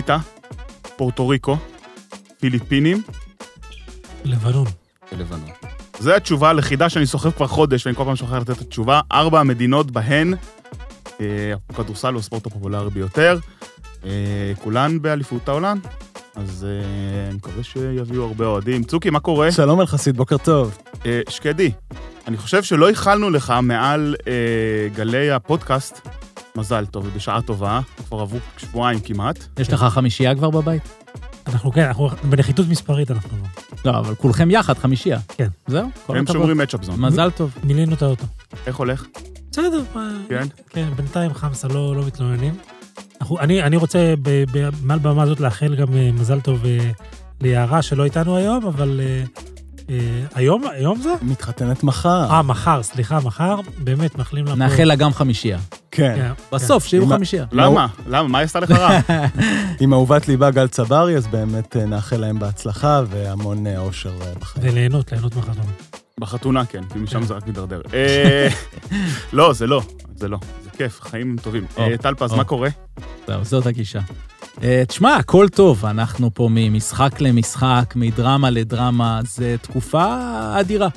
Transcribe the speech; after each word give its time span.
ליטא, 0.00 0.16
פורטו 0.96 1.28
ריקו, 1.28 1.56
פיליפינים 2.40 3.02
לבנון. 4.24 4.66
ולבנון. 5.12 5.48
זו 5.98 6.14
התשובה, 6.14 6.52
לחידה 6.52 6.88
שאני 6.88 7.06
סוחב 7.06 7.30
כבר 7.30 7.46
חודש, 7.46 7.86
ואני 7.86 7.96
כל 7.96 8.04
פעם 8.04 8.16
שוכח 8.16 8.32
לתת 8.32 8.50
את 8.50 8.60
התשובה. 8.60 9.00
ארבע 9.12 9.40
המדינות 9.40 9.90
בהן 9.90 10.34
אה, 11.20 11.26
הכדורסל 11.70 12.12
הוא 12.12 12.20
הספורט 12.20 12.46
הפופולרי 12.46 12.90
ביותר. 12.90 13.38
אה, 14.04 14.52
כולן 14.62 15.02
באליפות 15.02 15.48
העולם. 15.48 15.78
אז 16.36 16.66
אה, 16.68 17.28
אני 17.28 17.34
מקווה 17.34 17.62
שיביאו 17.62 18.24
הרבה 18.24 18.46
אוהדים. 18.46 18.84
צוקי, 18.84 19.10
מה 19.10 19.20
קורה? 19.20 19.52
שלום 19.52 19.80
אלחסיד, 19.80 20.16
בוקר 20.16 20.36
טוב. 20.38 20.78
שקדי, 21.28 21.72
אני 22.26 22.36
חושב 22.36 22.62
שלא 22.62 22.88
איחלנו 22.88 23.30
לך 23.30 23.54
מעל 23.62 24.16
גלי 24.94 25.30
הפודקאסט, 25.30 26.08
מזל 26.56 26.86
טוב 26.86 27.06
ובשעה 27.06 27.42
טובה, 27.42 27.80
כבר 28.08 28.20
עברו 28.20 28.38
שבועיים 28.56 29.00
כמעט. 29.00 29.38
יש 29.58 29.72
לך 29.72 29.84
חמישייה 29.84 30.34
כבר 30.34 30.50
בבית? 30.50 30.82
אנחנו 31.46 31.72
כן, 31.72 31.84
אנחנו 31.86 32.08
בנחיתות 32.24 32.66
מספרית 32.68 33.10
אנחנו 33.10 33.36
לא, 33.84 33.98
אבל 33.98 34.14
כולכם 34.14 34.50
יחד 34.50 34.78
חמישייה. 34.78 35.18
כן. 35.28 35.48
זהו, 35.66 35.88
כל 36.06 36.16
הם. 36.16 36.26
שומרים 36.26 36.58
מצ'אפ 36.58 36.82
זון. 36.84 37.00
מזל 37.00 37.30
טוב. 37.30 37.54
מילאנו 37.64 37.94
את 37.94 38.02
האוטו. 38.02 38.24
איך 38.66 38.76
הולך? 38.76 39.06
בסדר, 39.52 39.82
כן? 40.28 40.46
כן, 40.70 40.88
בינתיים 40.96 41.34
חמסה 41.34 41.68
לא 41.68 41.96
לא 41.96 42.06
מתלוננים. 42.06 42.54
אנחנו- 43.20 43.38
אני 43.40 43.62
אני 43.62 43.76
רוצה 43.76 44.14
ב- 44.22 44.44
ב- 44.52 44.70
מעל 44.82 44.98
במה 44.98 45.22
הזאת 45.22 45.40
לאחל 45.40 45.74
גם 45.76 45.96
אה, 45.96 46.10
מזל 46.12 46.40
טוב 46.40 46.64
אה, 46.66 46.90
ליערה 47.40 47.82
שלא 47.82 48.04
איתנו 48.04 48.36
היום, 48.36 48.66
אבל 48.66 49.00
אה, 49.02 49.22
היום, 50.34 50.62
היום 50.72 51.00
זה? 51.02 51.14
מתחתנת 51.22 51.82
מחר. 51.82 52.26
אה, 52.30 52.42
מחר, 52.42 52.82
סליחה, 52.82 53.20
מחר, 53.24 53.56
באמת, 53.78 54.18
מאחלים 54.18 54.44
לה 54.44 54.54
נאחל 54.54 54.84
לה 54.84 54.94
גם 54.94 55.12
חמישייה. 55.12 55.58
כן. 55.90 56.14
כן, 56.16 56.32
בסוף, 56.52 56.86
שיהיו 56.86 57.02
עם 57.02 57.12
ה- 57.12 57.14
חמישייה. 57.14 57.44
למה? 57.52 57.86
למה? 58.06 58.28
מה 58.28 58.38
היא 58.38 58.44
עשתה 58.44 58.60
לך 58.60 58.70
רע? 58.70 58.98
עם 59.80 59.92
אהובת 59.92 60.28
ליבה 60.28 60.50
גל 60.50 60.68
צברי, 60.68 61.16
אז 61.16 61.26
באמת 61.26 61.76
אה, 61.76 61.84
נאחל 61.86 62.16
להם 62.16 62.38
בהצלחה 62.38 63.02
והמון 63.10 63.66
אה, 63.66 63.78
אושר 63.78 64.12
אה, 64.20 64.26
כן. 64.34 64.40
בחיים. 64.40 64.68
וליהנות, 64.70 65.12
ליהנות 65.12 65.36
מהחתונה. 65.36 65.62
בחתונה 66.20 66.64
כן, 66.66 66.80
כי 66.92 66.98
משם 66.98 67.22
זה 67.22 67.34
רק 67.34 67.46
מידרדר. 67.46 67.80
אה, 67.94 68.48
לא, 69.32 69.52
זה 69.52 69.66
לא, 69.66 69.82
זה 70.16 70.28
לא. 70.28 70.38
זה 70.64 70.70
כיף, 70.76 71.00
חיים 71.02 71.36
טובים. 71.42 71.64
או, 71.76 71.82
אה, 71.82 71.96
טל 71.96 72.14
פז. 72.14 72.32
מה 72.32 72.44
קורה? 72.44 72.68
זהו, 73.26 73.44
זאת 73.44 73.66
הגישה. 73.66 74.00
אה, 74.62 74.82
תשמע, 74.88 75.16
הכל 75.16 75.48
טוב, 75.48 75.86
אנחנו 75.86 76.30
פה 76.34 76.48
ממשחק 76.50 77.20
למשחק, 77.20 77.92
מדרמה 77.96 78.50
לדרמה, 78.50 79.20
זה 79.24 79.56
תקופה 79.62 80.16
אדירה. 80.60 80.88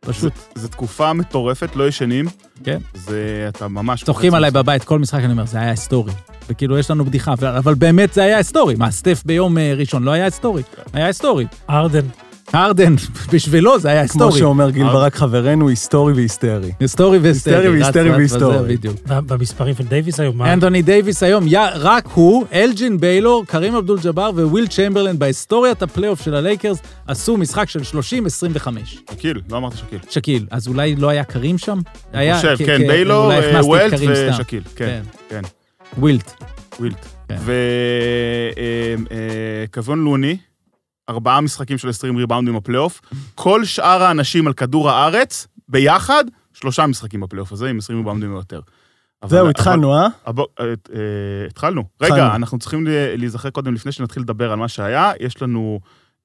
פשוט, 0.00 0.32
זו 0.54 0.68
תקופה 0.68 1.12
מטורפת, 1.12 1.76
לא 1.76 1.88
ישנים. 1.88 2.26
כן. 2.64 2.78
זה, 2.94 3.46
אתה 3.48 3.68
ממש... 3.68 4.04
צוחקים 4.04 4.34
עליי. 4.34 4.50
בבית, 4.50 4.84
כל 4.84 4.98
משחק 4.98 5.20
אני 5.24 5.32
אומר, 5.32 5.46
זה 5.46 5.58
היה 5.58 5.70
היסטורי. 5.70 6.12
וכאילו, 6.48 6.78
יש 6.78 6.90
לנו 6.90 7.04
בדיחה, 7.04 7.32
אבל- 7.32 7.74
באמת 7.74 8.12
זה 8.12 8.22
היה 8.22 8.36
היסטורי. 8.36 8.74
מה, 8.74 8.90
סטף 8.90 9.22
ביום 9.26 9.58
ראשון 9.58 10.02
לא 10.02 10.10
היה 10.10 10.24
היסטורי? 10.24 10.62
היה 10.92 11.06
היסטורי. 11.06 11.46
ארדן, 11.70 12.06
הרדן, 12.54 12.94
בשבילו 13.32 13.78
זה 13.78 13.88
היה 13.88 14.08
כמו 14.08 14.22
היסטורי. 14.22 14.38
שאומר 14.38 14.70
גיל 14.70 14.86
אה. 14.86 14.92
ברק 14.92 15.14
חברנו, 15.14 15.68
היסטורי 15.68 16.12
והיסטרי. 16.12 16.72
היסטורי 16.80 17.18
והיסטרי. 17.18 17.76
היסטרי 17.76 18.10
והיסטורי. 18.10 18.76
במספרים 19.06 19.74
של 19.74 19.84
דייוויס 19.84 20.20
היום, 20.20 20.38
מה? 20.38 20.52
אנתוני 20.52 20.82
דייוויס 20.82 21.22
היום, 21.22 21.46
רק 21.74 22.08
הוא, 22.14 22.44
אלג'ין 22.52 23.00
ביילור, 23.00 23.44
קרים 23.46 23.74
אבדול 23.74 23.98
ג'אבר 24.02 24.30
וויל 24.34 24.66
צ'מברלין 24.66 25.18
בהיסטוריית 25.18 25.82
הפלייאוף 25.82 26.20
של 26.22 26.34
הלייקרס 26.34 26.78
עשו 27.06 27.36
משחק 27.36 27.68
של 27.68 27.80
30-25. 27.80 28.68
שקיל, 28.84 29.40
לא 29.50 29.56
אמרת 29.56 29.72
שקיל. 29.76 29.98
שקיל, 30.10 30.46
אז 30.50 30.68
אולי 30.68 30.96
לא 30.96 31.08
היה 31.08 31.24
קרים 31.24 31.58
שם? 31.58 31.80
אני 32.14 32.34
חושב, 32.34 32.56
כן, 32.66 32.78
ביילור, 32.86 33.32
אה, 33.32 33.64
וולט 33.64 33.94
סתם. 33.96 34.30
ושקיל. 34.30 34.62
כן, 34.76 35.00
כן. 35.28 35.42
ווילט. 35.98 36.32
ווילט. 36.80 37.06
כן. 37.28 37.36
וכוון 39.70 39.98
לוני, 39.98 40.36
ארבעה 41.08 41.40
משחקים 41.40 41.78
של 41.78 41.88
20 41.88 42.16
ריבאונדים 42.16 42.56
בפלייאוף. 42.56 43.00
כל 43.34 43.64
שאר 43.64 44.02
האנשים 44.02 44.46
על 44.46 44.52
כדור 44.52 44.90
הארץ, 44.90 45.46
ביחד, 45.68 46.24
שלושה 46.52 46.86
משחקים 46.86 47.20
בפלייאוף 47.20 47.52
הזה, 47.52 47.70
עם 47.70 47.78
20 47.78 47.98
ריבאונדים 47.98 48.32
או 48.32 48.36
יותר. 48.36 48.60
זהו, 49.26 49.48
התחלנו, 49.48 49.94
אה? 49.94 50.06
אה, 50.26 50.32
אה, 50.60 50.66
התחלנו. 51.50 51.84
רגע. 52.00 52.34
אנחנו 52.34 52.58
צריכים 52.58 52.86
להיזכר 52.88 53.50
קודם, 53.50 53.74
לפני 53.74 53.92
שנתחיל 53.92 54.22
לדבר 54.22 54.52
על 54.52 54.58
מה 54.58 54.68
שהיה, 54.68 55.12
יש 55.20 55.42
לנו 55.42 55.80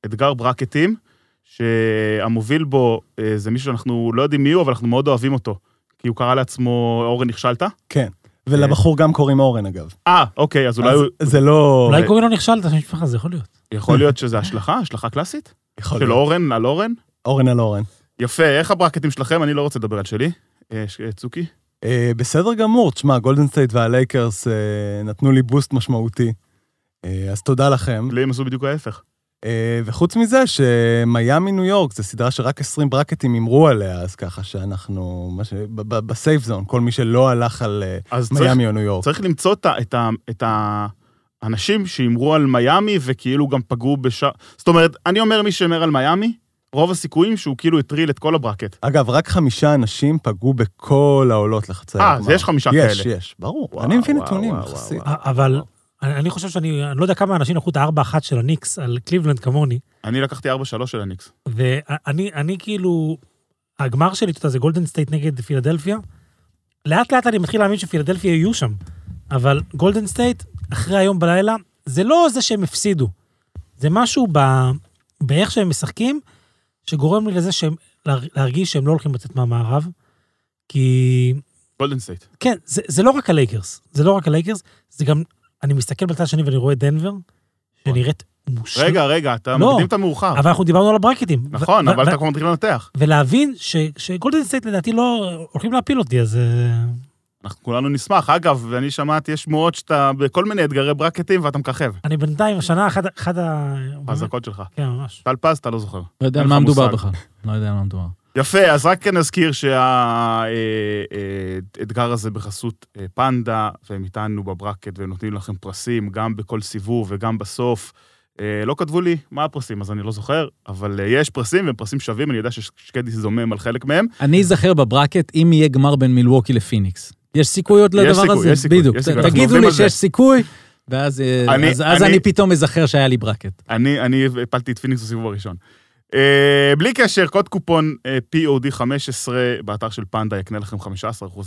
אתגר 0.06 0.34
ברקטים, 0.34 0.96
שהמוביל 1.44 2.64
בו 2.64 3.02
אה, 3.20 3.34
זה 3.38 3.52
מישהו 3.52 3.66
שאנחנו 3.66 4.12
לא 4.14 4.22
יודעים 4.22 4.44
מי 4.44 4.52
הוא, 4.52 4.62
אבל 4.64 4.72
אנחנו 4.72 4.88
מאוד 4.88 5.08
אוהבים 5.08 5.34
אותו. 5.34 5.60
כי 6.00 6.08
הוא 6.08 6.16
קרא 6.16 6.36
לעצמו, 6.36 7.04
אורן 7.06 7.28
נכשלת? 7.28 7.64
כן. 7.90 8.08
ולבחור 8.48 8.98
גם 8.98 9.14
קוראים 9.14 9.40
אורן, 9.40 9.66
אגב. 9.66 9.94
אה, 10.08 10.26
אוקיי, 10.38 10.68
אז 10.68 10.80
אולי 10.80 10.90
אז 10.90 11.00
הוא... 11.00 11.08
זה 11.22 11.40
לא... 11.42 11.86
אולי 11.88 12.08
קוראים 12.08 12.24
לו 12.24 12.30
נכשלת, 12.30 12.64
שם 12.64 12.76
משפחה, 12.78 13.06
זה 13.06 13.18
יכול 13.18 13.32
להיות. 13.32 13.58
יכול 13.74 13.98
להיות 13.98 14.18
שזה 14.18 14.38
השלכה, 14.40 14.74
השלכה 14.76 15.10
קלאסית? 15.10 15.54
יכול 15.80 16.00
של 16.00 16.06
להיות. 16.06 16.18
אורן 16.18 16.52
על 16.52 16.66
אורן? 16.66 16.92
אורן 17.26 17.48
על 17.48 17.60
אורן. 17.60 17.82
יפה, 18.20 18.44
איך 18.44 18.72
הברקטים 18.72 19.12
שלכם? 19.12 19.44
אני 19.44 19.54
לא 19.54 19.62
רוצה 19.62 19.80
לדבר 19.80 19.98
על 19.98 20.06
שלי. 20.06 20.32
אה, 20.74 20.84
ש- 20.88 21.02
אה, 21.02 21.12
צוקי? 21.12 21.46
אה, 21.84 22.12
בסדר 22.18 22.54
גמור, 22.54 22.92
תשמע, 22.92 23.20
גולדן 23.20 23.48
סטייט 23.48 23.74
והלייקרס 23.74 24.48
אה, 24.48 24.54
נתנו 25.04 25.32
לי 25.32 25.42
boost 25.42 25.74
משמעותי. 25.74 26.34
אה, 27.06 27.28
אז 27.32 27.42
תודה 27.42 27.70
לכם. 27.70 28.10
לי 28.12 28.24
הם 28.24 28.30
עשו 28.30 28.46
בדיוק 28.46 28.64
ההפך. 28.64 29.02
אה, 29.46 29.82
וחוץ 29.86 30.16
מזה, 30.16 30.44
שמיאמי 30.48 31.52
ניו 31.52 31.64
יורק 31.66 31.94
זו 31.94 32.04
סדרה 32.04 32.32
שרק 32.32 32.62
20 32.62 32.90
ברקטים 32.90 33.34
הימרו 33.34 33.68
עליה, 33.68 34.02
אז 34.02 34.16
ככה 34.16 34.44
שאנחנו 34.44 35.32
ש- 35.44 35.54
בסייף 35.76 36.44
זון, 36.44 36.64
כל 36.68 36.82
מי 36.82 36.92
שלא 36.92 37.30
הלך 37.30 37.62
על 37.62 37.84
אה, 38.14 38.20
מיאמי 38.32 38.68
או 38.68 38.72
ניו 38.72 38.84
יורק. 38.84 39.04
צריך 39.04 39.22
למצוא 39.22 39.54
את, 39.54 39.66
ה- 39.66 39.80
את, 39.82 39.96
את 40.30 40.44
האנשים 41.44 41.86
שהימרו 41.86 42.34
על 42.34 42.46
מיאמי 42.46 42.98
וכאילו 43.02 43.48
גם 43.48 43.60
פגעו 43.68 43.98
בשאר... 43.98 44.30
זאת 44.58 44.68
אומרת, 44.68 44.92
אני 45.06 45.20
אומר 45.20 45.42
מי 45.42 45.52
שהימר 45.52 45.84
על 45.84 45.92
מיאמי, 45.92 46.34
רוב 46.74 46.92
הסיכויים 46.92 47.38
שהוא 47.38 47.56
כאילו 47.58 47.80
הטריל 47.80 48.10
את 48.10 48.20
כל 48.20 48.36
הברקט. 48.36 48.76
אגב, 48.82 49.10
רק 49.10 49.28
חמישה 49.28 49.74
אנשים 49.74 50.18
פגעו 50.24 50.54
בכל 50.54 51.30
העולות 51.32 51.70
לחצי 51.70 51.98
אה. 51.98 52.14
אז 52.14 52.30
יש 52.30 52.44
חמישה 52.44 52.70
יש, 52.74 53.02
כאלה. 53.02 53.16
יש, 53.16 53.36
ברור. 53.40 53.70
וואו, 53.74 53.86
אני 53.86 53.98
מבין 53.98 54.18
נתונים, 54.18 54.56
יחסית. 54.60 55.02
וואו. 55.02 55.16
אבל 55.24 55.62
אני 56.02 56.14
אני 56.16 56.30
חושב 56.30 56.50
שאני, 56.50 56.86
אני 56.86 56.98
לא 56.98 57.04
יודע 57.04 57.14
כמה 57.14 57.36
אנשים 57.36 57.56
לקחו 57.56 57.70
את 57.70 57.78
הארבע 57.78 58.02
אחת 58.02 58.24
של 58.24 58.40
הניקס 58.40 58.80
על 58.80 58.98
קליבלנד 59.06 59.40
כמוני, 59.40 59.80
אני 60.04 60.22
לקחתי 60.22 60.50
4-3 60.52 60.54
של 60.86 61.02
הניקס. 61.02 61.32
ואני 61.46 62.34
אני 62.34 62.56
כאילו, 62.60 63.18
הגמר 63.80 64.14
שלי, 64.14 64.32
אתה 64.32 64.40
יודע, 64.40 64.50
זה 64.50 64.60
גולדן 64.60 64.86
סטייט 64.86 65.12
נגד 65.12 65.42
פילדלפיה. 65.42 65.98
לאט 66.86 67.12
לאט 67.14 67.28
אני 67.28 67.38
מתחיל 67.38 67.60
להאמין 67.60 67.78
שפילדלפיה 67.78 68.34
יהיו 68.36 68.54
שם, 68.54 68.74
אבל 69.32 69.62
גולדן 69.74 70.08
סטייט, 70.08 70.44
אחרי 70.74 70.98
היום 70.98 71.20
בלילה, 71.20 71.56
זה 71.86 72.04
לא 72.04 72.28
זה 72.34 72.42
שהם 72.42 72.64
הפסידו. 72.64 73.10
זה 73.78 73.90
משהו 73.90 74.28
ב, 74.32 74.40
באיך 75.24 75.52
שהם 75.52 75.70
משחקים, 75.70 76.20
שגורם 76.86 77.28
לי 77.28 77.34
לזה 77.34 77.52
שהם, 77.52 77.76
להר- 78.06 78.28
להרגיש 78.36 78.72
שהם 78.72 78.88
לא 78.88 78.92
הולכים 78.92 79.14
לצאת 79.14 79.36
מהמערב, 79.36 79.88
כי 80.70 81.34
גולדן 81.80 82.00
סטייט. 82.00 82.24
כן, 82.40 82.56
זה, 82.66 82.82
זה 82.88 83.04
לא 83.04 83.12
רק 83.12 83.30
הלייקרס, 83.30 83.82
זה 83.92 84.04
לא 84.04 84.12
רק 84.12 84.28
הלייקרס, 84.28 84.64
זה 84.90 85.06
גם, 85.06 85.24
אני 85.64 85.74
מסתכל 85.74 86.06
בצד 86.06 86.24
השני 86.24 86.44
ואני 86.44 86.58
רואה 86.58 86.76
דנבר, 86.76 87.12
שנראית 87.86 88.24
מושלם. 88.50 88.86
רגע, 88.86 89.06
רגע, 89.06 89.36
אתה 89.36 89.58
לא. 89.58 89.72
מקדים 89.72 89.88
את 89.88 89.94
המאוחר. 89.94 90.32
אבל 90.40 90.48
אנחנו 90.50 90.64
דיברנו 90.64 90.90
על 90.90 90.96
הברקטים. 90.96 91.44
נכון, 91.52 91.88
ו- 91.88 91.92
אבל 91.92 92.06
ו- 92.06 92.08
אתה 92.10 92.18
כבר 92.18 92.30
מתחיל 92.30 92.46
לנתח. 92.48 92.92
ולהבין 92.98 93.54
ש, 93.58 93.76
שגולדן 93.98 94.44
סטייט 94.44 94.66
לדעתי 94.66 94.92
לא 94.92 95.32
הולכים 95.52 95.74
להפיל 95.74 96.00
אותי, 96.00 96.22
אז... 96.22 96.36
אה, 96.36 96.42
אנחנו 97.44 97.64
כולנו 97.64 97.90
נשמח. 97.90 98.30
אגב, 98.30 98.74
אני 98.74 98.92
שמעתי, 98.92 99.32
יש 99.32 99.44
שמועות 99.44 99.76
שאתה 99.76 100.12
בכל 100.18 100.46
מיני 100.46 100.64
אתגרי 100.64 100.94
ברקטים 100.94 101.44
ואתה 101.44 101.58
מככב. 101.58 101.94
אני 102.06 102.18
בינתיים, 102.18 102.58
השנה 102.58 102.88
אחד, 102.88 103.04
אחד 103.18 103.38
ה... 103.38 103.76
חזקות 104.10 104.46
שלך. 104.46 104.64
כן, 104.76 104.86
ממש. 104.86 105.22
טל 105.26 105.36
פז, 105.36 105.58
אתה 105.58 105.70
לא 105.70 105.80
זוכר. 105.80 106.02
לא 106.22 106.26
יודע 106.26 106.42
על 106.42 106.48
מה 106.48 106.60
מדובר. 106.60 106.88
בכלל. 106.88 107.12
לא 107.46 107.52
יודע 107.52 107.68
על 107.68 107.74
מה 107.74 107.84
מדובר. 107.84 108.06
יפה, 108.40 108.60
אז 108.72 108.86
רק 108.86 109.08
נזכיר 109.08 109.52
שהאתגר 111.78 112.12
הזה 112.12 112.32
בחסות 112.32 112.86
אה, 113.00 113.06
פנדה, 113.14 113.70
והם 113.90 114.04
איתנו 114.04 114.44
בברקט 114.44 114.94
ונותנים 115.00 115.34
לכם 115.34 115.54
פרסים, 115.56 116.10
גם 116.10 116.36
בכל 116.36 116.62
סיבוב 116.62 117.08
וגם 117.12 117.38
בסוף. 117.38 117.94
אה, 118.42 118.46
לא 118.66 118.76
כתבו 118.78 119.02
לי 119.02 119.18
מה 119.32 119.44
הפרסים, 119.44 119.82
אז 119.82 119.92
אני 119.92 120.04
לא 120.04 120.12
זוכר, 120.12 120.48
אבל 120.68 121.00
אה, 121.00 121.06
יש 121.08 121.30
פרסים, 121.30 121.66
והם 121.66 121.76
פרסים 121.76 122.00
שווים, 122.00 122.30
אני 122.30 122.38
יודע 122.38 122.52
ששקדי 122.52 123.12
זומם 123.12 123.52
על 123.52 123.60
חלק 123.60 123.86
מהם. 123.86 124.06
אני 124.22 124.40
אזכר 124.42 124.74
בברקט 124.74 125.32
אם 125.36 125.54
יהיה 125.54 125.68
גמר 125.68 125.96
בין 125.96 126.16
מילווקי 126.16 126.54
לפיניקס. 126.54 127.14
יש 127.36 127.48
סיכוי 127.48 127.82
עוד 127.82 127.94
יש 127.94 128.00
לדבר 128.02 128.14
סיכוי, 128.22 128.38
הזה? 128.38 128.50
יש 128.52 128.60
סיכוי, 128.60 128.80
בדיוק. 128.80 128.96
יש 128.96 129.06
סיכוי, 129.06 129.24
תגידו 129.32 129.58
לי. 129.60 129.72
שיש 129.72 129.94
סיכוי, 129.94 130.44
ואז 130.88 131.22
אה, 131.22 131.56
אני- 131.56 131.70
אז- 131.70 131.82
אז 131.86 132.04
אני- 132.04 132.12
אני 132.12 132.20
פתאום 132.20 132.52
אזכר 132.52 132.86
שהיה 132.86 133.08
לי 133.08 133.18
ברקט. 133.18 133.62
אני, 133.70 134.00
אני 134.02 134.26
הפלתי 134.44 134.72
את 134.72 134.80
פיניקס 134.80 135.02
בסיבוב 135.04 135.26
הראשון. 135.26 135.56
אה, 136.14 136.74
בלי 136.78 136.94
קשר, 136.94 137.28
קוד 137.28 137.50
קופון 137.50 137.96
אה, 138.06 138.18
POD15 138.36 139.32
באתר 139.66 139.90
של 139.90 140.04
פנדה 140.10 140.40
יקנה 140.40 140.60
לכם 140.60 140.78
15% 140.78 140.82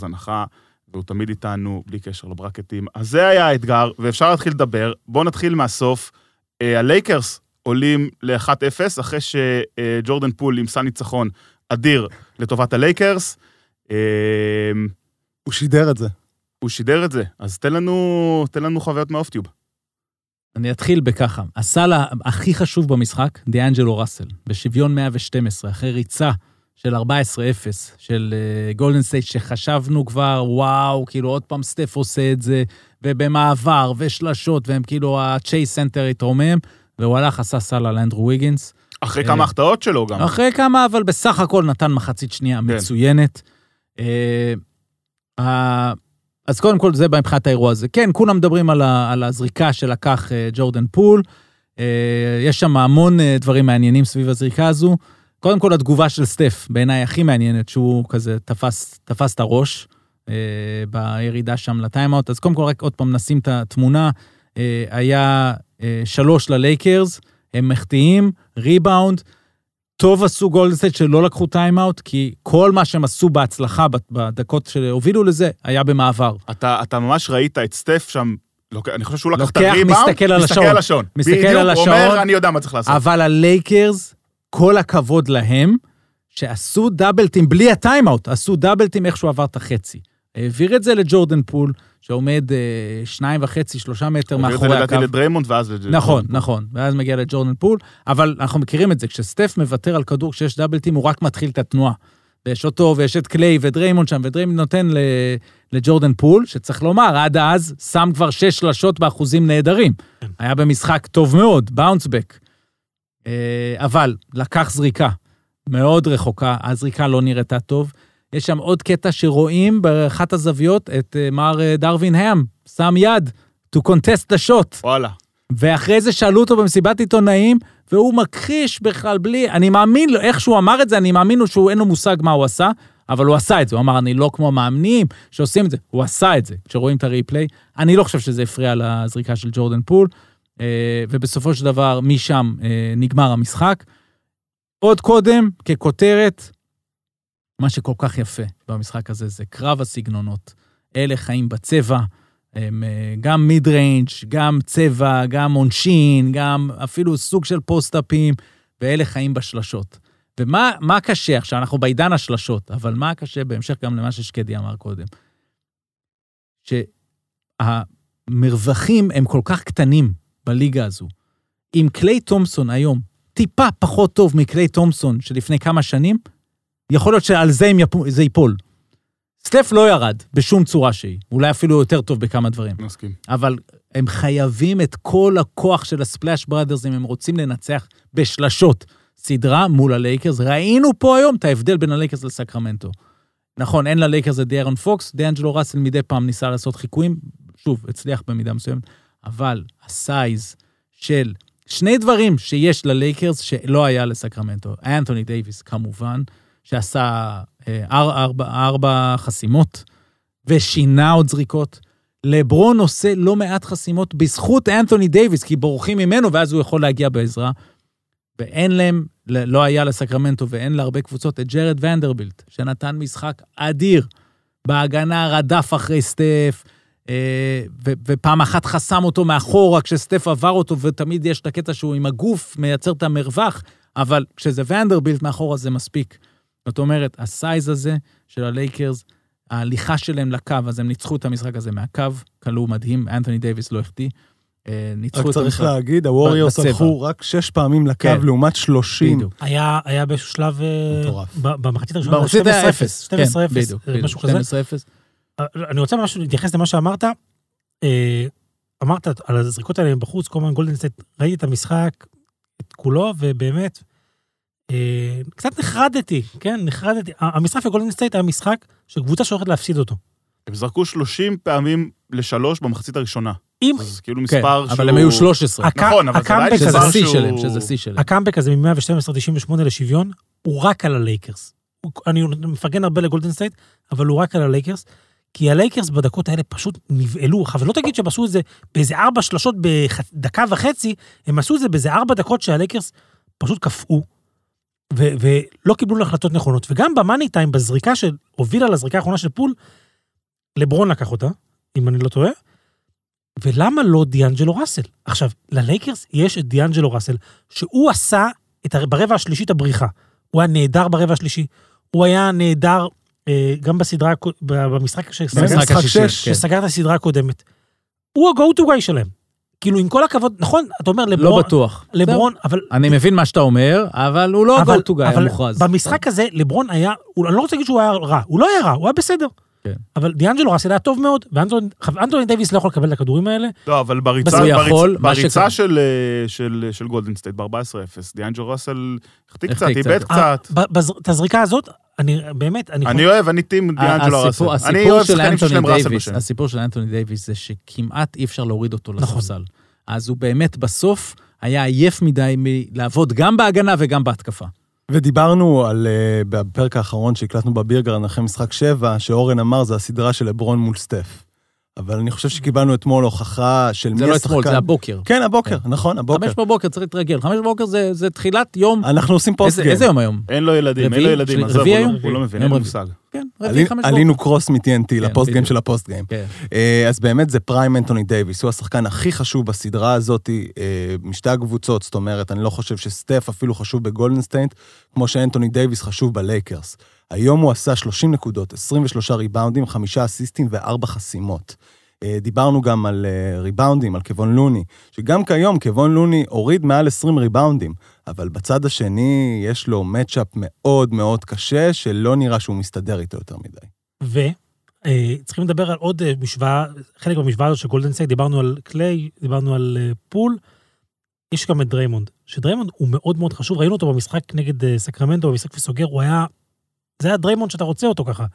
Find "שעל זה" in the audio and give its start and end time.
177.23-177.67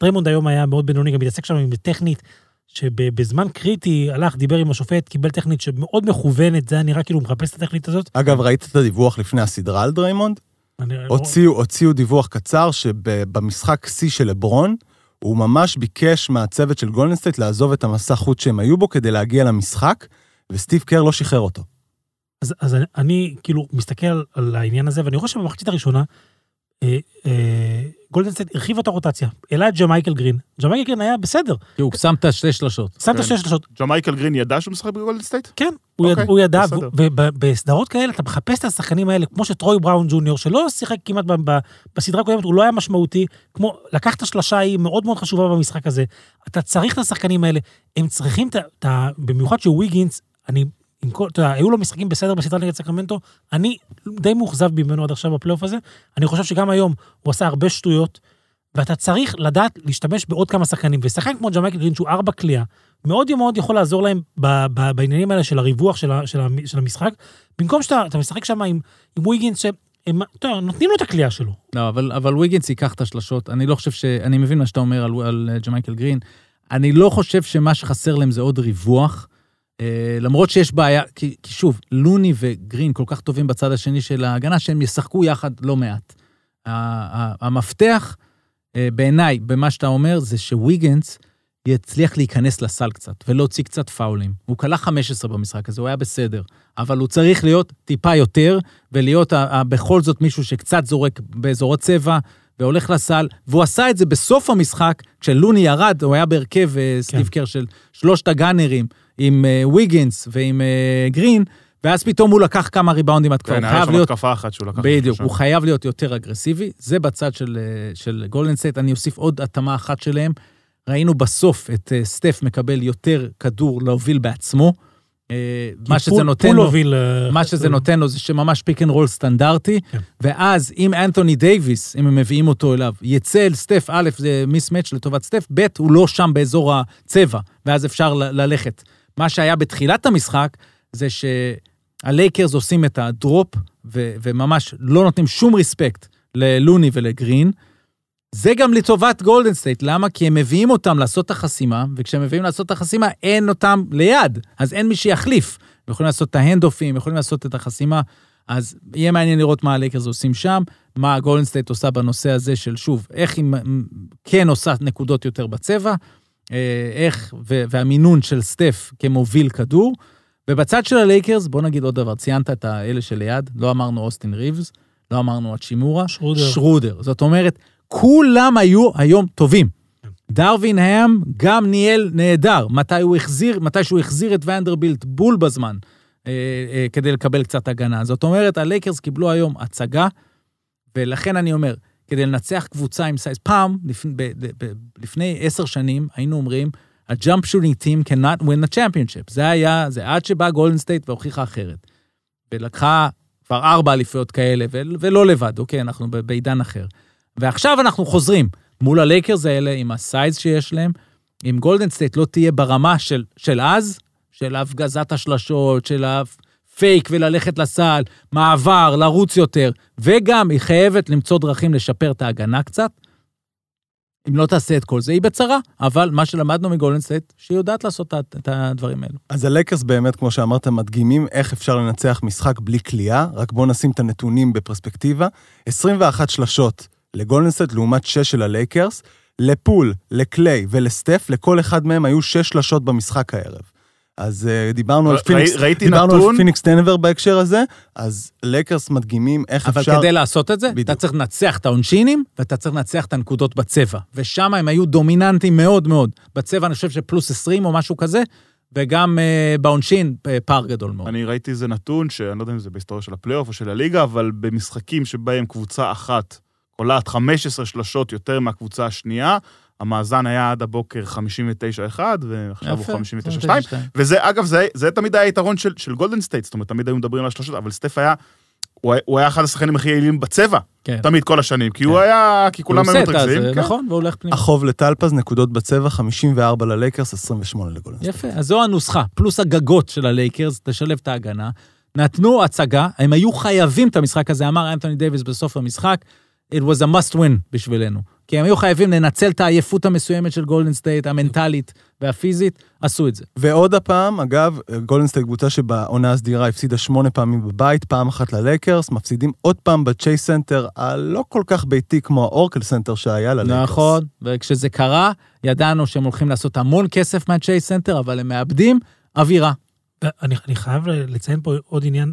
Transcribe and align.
דריימונד 0.00 0.28
היום 0.28 0.46
היה 0.46 0.66
מאוד 0.66 0.86
בינוני, 0.86 1.10
גם 1.10 1.22
התעסק 1.22 1.44
שם 1.44 1.54
עם 1.54 1.70
טכנית, 1.82 2.22
שבזמן 2.66 3.48
קריטי 3.48 4.10
הלך, 4.12 4.36
דיבר 4.36 4.56
עם 4.56 4.70
השופט, 4.70 5.08
קיבל 5.08 5.30
טכנית 5.30 5.60
שמאוד 5.60 6.10
מכוונת, 6.10 6.68
זה 6.68 6.74
היה 6.76 6.82
נראה 6.82 7.02
כאילו 7.02 7.18
הוא 7.20 7.24
מחפש 7.24 7.50
את 7.50 7.62
הטכנית 7.62 7.88
הזאת. 7.88 8.10
אגב, 8.12 8.40
ראית 8.40 8.66
את 8.70 8.76
הדיווח 8.76 9.18
לפני 9.18 9.40
הסדרה 9.40 9.82
על 9.82 9.90
דריימונד? 9.90 10.40
אני- 10.80 10.94
לא- 10.96 11.02
הוציאו, 11.08 11.52
הוציאו 11.52 11.92
דיווח 11.92 12.26
קצר 12.26 12.70
שבמשחק 12.70 13.86
שיא 13.86 14.10
של 14.10 14.26
לברון, 14.26 14.76
הוא 15.24 15.36
ממש 15.36 15.76
ביקש 15.76 16.30
מהצוות 16.30 16.78
של 16.78 16.88
גולדן 16.90 17.14
סטייט 17.14 17.38
לעזוב 17.38 17.72
את 17.72 17.84
המסע 17.84 18.14
חוץ 18.16 18.42
שהם 18.42 18.58
היו 18.58 18.76
בו 18.76 18.88
כדי 18.88 19.10
להגיע 19.10 19.44
למשחק, 19.44 20.06
וסטיב 20.52 20.82
קר 20.82 21.02
לא 21.02 21.12
שחרר 21.12 21.40
אותו. 21.40 21.62
אז, 22.42 22.54
אז 22.60 22.74
אני, 22.74 22.84
אני 22.96 23.34
כאילו 23.42 23.66
מסתכל 23.72 24.22
על 24.34 24.56
העניין 24.56 24.88
הזה, 24.88 25.04
ואני 25.04 25.16
רואה 25.16 25.28
שבמחצית 25.28 25.68
הראשונה, 25.68 26.02
אה, 26.82 26.98
אה, 27.26 27.82
גולדן 28.12 28.30
סטייט 28.30 28.54
הרחיב 28.54 28.78
את 28.78 28.86
הרוטציה, 28.86 29.28
העלה 29.50 29.68
את 29.68 29.74
ג'מייקל 29.78 30.14
גרין. 30.14 30.38
ג'מייקל 30.62 30.84
גרין 30.86 31.00
היה 31.00 31.16
בסדר, 31.16 31.54
כי 31.76 31.82
הוא 31.82 31.92
שם 31.96 32.14
את 32.14 32.24
השתי 32.24 32.52
שלשות. 32.52 32.90
שם 33.04 33.10
את 33.10 33.16
כן. 33.16 33.22
השתי 33.22 33.38
שלושות. 33.38 33.66
ג'מייקל 33.80 34.14
גרין 34.14 34.34
ידע 34.34 34.60
שהוא 34.60 34.72
משחק 34.72 34.92
בגולדן 34.92 35.22
סטייט? 35.22 35.48
כן, 35.56 35.74
הוא, 35.96 36.06
יד, 36.06 36.10
אוקיי, 36.12 36.24
הוא 36.28 36.38
ידע, 36.38 36.62
בסדר. 36.66 36.88
ובסדרות 36.96 37.88
כאלה 37.88 38.12
אתה 38.12 38.22
מחפש 38.22 38.58
את 38.58 38.64
השחקנים 38.64 39.08
האלה, 39.08 39.26
כמו 39.26 39.44
שטרוי 39.44 39.76
בראון 39.80 40.06
ג'וניור, 40.10 40.38
שלא 40.38 40.68
שיחק 40.70 40.96
כמעט 41.04 41.24
בסדרה 41.96 42.20
הקודמת, 42.20 42.44
הוא 42.44 42.54
לא 42.54 42.62
היה 42.62 42.72
משמעותי, 42.72 43.26
כמו, 43.54 43.76
לקח 43.92 44.14
את 44.14 44.22
השלושה 44.22 44.56
ההיא 44.56 44.78
מאוד 44.78 45.04
מאוד 45.04 45.18
חשובה 45.18 45.48
במשחק 45.48 45.86
הזה. 45.86 46.04
אתה 46.48 46.62
צריך 46.62 46.92
את 46.92 46.98
השחקנים 46.98 47.44
האלה, 47.44 47.60
הם 47.96 48.08
צריכים. 48.08 48.48
את 48.48 48.84
ה- 48.84 49.08
במיוחד 49.18 49.60
שוויגינס, 49.60 50.22
אני, 50.48 50.64
עם 51.04 51.10
כל, 51.10 51.28
אתה 51.28 51.40
יודע, 51.40 51.52
היו 51.52 51.70
לו 51.70 51.78
משחקים 51.78 52.08
בסדר 52.08 52.34
בסדרה 52.34 52.60
נגד 52.60 52.74
סקרמנטו, 52.74 53.20
אני 53.52 53.76
די 54.20 54.34
מאוכזב 54.34 54.80
ממנו 54.80 55.04
עד 55.04 55.10
עכשיו 55.10 55.30
בפלייאוף 55.30 55.62
הזה, 55.62 55.76
אני 56.16 56.26
חושב 56.26 56.44
שגם 56.44 56.70
היום 56.70 56.94
הוא 57.22 57.30
עשה 57.30 57.46
הרבה 57.46 57.68
שטויות, 57.68 58.20
ואתה 58.74 58.96
צריך 58.96 59.34
לדעת 59.38 59.78
להשתמש 59.84 60.26
בעוד 60.28 60.50
כמה 60.50 60.64
שחקנים, 60.64 61.00
ושחקן 61.02 61.36
כמו 61.38 61.50
ג'מייקל 61.50 61.78
גרין 61.78 61.94
שהוא 61.94 62.08
ארבע 62.08 62.32
קולע, 62.32 62.64
מאוד 63.04 63.34
מאוד 63.34 63.56
יכול 63.56 63.74
לעזור 63.74 64.02
להם 64.02 64.20
ב, 64.40 64.66
ב, 64.74 64.90
בעניינים 64.90 65.30
האלה 65.30 65.44
של 65.44 65.58
הריווח 65.58 65.96
של, 65.96 66.10
ה, 66.12 66.26
של, 66.26 66.40
ה, 66.40 66.46
של 66.66 66.78
המשחק, 66.78 67.12
במקום 67.58 67.82
שאתה 67.82 68.06
אתה 68.06 68.18
משחק 68.18 68.44
שם 68.44 68.62
עם, 68.62 68.80
עם 69.16 69.26
וויגינס, 69.26 69.66
אתה 70.38 70.48
יודע, 70.48 70.60
נותנים 70.60 70.90
לו 70.90 70.96
את 70.96 71.02
הקליעה 71.02 71.30
שלו. 71.30 71.52
לא, 71.74 71.88
אבל, 71.88 72.12
אבל 72.12 72.36
ויגינס 72.36 72.68
ייקח 72.68 72.94
את 72.94 73.00
השלשות. 73.00 73.50
אני 73.50 73.66
לא 73.66 73.74
חושב 73.74 73.90
ש... 73.90 74.04
אני 74.04 74.38
מבין 74.38 74.58
מה 74.58 74.66
שאתה 74.66 74.80
אומר 74.80 75.04
על, 75.04 75.12
על 75.26 75.50
ג'מייקל 75.66 75.94
גרין. 75.94 76.18
אני 76.70 76.92
לא 76.92 77.10
חושב 77.10 77.42
שמה 77.42 77.74
שחסר 77.74 78.14
להם 78.14 78.30
זה 78.30 78.40
עוד 78.40 78.58
ריווח. 78.58 79.28
אה, 79.80 80.18
למרות 80.20 80.50
שיש 80.50 80.74
בעיה, 80.74 81.02
כי, 81.14 81.34
כי 81.42 81.52
שוב, 81.52 81.80
לוני 81.92 82.32
וגרין 82.36 82.92
כל 82.92 83.04
כך 83.06 83.20
טובים 83.20 83.46
בצד 83.46 83.72
השני 83.72 84.00
של 84.00 84.24
ההגנה, 84.24 84.58
שהם 84.58 84.82
ישחקו 84.82 85.24
יחד 85.24 85.50
לא 85.60 85.76
מעט. 85.76 86.14
המפתח, 86.66 88.16
אה, 88.76 88.88
בעיניי, 88.94 89.38
במה 89.38 89.70
שאתה 89.70 89.86
אומר, 89.86 90.20
זה 90.20 90.38
שוויגנס 90.38 91.18
יצליח 91.68 92.16
להיכנס 92.16 92.62
לסל 92.62 92.90
קצת, 92.90 93.14
ולהוציא 93.28 93.64
קצת 93.64 93.90
פאולים. 93.90 94.32
הוא 94.46 94.56
כלה 94.56 94.76
15 94.76 95.30
במשחק 95.30 95.68
הזה, 95.68 95.80
הוא 95.80 95.88
היה 95.88 95.96
בסדר. 95.96 96.42
אבל 96.78 96.98
הוא 96.98 97.08
צריך 97.08 97.44
להיות 97.44 97.72
טיפה 97.84 98.16
יותר, 98.16 98.58
ולהיות 98.92 99.32
בכל 99.68 100.02
זאת 100.02 100.20
מישהו 100.20 100.44
שקצת 100.44 100.86
זורק 100.86 101.20
באזורי 101.20 101.76
צבע, 101.76 102.18
והולך 102.60 102.90
לסל, 102.90 103.28
והוא 103.46 103.62
עשה 103.62 103.90
את 103.90 103.96
זה 103.96 104.06
בסוף 104.06 104.50
המשחק, 104.50 105.02
כשלוני 105.20 105.60
ירד, 105.60 106.02
הוא 106.02 106.14
היה 106.14 106.26
בהרכב 106.26 106.70
אה, 106.78 106.98
סטיב 107.00 107.28
קר 107.28 107.44
של 107.44 107.66
שלושת 107.92 108.28
הגאנרים, 108.28 108.86
עם 109.22 109.44
אה, 109.44 109.68
ויגינס 109.68 110.28
ועם 110.32 110.60
אה, 110.60 111.08
גרין, 111.10 111.44
ואז 111.84 112.02
פתאום 112.02 112.30
הוא 112.30 112.40
לקח 112.40 112.68
כמה 112.72 112.92
ריבאונדים 112.92 113.32
עד 113.32 113.42
כבר, 113.42 113.54
כן, 113.56 113.64
היה 113.64 113.72
חייב 113.72 113.84
שם 113.86 113.92
להיות 113.92 114.10
התקפה 114.10 114.32
אחת 114.32 114.52
שהוא 114.52 114.66
לקח. 114.68 114.78
בדיוק. 114.82 115.20
הוא 115.20 115.30
חייב 115.30 115.64
להיות 115.64 115.84
יותר 115.84 116.16
אגרסיבי. 116.16 116.70
זה 116.78 116.98
בצד 116.98 117.34
של, 117.34 117.58
אה, 117.60 117.94
של 117.94 118.24
גולדן 118.30 118.56
סטייט. 118.56 118.78
אני 118.78 118.90
אוסיף 118.92 119.18
עוד 119.18 119.40
התאמה 119.40 119.74
אחת 119.74 120.02
שלהם. 120.02 120.32
ראינו 120.88 121.14
בסוף 121.14 121.70
את 121.74 121.92
אה, 121.96 122.04
סטף 122.04 122.40
מקבל 122.42 122.82
יותר 122.82 123.28
כדור 123.40 123.82
להוביל 123.82 124.18
בעצמו. 124.18 124.72
אה, 125.30 125.36
מה 125.88 125.98
שזה 125.98 126.10
פול- 126.10 126.22
נותן 126.22 126.48
פול 126.48 126.56
לו, 126.56 126.64
הוביל, 126.64 126.94
אה, 126.94 127.30
מה 127.30 127.44
שזה 127.44 127.68
נותן 127.68 128.00
לו 128.00 128.08
זה 128.08 128.18
שממש 128.18 128.62
pick 128.62 128.82
and 128.82 128.90
roll 128.90 129.06
סטנדרטי, 129.06 129.80
כן. 129.90 129.98
ואז 130.20 130.72
אם 130.78 130.94
אנטוני 130.94 131.36
דייוויס, 131.36 131.96
אם 131.96 132.06
הם 132.06 132.14
מביאים 132.14 132.48
אותו 132.48 132.74
אליו, 132.74 132.94
יצא 133.02 133.46
אל 133.46 133.54
סטף, 133.54 133.86
א', 133.90 134.10
זה 134.16 134.44
mismatch 134.46 134.92
לטובת 134.92 135.22
סטף, 135.22 135.46
ב', 135.54 135.66
הוא 135.78 135.92
לא 135.92 136.06
שם 136.06 136.30
באזור 136.34 136.74
הצבע, 136.74 137.40
ואז 137.66 137.86
אפשר 137.86 138.14
ל- 138.14 138.40
ללכת. 138.42 138.82
מה 139.20 139.28
שהיה 139.28 139.56
בתחילת 139.56 140.06
המשחק, 140.06 140.56
זה 140.92 141.06
שהלייקרס 141.10 142.54
עושים 142.54 142.84
את 142.84 142.98
ה 142.98 143.06
drop, 143.06 143.48
ו- 143.84 144.14
וממש 144.22 144.74
לא 144.78 145.04
נותנים 145.04 145.26
שום 145.26 145.54
respect 145.54 146.06
ללוני 146.34 146.90
ולגרין. 146.92 147.50
זה 148.34 148.52
גם 148.56 148.72
לטובת 148.72 149.22
גולדן 149.22 149.54
סטייט, 149.54 149.82
למה? 149.82 150.10
כי 150.10 150.26
הם 150.26 150.34
מביאים 150.34 150.70
אותם 150.70 150.98
לעשות 150.98 151.26
את 151.26 151.30
החסימה, 151.30 151.84
וכשהם 151.96 152.22
מביאים 152.22 152.42
לעשות 152.42 152.66
את 152.66 152.70
החסימה, 152.70 153.08
אין 153.22 153.48
אותם 153.48 153.84
ליד, 153.90 154.38
אז 154.58 154.72
אין 154.72 154.88
מי 154.88 154.96
שיחליף. 154.96 155.58
הם 155.88 155.92
יכולים 155.92 156.06
לעשות 156.06 156.30
את 156.30 156.36
ההנד-אופים, 156.36 156.96
יכולים 156.96 157.16
לעשות 157.16 157.46
את 157.46 157.54
החסימה, 157.54 158.00
אז 158.48 158.76
יהיה 158.94 159.12
מעניין 159.12 159.38
לראות 159.38 159.64
מה 159.64 159.74
הלייקרס 159.74 160.06
עושים 160.06 160.34
שם, 160.34 160.62
מה 160.96 161.20
גולדן 161.20 161.44
סטייט 161.44 161.68
עושה 161.68 161.90
בנושא 161.90 162.30
הזה 162.30 162.56
של, 162.56 162.76
שוב, 162.76 163.06
איך 163.12 163.36
היא 163.36 163.44
כן 164.24 164.48
עושה 164.48 164.74
נקודות 164.80 165.24
יותר 165.24 165.46
בצבע, 165.46 165.94
איך, 166.94 167.34
ו- 167.48 167.64
והמינון 167.70 168.22
של 168.22 168.42
סטף 168.42 168.92
כמוביל 168.98 169.48
כדור. 169.48 169.92
ובצד 170.50 170.86
של 170.86 170.96
הלייקרס, 170.96 171.46
בוא 171.46 171.62
נגיד 171.62 171.84
עוד 171.84 171.94
דבר, 171.94 172.14
ציינת 172.14 172.50
את 172.50 172.64
האלה 172.64 173.00
שליד, 173.00 173.50
לא 173.56 173.70
אמרנו 173.70 174.00
אוסטין 174.00 174.34
ריבס, 174.34 174.72
לא 175.10 175.18
אמרנו 175.18 175.54
האצ'ימורה, 175.54 176.08
שרודר. 176.08 176.40
שרודר. 176.40 177.02
זאת 177.02 177.20
אומרת, 177.20 177.58
כולם 177.88 178.56
היו 178.56 178.90
היום 178.94 179.26
טובים. 179.34 179.68
דרווין 180.30 180.78
האם 180.78 181.18
גם 181.36 181.66
ניהל 181.66 182.10
נהדר, 182.14 182.66
מתי 182.68 183.00
הוא 183.00 183.16
החזיר, 183.16 183.60
מתי 183.60 183.84
שהוא 183.84 183.98
החזיר 183.98 184.34
את 184.34 184.40
ונדרבילט 184.44 185.04
בול 185.04 185.36
בזמן, 185.36 185.76
אה, 186.26 186.32
אה, 186.72 186.86
כדי 186.92 187.12
לקבל 187.12 187.42
קצת 187.42 187.68
הגנה. 187.68 188.04
זאת 188.04 188.22
אומרת, 188.22 188.58
הלייקרס 188.58 189.00
קיבלו 189.00 189.30
היום 189.30 189.54
הצגה, 189.58 190.08
ולכן 190.96 191.36
אני 191.36 191.52
אומר, 191.52 191.74
כדי 192.10 192.26
לנצח 192.26 192.66
קבוצה 192.70 193.04
עם 193.04 193.16
size, 193.16 193.38
פעם, 193.38 193.78
לפני 194.98 195.38
עשר 195.40 195.64
שנים, 195.64 196.08
היינו 196.14 196.36
אומרים, 196.36 196.70
a 197.08 197.15
jump 197.15 197.42
shooting 197.46 197.84
team 197.84 198.12
cannot 198.12 198.42
win 198.42 198.64
the 198.64 198.74
championship. 198.74 199.30
זה 199.30 199.48
היה, 199.48 199.86
זה 199.90 200.08
עד 200.08 200.24
שבאה 200.24 200.50
גולדן 200.50 200.78
סטייט 200.78 201.08
והוכיחה 201.08 201.42
אחרת. 201.42 201.86
ולקחה 202.54 203.08
כבר 203.46 203.62
ארבע 203.64 203.92
אליפויות 203.92 204.30
כאלה, 204.30 204.66
ולא 204.72 205.26
לבד, 205.26 205.58
אוקיי, 205.58 205.80
אנחנו 205.80 206.10
בעידן 206.10 206.60
אחר. 206.60 206.86
ועכשיו 207.36 207.80
אנחנו 207.80 208.06
חוזרים 208.06 208.48
מול 208.80 209.00
הלייקרס 209.00 209.46
האלה, 209.46 209.70
עם 209.70 209.92
ה 209.92 210.01
size 210.01 210.38
שיש 210.38 210.72
להם, 210.72 210.92
אם 211.44 211.56
גולדן 211.60 211.90
סטייט 211.90 212.16
לא 212.16 212.24
תהיה 212.24 212.52
ברמה 212.52 212.98
של, 212.98 213.24
של 213.36 213.60
אז, 213.60 213.98
של 214.32 214.56
הפגזת 214.56 215.12
השלשות, 215.12 215.86
של 215.86 216.04
הפייק 216.80 217.08
וללכת 217.12 217.58
לסל, 217.58 218.02
מעבר, 218.32 218.96
לרוץ 218.96 219.36
יותר, 219.36 219.70
וגם 219.98 220.50
היא 220.50 220.60
חייבת 220.60 221.10
למצוא 221.10 221.38
דרכים 221.38 221.74
לשפר 221.74 222.10
את 222.10 222.22
ההגנה 222.22 222.62
קצת. 222.62 222.90
אם 224.28 224.36
לא 224.36 224.46
תעשה 224.46 224.76
את 224.76 224.84
כל 224.84 225.00
זה, 225.00 225.12
היא 225.12 225.22
בצרה, 225.22 225.58
אבל 225.80 226.10
מה 226.10 226.26
שלמדנו 226.26 226.68
מגולדן 226.70 227.00
סטייט, 227.00 227.32
שהיא 227.36 227.58
יודעת 227.58 227.84
לעשות 227.84 228.14
את- 228.14 228.48
הדברים 228.48 229.02
האלו. 229.02 229.14
אז 229.28 229.44
הלייקרס 229.44 229.82
באמת, 229.82 230.16
כמו 230.16 230.30
שאמרת, 230.30 230.68
מדגימים 230.68 231.26
איך 231.32 231.52
אפשר 231.52 231.76
לנצח 231.76 232.20
משחק 232.22 232.60
בלי 232.60 232.78
קליעה, 232.80 233.26
רק 233.34 233.52
בואו 233.52 233.66
נשים 233.66 233.90
את 233.90 234.00
הנתונים 234.00 234.52
בפרספקטיבה. 234.52 235.28
21 235.66 236.30
שלשות 236.30 236.88
לגולדן 237.14 237.46
סטייט 237.46 237.72
לעומת 237.72 238.04
6 238.06 238.30
של 238.30 238.42
הלייקרס, 238.42 239.02
לפול, 239.38 239.94
לקליי 240.10 240.66
ולסטף, 240.70 241.26
לכל 241.30 241.60
אחד 241.60 241.86
מהם 241.86 242.04
היו 242.04 242.22
6 242.22 242.48
שלשות 242.48 242.84
במשחק 242.84 243.34
הערב. 243.34 243.62
אז 244.16 244.48
uh, 244.70 244.74
דיברנו 244.74 245.10
על 245.10 245.16
ראי- 245.16 245.24
פיניקס, 245.24 245.56
ראיתי 245.56 245.84
דיברנו 245.84 246.16
נתון- 246.16 246.30
על 246.30 246.36
פיניקס 246.36 246.62
דנבר 246.62 246.96
בהקשר 246.96 247.38
הזה, 247.38 247.62
אז 247.96 248.32
לייקרס 248.42 248.90
מדגימים 248.90 249.44
איך 249.48 249.68
אבל 249.68 249.80
אפשר... 249.80 249.98
כדי 249.98 250.12
לעשות 250.12 250.50
את 250.50 250.60
זה, 250.60 250.70
בדיוק. 250.70 250.84
אתה 250.84 250.94
צריך 250.94 251.14
לנצח 251.14 251.56
את 251.58 251.66
העונשינים, 251.66 252.24
ואתה 252.38 252.56
צריך 252.56 252.74
לנצח 252.74 253.04
את 253.04 253.12
הנקודות 253.12 253.56
בצבע. 253.56 253.98
ושם 254.14 254.54
הם 254.54 254.68
היו 254.68 254.86
דומיננטיים 254.86 255.56
מאוד 255.56 255.88
מאוד. 255.88 256.10
בצבע 256.34 256.66
אני 256.66 256.74
חושב 256.74 256.90
שפלוס 256.90 257.30
20 257.30 257.64
או 257.64 257.72
משהו 257.72 257.96
כזה, 257.96 258.22
וגם 258.76 259.18
uh, 259.18 259.60
בעונשין 259.60 260.14
uh, 260.18 260.30
פער 260.44 260.66
גדול 260.66 260.90
מאוד. 260.92 261.08
אני 261.08 261.24
ראיתי 261.24 261.50
איזה 261.50 261.68
נתון, 261.68 262.10
שאני 262.10 262.38
לא 262.38 262.42
יודע 262.42 262.52
אם 262.52 262.58
זה 262.58 262.70
בהיסטוריה 262.70 263.02
של 263.02 263.12
הפלייאוף 263.12 263.48
או 263.48 263.52
של 263.52 263.70
הליגה, 263.70 264.02
אבל 264.02 264.30
במשחקים 264.40 265.04
שבהם 265.04 265.46
קבוצה 265.46 265.92
אחת 265.92 266.38
קולעת 266.76 267.08
15 267.08 267.66
שלשות 267.66 268.12
יותר 268.12 268.40
מהקבוצה 268.40 268.86
השנייה, 268.86 269.38
המאזן 269.80 270.26
היה 270.26 270.50
עד 270.50 270.62
הבוקר 270.62 271.02
59-1, 271.06 271.98
ועכשיו 272.28 272.78
הוא 272.78 272.84
59-2. 273.44 273.48
וזה, 273.96 274.16
אגב, 274.20 274.44
זה, 274.44 274.66
זה 274.74 274.90
תמיד 274.90 275.14
היה 275.16 275.24
היתרון 275.24 275.56
של, 275.56 275.72
של 275.76 275.94
גולדן 275.94 276.20
סטייט, 276.20 276.44
זאת 276.44 276.54
אומרת, 276.54 276.68
תמיד 276.68 276.88
היו 276.88 276.96
מדברים 276.96 277.22
על 277.24 277.28
השלושות, 277.28 277.54
אבל 277.54 277.70
סטף 277.70 277.98
היה, 277.98 278.14
הוא, 278.80 278.92
היה- 278.92 279.02
הוא 279.04 279.18
היה 279.18 279.28
אחד 279.28 279.44
השחקנים 279.44 279.76
הכי 279.76 279.88
יעילים 279.90 280.20
בצבע, 280.20 280.58
כן. 280.84 280.98
תמיד, 281.02 281.24
כל 281.24 281.38
השנים, 281.38 281.72
כי 281.72 281.84
הוא 281.84 281.96
כן. 281.96 282.02
היה, 282.02 282.48
כי 282.52 282.62
כולם 282.62 282.84
הוא 282.84 282.92
היו 282.92 283.00
עושה 283.00 283.10
את 283.12 283.16
מתרכזים. 283.16 283.42
זה, 283.42 283.50
כן. 283.54 283.60
נכון, 283.60 283.86
והוא 283.88 284.00
הולך 284.00 284.16
פנימה. 284.16 284.34
החוב 284.36 284.64
לטלפז, 284.64 285.12
נקודות 285.12 285.52
בצבע, 285.52 285.90
54 285.90 286.66
ללייקרס, 286.66 287.14
28 287.14 287.70
לגולדנסט. 287.70 288.04
יפה, 288.08 288.28
אז 288.28 288.46
זו 288.46 288.62
הנוסחה, 288.64 289.02
פלוס 289.14 289.40
הגגות 289.40 289.88
של 289.88 290.06
הלייקרס, 290.06 290.60
תשלב 290.64 290.98
את 291.02 291.08
ההגנה. 291.08 291.50
נתנו 291.96 292.44
הצגה, 292.44 292.88
הם 292.98 293.12
היו 293.12 293.32
חייבים 293.32 293.88
את 293.88 293.96
המשחק 293.96 294.30
הזה, 294.30 294.48
אמר 294.48 294.72
אנתוני 294.72 294.94
דייוויס 294.96 295.22
בסוף 295.22 295.56
המשחק, 295.56 296.04
it 296.54 296.58
was 296.58 296.82
a 296.82 296.94
must 296.94 297.14
win 297.16 297.32
בשבילנו. 297.52 298.00
כי 298.30 298.38
הם 298.38 298.44
היו 298.44 298.56
חייבים 298.56 298.90
לנצל 298.90 299.30
את 299.30 299.40
העייפות 299.40 299.86
המסוימת 299.86 300.32
של 300.32 300.44
גולדן 300.44 300.72
סטייט, 300.72 301.06
המנטלית 301.06 301.72
והפיזית, 302.00 302.62
עשו 302.80 303.08
את 303.08 303.14
זה. 303.14 303.24
ועוד 303.36 303.74
הפעם, 303.74 304.20
אגב, 304.20 304.58
גולדן 304.86 305.06
סטייט 305.06 305.26
קבוצה 305.26 305.50
שבעונה 305.50 306.12
הסדירה 306.12 306.48
הפסידה 306.48 306.78
שמונה 306.78 307.10
פעמים 307.10 307.48
בבית, 307.48 307.84
פעם 307.84 308.08
אחת 308.08 308.32
ללייקרס, 308.32 308.90
מפסידים 308.90 309.32
עוד 309.42 309.56
פעם 309.56 309.84
בצ'ייס 309.84 310.26
סנטר, 310.26 310.68
הלא 310.76 311.24
כל 311.28 311.42
כך 311.46 311.64
ביתי 311.64 312.00
כמו 312.00 312.24
האורקל 312.24 312.62
סנטר 312.62 312.94
שהיה 312.94 313.34
ללייקרס. 313.34 313.70
נכון, 313.70 314.04
וכשזה 314.22 314.68
קרה, 314.68 315.12
ידענו 315.44 315.86
שהם 315.86 316.04
הולכים 316.04 316.28
לעשות 316.28 316.56
המון 316.56 316.86
כסף 316.90 317.28
מהצ'ייס 317.28 317.66
סנטר, 317.66 317.98
אבל 317.98 318.20
הם 318.20 318.28
מאבדים 318.28 318.78
אווירה. 319.16 319.52
אני, 320.02 320.34
אני 320.48 320.54
חייב 320.54 320.86
לציין 320.86 321.40
פה 321.42 321.54
עוד 321.64 321.84
עניין 321.86 322.12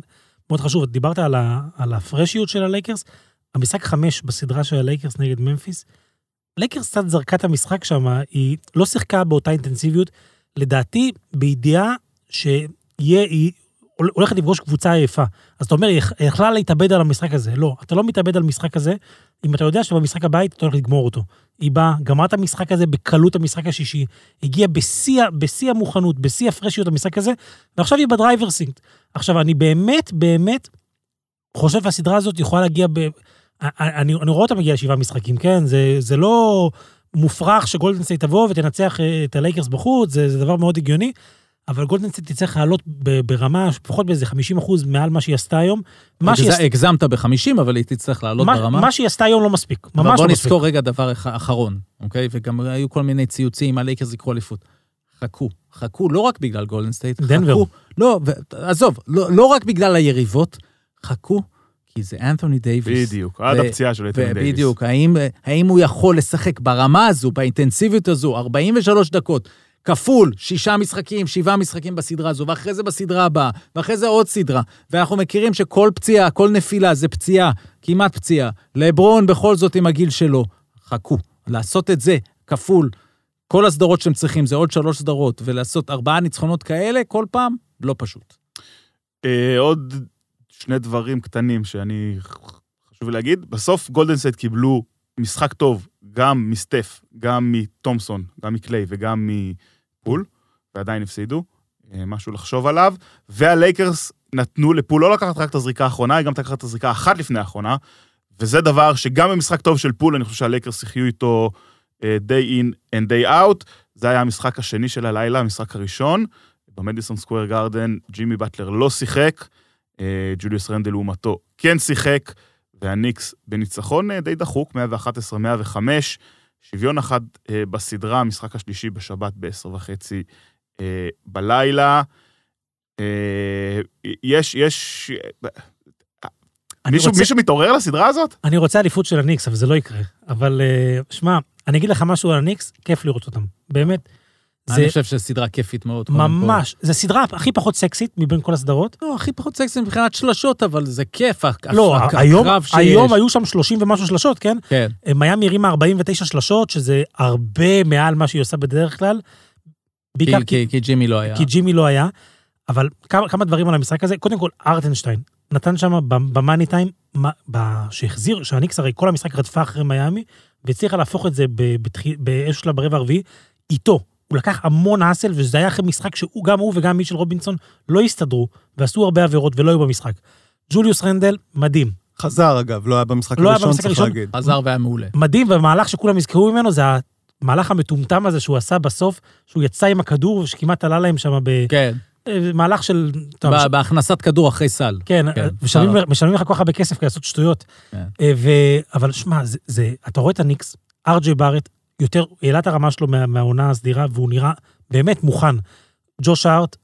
מאוד 0.49 0.61
חשוב. 0.61 0.85
דיברת 0.85 1.19
על, 1.19 1.35
ה, 1.35 1.61
על 1.77 1.93
הפרשיות 1.93 2.49
של 2.49 2.63
הלייקרס. 2.63 3.03
המשחק 3.55 3.83
חמש 3.83 4.21
בסדרה 4.21 4.63
של 4.63 4.75
הלייקרס 4.75 5.19
נגד 5.19 5.41
ממפיס, 5.41 5.85
לייקרס 6.57 6.89
קצת 6.89 7.09
זרקה 7.09 7.35
את 7.35 7.43
המשחק 7.43 7.83
שם, 7.83 8.07
היא 8.31 8.57
לא 8.75 8.85
שיחקה 8.85 9.23
באותה 9.23 9.51
אינטנסיביות, 9.51 10.11
לדעתי 10.57 11.11
בידיעה 11.35 11.93
שיהיה, 12.29 13.21
היא 13.21 13.51
הולכת 13.97 14.35
לפגוש 14.35 14.59
קבוצה 14.59 14.93
עייפה. 14.93 15.23
אז 15.59 15.65
אתה 15.65 15.75
אומר, 15.75 15.87
היא 15.87 16.01
יכלה 16.19 16.51
להתאבד 16.51 16.93
על 16.93 17.01
המשחק 17.01 17.33
הזה. 17.33 17.55
לא, 17.55 17.75
אתה 17.83 17.95
לא 17.95 18.03
מתאבד 18.03 18.37
על 18.37 18.43
המשחק 18.43 18.77
הזה, 18.77 18.93
אם 19.45 19.55
אתה 19.55 19.63
יודע 19.63 19.83
שבמשחק 19.83 20.25
הבא 20.25 20.43
אתה 20.45 20.65
הולך 20.65 20.75
לגמור 20.75 21.05
אותו. 21.05 21.23
היא 21.59 21.71
באה, 21.71 21.93
גמרה 22.03 22.25
את 22.25 22.33
המשחק 22.33 22.71
הזה 22.71 22.87
בקלות 22.87 23.35
המשחק 23.35 23.67
השישי, 23.67 24.05
הגיעה 24.43 24.67
בשיא, 24.67 25.23
בשיא 25.37 25.69
המוכנות, 25.69 26.19
בשיא 26.19 26.49
הפרשיות 26.49 26.87
המשחק 26.87 27.17
הזה, 27.17 27.31
ועכשיו 27.77 27.97
היא 27.97 28.07
ב 28.07 28.12
driver's 28.12 28.49
seat. 28.49 28.79
עכשיו, 29.13 29.41
אני 29.41 29.53
באמת, 29.53 30.13
באמת 30.13 30.69
חושב 31.57 31.83
שהסדרה 31.83 32.15
הזאת 32.15 32.39
יכולה 32.39 32.61
להגיע 32.61 32.87
ב... 32.93 33.07
אני, 33.61 34.13
אני 34.15 34.31
רואה 34.31 34.41
אותה 34.41 34.55
מגיעה 34.55 34.73
לשבעה 34.73 34.95
משחקים, 34.95 35.37
כן? 35.37 35.65
זה, 35.65 35.95
זה 35.99 36.17
לא 36.17 36.69
מופרך 37.15 37.67
שגולדן 37.67 37.99
סטייט 37.99 38.21
תבוא 38.21 38.47
ותנצח 38.49 38.99
אה, 38.99 39.23
את 39.23 39.35
הלייקרס 39.35 39.67
בחוץ, 39.67 40.11
זה, 40.13 40.29
זה 40.29 40.39
דבר 40.39 40.55
מאוד 40.55 40.77
הגיוני, 40.77 41.11
אבל 41.67 41.85
גולדן 41.85 42.08
סטייט 42.08 42.31
תצטרך 42.31 42.57
לעלות 42.57 42.81
ברמה, 43.25 43.67
לפחות 43.67 44.05
באיזה 44.05 44.25
50 44.25 44.57
אחוז 44.57 44.83
מעל 44.83 45.09
מה 45.09 45.21
שהיא 45.21 45.35
עשתה 45.35 45.57
היום. 45.57 45.81
מה 46.21 46.35
שהיא 46.35 46.49
עשתה- 46.49 46.63
הגזמת 46.63 47.03
ב-50, 47.03 47.27
אבל 47.61 47.75
היא 47.75 47.83
תצטרך 47.87 48.23
לעלות 48.23 48.45
מה, 48.47 48.55
ברמה. 48.57 48.81
מה 48.81 48.91
שהיא 48.91 49.07
עשתה 49.07 49.25
היום 49.25 49.43
לא 49.43 49.49
מספיק, 49.49 49.87
ממש 49.95 50.05
בוא 50.17 50.25
לא 50.27 50.31
מספיק. 50.31 50.45
נזכור 50.45 50.65
רגע 50.65 50.81
דבר 50.81 51.11
אח- 51.11 51.27
אחרון, 51.27 51.79
אוקיי? 52.01 52.27
וגם 52.31 52.59
היו 52.61 52.89
כל 52.89 53.03
מיני 53.03 53.25
ציוצים, 53.25 53.77
הלייקרס 53.77 54.13
יקחו 54.13 54.31
אליפות. 54.31 54.65
חכו, 55.23 55.49
חכו, 55.73 56.09
לא 56.09 56.19
רק 56.19 56.39
בגלל 56.39 56.65
גולדן 56.65 56.91
סטייט, 56.91 57.21
דנבר. 57.21 57.51
חכו, 57.53 57.67
לא, 57.97 58.19
עזוב, 58.51 58.97
לא, 59.07 59.31
לא 59.31 59.45
רק 59.45 59.65
בגלל 59.65 59.95
היריבות, 59.95 60.57
חכו, 61.05 61.41
כי 61.97 62.03
זה 62.03 62.17
אנתוני 62.21 62.59
דייוויס. 62.59 63.09
בדיוק, 63.09 63.41
עד 63.41 63.59
הפציעה 63.59 63.93
של 63.93 64.07
אנתוני 64.07 64.23
דייוויס. 64.23 64.53
בדיוק, 64.53 64.83
האם, 64.83 65.17
האם 65.45 65.67
הוא 65.67 65.79
יכול 65.79 66.17
לשחק 66.17 66.59
ברמה 66.59 67.07
הזו, 67.07 67.31
באינטנסיביות 67.31 68.07
הזו, 68.07 68.37
43 68.37 69.09
דקות, 69.09 69.49
כפול 69.83 70.31
שישה 70.37 70.77
משחקים, 70.77 71.27
שבעה 71.27 71.57
משחקים 71.57 71.95
בסדרה 71.95 72.29
הזו, 72.29 72.47
ואחרי 72.47 72.73
זה 72.73 72.83
בסדרה 72.83 73.25
הבאה, 73.25 73.49
ואחרי 73.75 73.97
זה 73.97 74.07
עוד 74.07 74.27
סדרה. 74.27 74.61
ואנחנו 74.89 75.15
מכירים 75.15 75.53
שכל 75.53 75.91
פציעה, 75.95 76.31
כל 76.31 76.49
נפילה 76.49 76.93
זה 76.95 77.07
פציעה, 77.07 77.51
כמעט 77.81 78.15
פציעה. 78.15 78.49
לברון 78.75 79.25
בכל 79.25 79.55
זאת 79.55 79.75
עם 79.75 79.87
הגיל 79.87 80.09
שלו. 80.09 80.45
חכו, 80.85 81.17
לעשות 81.47 81.89
את 81.89 82.01
זה 82.01 82.17
כפול, 82.47 82.89
כל 83.47 83.65
הסדרות 83.65 84.01
שהם 84.01 84.13
צריכים 84.13 84.45
זה 84.45 84.55
עוד 84.55 84.71
שלוש 84.71 84.97
סדרות, 84.97 85.41
ולעשות 85.45 85.89
ארבעה 85.89 86.19
ניצחונות 86.19 86.63
כאלה 86.63 87.01
כל 87.07 87.25
פעם, 87.31 87.55
לא 87.81 87.95
פשוט. 87.97 88.33
אה, 89.25 89.59
עוד 89.59 89.93
שני 90.59 90.79
דברים 90.79 91.19
קטנים 91.19 91.63
שאני, 91.63 92.17
חשוב 92.89 93.09
להגיד. 93.09 93.49
בסוף 93.49 93.89
גולדנסט 93.89 94.35
קיבלו 94.35 94.83
משחק 95.19 95.53
טוב, 95.53 95.87
גם 96.11 96.49
מסטף, 96.49 97.01
גם 97.19 97.51
מתומסון, 97.51 98.23
גם 98.41 98.53
מקליי 98.53 98.85
וגם 98.87 99.29
מפול, 99.29 100.25
ועדיין 100.75 101.03
הפסידו. 101.03 101.43
אה, 101.93 102.05
משהו 102.05 102.31
לחשוב 102.31 102.67
עליו. 102.67 102.93
והלייקרס 103.29 104.11
נתנו 104.35 104.73
לפול 104.73 105.01
לא 105.01 105.13
לקחת 105.13 105.37
רק 105.37 105.49
את 105.49 105.55
הזריקה 105.55 105.83
האחרונה, 105.83 106.15
היא 106.15 106.25
גם 106.25 106.31
לקחת 106.37 106.57
את 106.57 106.63
הזריקה 106.63 106.91
אחת 106.91 107.17
לפני 107.17 107.39
האחרונה. 107.39 107.75
וזה 108.39 108.61
דבר 108.61 108.95
שגם 108.95 109.29
במשחק 109.29 109.61
טוב 109.61 109.77
של 109.77 109.91
פול, 109.91 110.15
אני 110.15 110.23
חושב 110.23 110.35
שהלייקרס 110.35 110.83
יחיו 110.83 111.05
איתו 111.05 111.51
אה, 112.03 112.17
day 112.27 112.61
in 112.61 112.95
and 112.95 113.09
day 113.09 113.29
out. 113.29 113.63
זה 113.95 114.09
היה 114.09 114.21
המשחק 114.21 114.59
השני 114.59 114.89
של 114.89 115.05
הלילה, 115.05 115.39
המשחק 115.39 115.75
הראשון. 115.75 116.25
במדיסון 116.75 117.17
סקוויר 117.17 117.45
גארדן, 117.45 117.97
ג'ימי 118.11 118.37
באטלר 118.37 118.69
לא 118.69 118.89
שיחק, 118.89 119.45
ג'וליוס 120.39 120.69
רנדל 120.71 120.91
לעומתו 120.91 121.37
כן 121.57 121.79
שיחק, 121.79 122.33
והניקס 122.81 123.35
בניצחון 123.47 124.11
אה, 124.11 124.21
די 124.21 124.35
דחוק, 124.35 124.73
111-105, 124.75 125.77
שוויון 126.61 126.97
אחד 126.97 127.21
אה, 127.49 127.63
בסדרה, 127.65 128.19
המשחק 128.19 128.55
השלישי 128.55 128.89
בשבת 128.89 129.33
ב-10 129.35 129.67
וחצי 129.67 130.23
אה, 130.79 131.07
בלילה. 131.25 132.01
אה, 132.99 133.79
יש, 134.23 134.55
יש... 134.55 135.11
מישהו, 136.91 137.09
רוצה- 137.09 137.19
מישהו 137.19 137.35
מתעורר 137.37 137.71
לסדרה 137.71 138.07
הזאת? 138.07 138.35
אני 138.43 138.57
רוצה 138.57 138.79
אליפות 138.79 139.05
של 139.05 139.19
הניקס, 139.19 139.47
אבל 139.47 139.55
זה 139.55 139.67
לא 139.67 139.75
יקרה. 139.75 139.99
אבל 140.27 140.61
אה, 140.61 140.99
שמע, 141.09 141.37
אני 141.67 141.77
אגיד 141.77 141.89
לך 141.89 142.01
משהו 142.01 142.31
על 142.31 142.37
הניקס, 142.37 142.73
כיף 142.85 143.05
לראות 143.05 143.25
אותם. 143.27 143.45
באמת. 143.69 144.09
זה 144.69 144.75
אני 144.75 144.87
חושב 144.87 145.03
שסדרה 145.03 145.47
כיפית 145.47 145.85
מאוד. 145.85 146.05
ממש, 146.11 146.75
זה 146.81 146.93
סדרה 146.93 147.23
הכי 147.31 147.51
פחות 147.51 147.75
סקסית 147.75 148.11
מבין 148.17 148.41
כל 148.41 148.53
הסדרות. 148.53 148.97
לא, 149.01 149.15
הכי 149.15 149.31
פחות 149.31 149.57
סקסי 149.57 149.81
מבחינת 149.81 150.13
שלשות, 150.13 150.63
אבל 150.63 150.85
זה 150.85 151.05
כיף, 151.05 151.43
לא, 151.71 151.97
הק- 151.97 152.15
היום, 152.15 152.47
הקרב 152.47 152.63
שיש. 152.63 152.75
היום 152.75 153.13
היו 153.13 153.29
שם 153.29 153.45
30 153.45 153.81
ומשהו 153.81 154.07
שלשות, 154.07 154.39
כן? 154.39 154.57
כן. 154.69 154.87
מיאמי 155.15 155.47
הרימה 155.47 155.69
49 155.69 156.25
שלשות, 156.25 156.69
שזה 156.69 157.03
הרבה 157.17 157.83
מעל 157.83 158.15
מה 158.15 158.27
שהיא 158.27 158.41
עושה 158.41 158.57
בדרך 158.57 158.99
כלל. 158.99 159.19
בעיקר 160.17 160.39
כי- 160.39 160.45
כי, 160.45 160.67
כי- 160.69 160.79
ג'ימי 160.79 161.07
לא 161.07 161.19
היה. 161.19 161.35
כי 161.37 161.45
ג'ימי 161.45 161.73
לא 161.73 161.85
היה. 161.85 162.07
אבל 162.69 162.89
כמה, 163.09 163.29
כמה 163.29 163.45
דברים 163.45 163.67
על 163.69 163.75
המשחק 163.75 164.03
הזה. 164.03 164.17
קודם 164.17 164.39
כל, 164.39 164.49
ארטנשטיין 164.67 165.19
נתן 165.53 165.77
שם 165.77 165.99
במאני 166.07 166.65
טיים, 166.65 166.87
שהחזיר, 167.91 168.43
שהניקס 168.43 168.79
הרי 168.79 168.91
כל 168.95 169.09
המשחק 169.09 169.35
רדפה 169.35 169.61
אחרי 169.61 169.83
מיאמי, 169.83 170.23
והצליחה 170.65 170.97
להפוך 170.97 171.25
את 171.25 171.33
זה 171.33 171.45
באיזשהו 172.19 172.61
שלב 172.63 172.75
ברבע 172.75 172.97
הרביעי, 172.97 173.21
איתו. 173.71 173.99
הוא 174.27 174.37
לקח 174.37 174.59
המון 174.63 175.01
האסל, 175.01 175.31
וזה 175.35 175.57
היה 175.57 175.67
אחרי 175.67 175.85
משחק 175.85 176.15
שהוא, 176.15 176.43
גם 176.43 176.59
הוא 176.59 176.73
וגם 176.75 176.97
מישל 176.97 177.15
רובינסון, 177.15 177.55
לא 177.89 178.01
הסתדרו, 178.01 178.47
ועשו 178.77 179.03
הרבה 179.03 179.23
עבירות 179.23 179.53
ולא 179.59 179.71
היו 179.71 179.79
במשחק. 179.79 180.13
ג'וליוס 180.73 181.03
רנדל, 181.03 181.37
מדהים. 181.55 181.91
חזר 182.21 182.59
אגב, 182.59 182.87
לא 182.87 182.95
היה 182.95 183.05
במשחק 183.05 183.39
לא 183.39 183.51
הראשון, 183.51 183.71
צריך 183.71 183.85
הראשון. 183.85 184.07
להגיד. 184.07 184.29
חזר 184.35 184.59
והיה 184.63 184.77
מעולה. 184.77 185.07
מדהים, 185.15 185.49
והמהלך 185.49 185.89
שכולם 185.89 186.17
יזכרו 186.17 186.51
ממנו 186.51 186.71
זה 186.71 186.81
המהלך 187.41 187.71
המטומטם 187.71 188.25
הזה 188.25 188.39
שהוא 188.39 188.57
עשה 188.57 188.79
בסוף, 188.79 189.19
שהוא 189.45 189.63
יצא 189.63 189.87
עם 189.87 189.99
הכדור, 189.99 190.47
שכמעט 190.47 190.83
עלה 190.83 190.99
להם 190.99 191.17
שם 191.17 191.39
כן, 191.69 191.93
במהלך 192.29 192.83
של... 192.83 193.11
טוב, 193.39 193.53
ב- 193.55 193.67
בהכנסת 193.67 194.21
כדור 194.21 194.49
אחרי 194.49 194.69
סל. 194.69 194.97
כן, 195.05 195.25
כן, 195.35 195.47
משלמים, 195.61 195.93
בסדר. 195.93 196.05
משלמים 196.07 196.35
לך 196.35 196.43
כל 196.43 196.53
כך 196.53 196.59
הרבה 196.59 196.71
כסף 196.71 196.97
כדי 196.97 197.05
לעשות 197.05 197.23
שטויות. 197.23 197.65
כן. 197.91 198.03
אה, 198.21 198.31
ו... 198.37 198.49
אבל 198.93 199.11
שמע, 199.11 199.45
זה, 199.45 199.57
זה, 199.67 199.93
אתה 200.07 200.21
רואה 200.21 200.31
את 200.31 200.39
הניקס, 200.39 200.75
ארג'י 201.07 201.35
בארט, 201.35 201.69
יותר, 202.01 202.25
העלה 202.43 202.59
את 202.59 202.67
הרמה 202.67 202.91
שלו 202.91 203.07
מה, 203.07 203.25
מהעונה 203.25 203.69
הסדירה, 203.69 204.05
והוא 204.11 204.29
נראה 204.29 204.51
באמת 204.91 205.23
מוכן. 205.23 205.55
ג'וש 206.21 206.45
הארט 206.45 206.75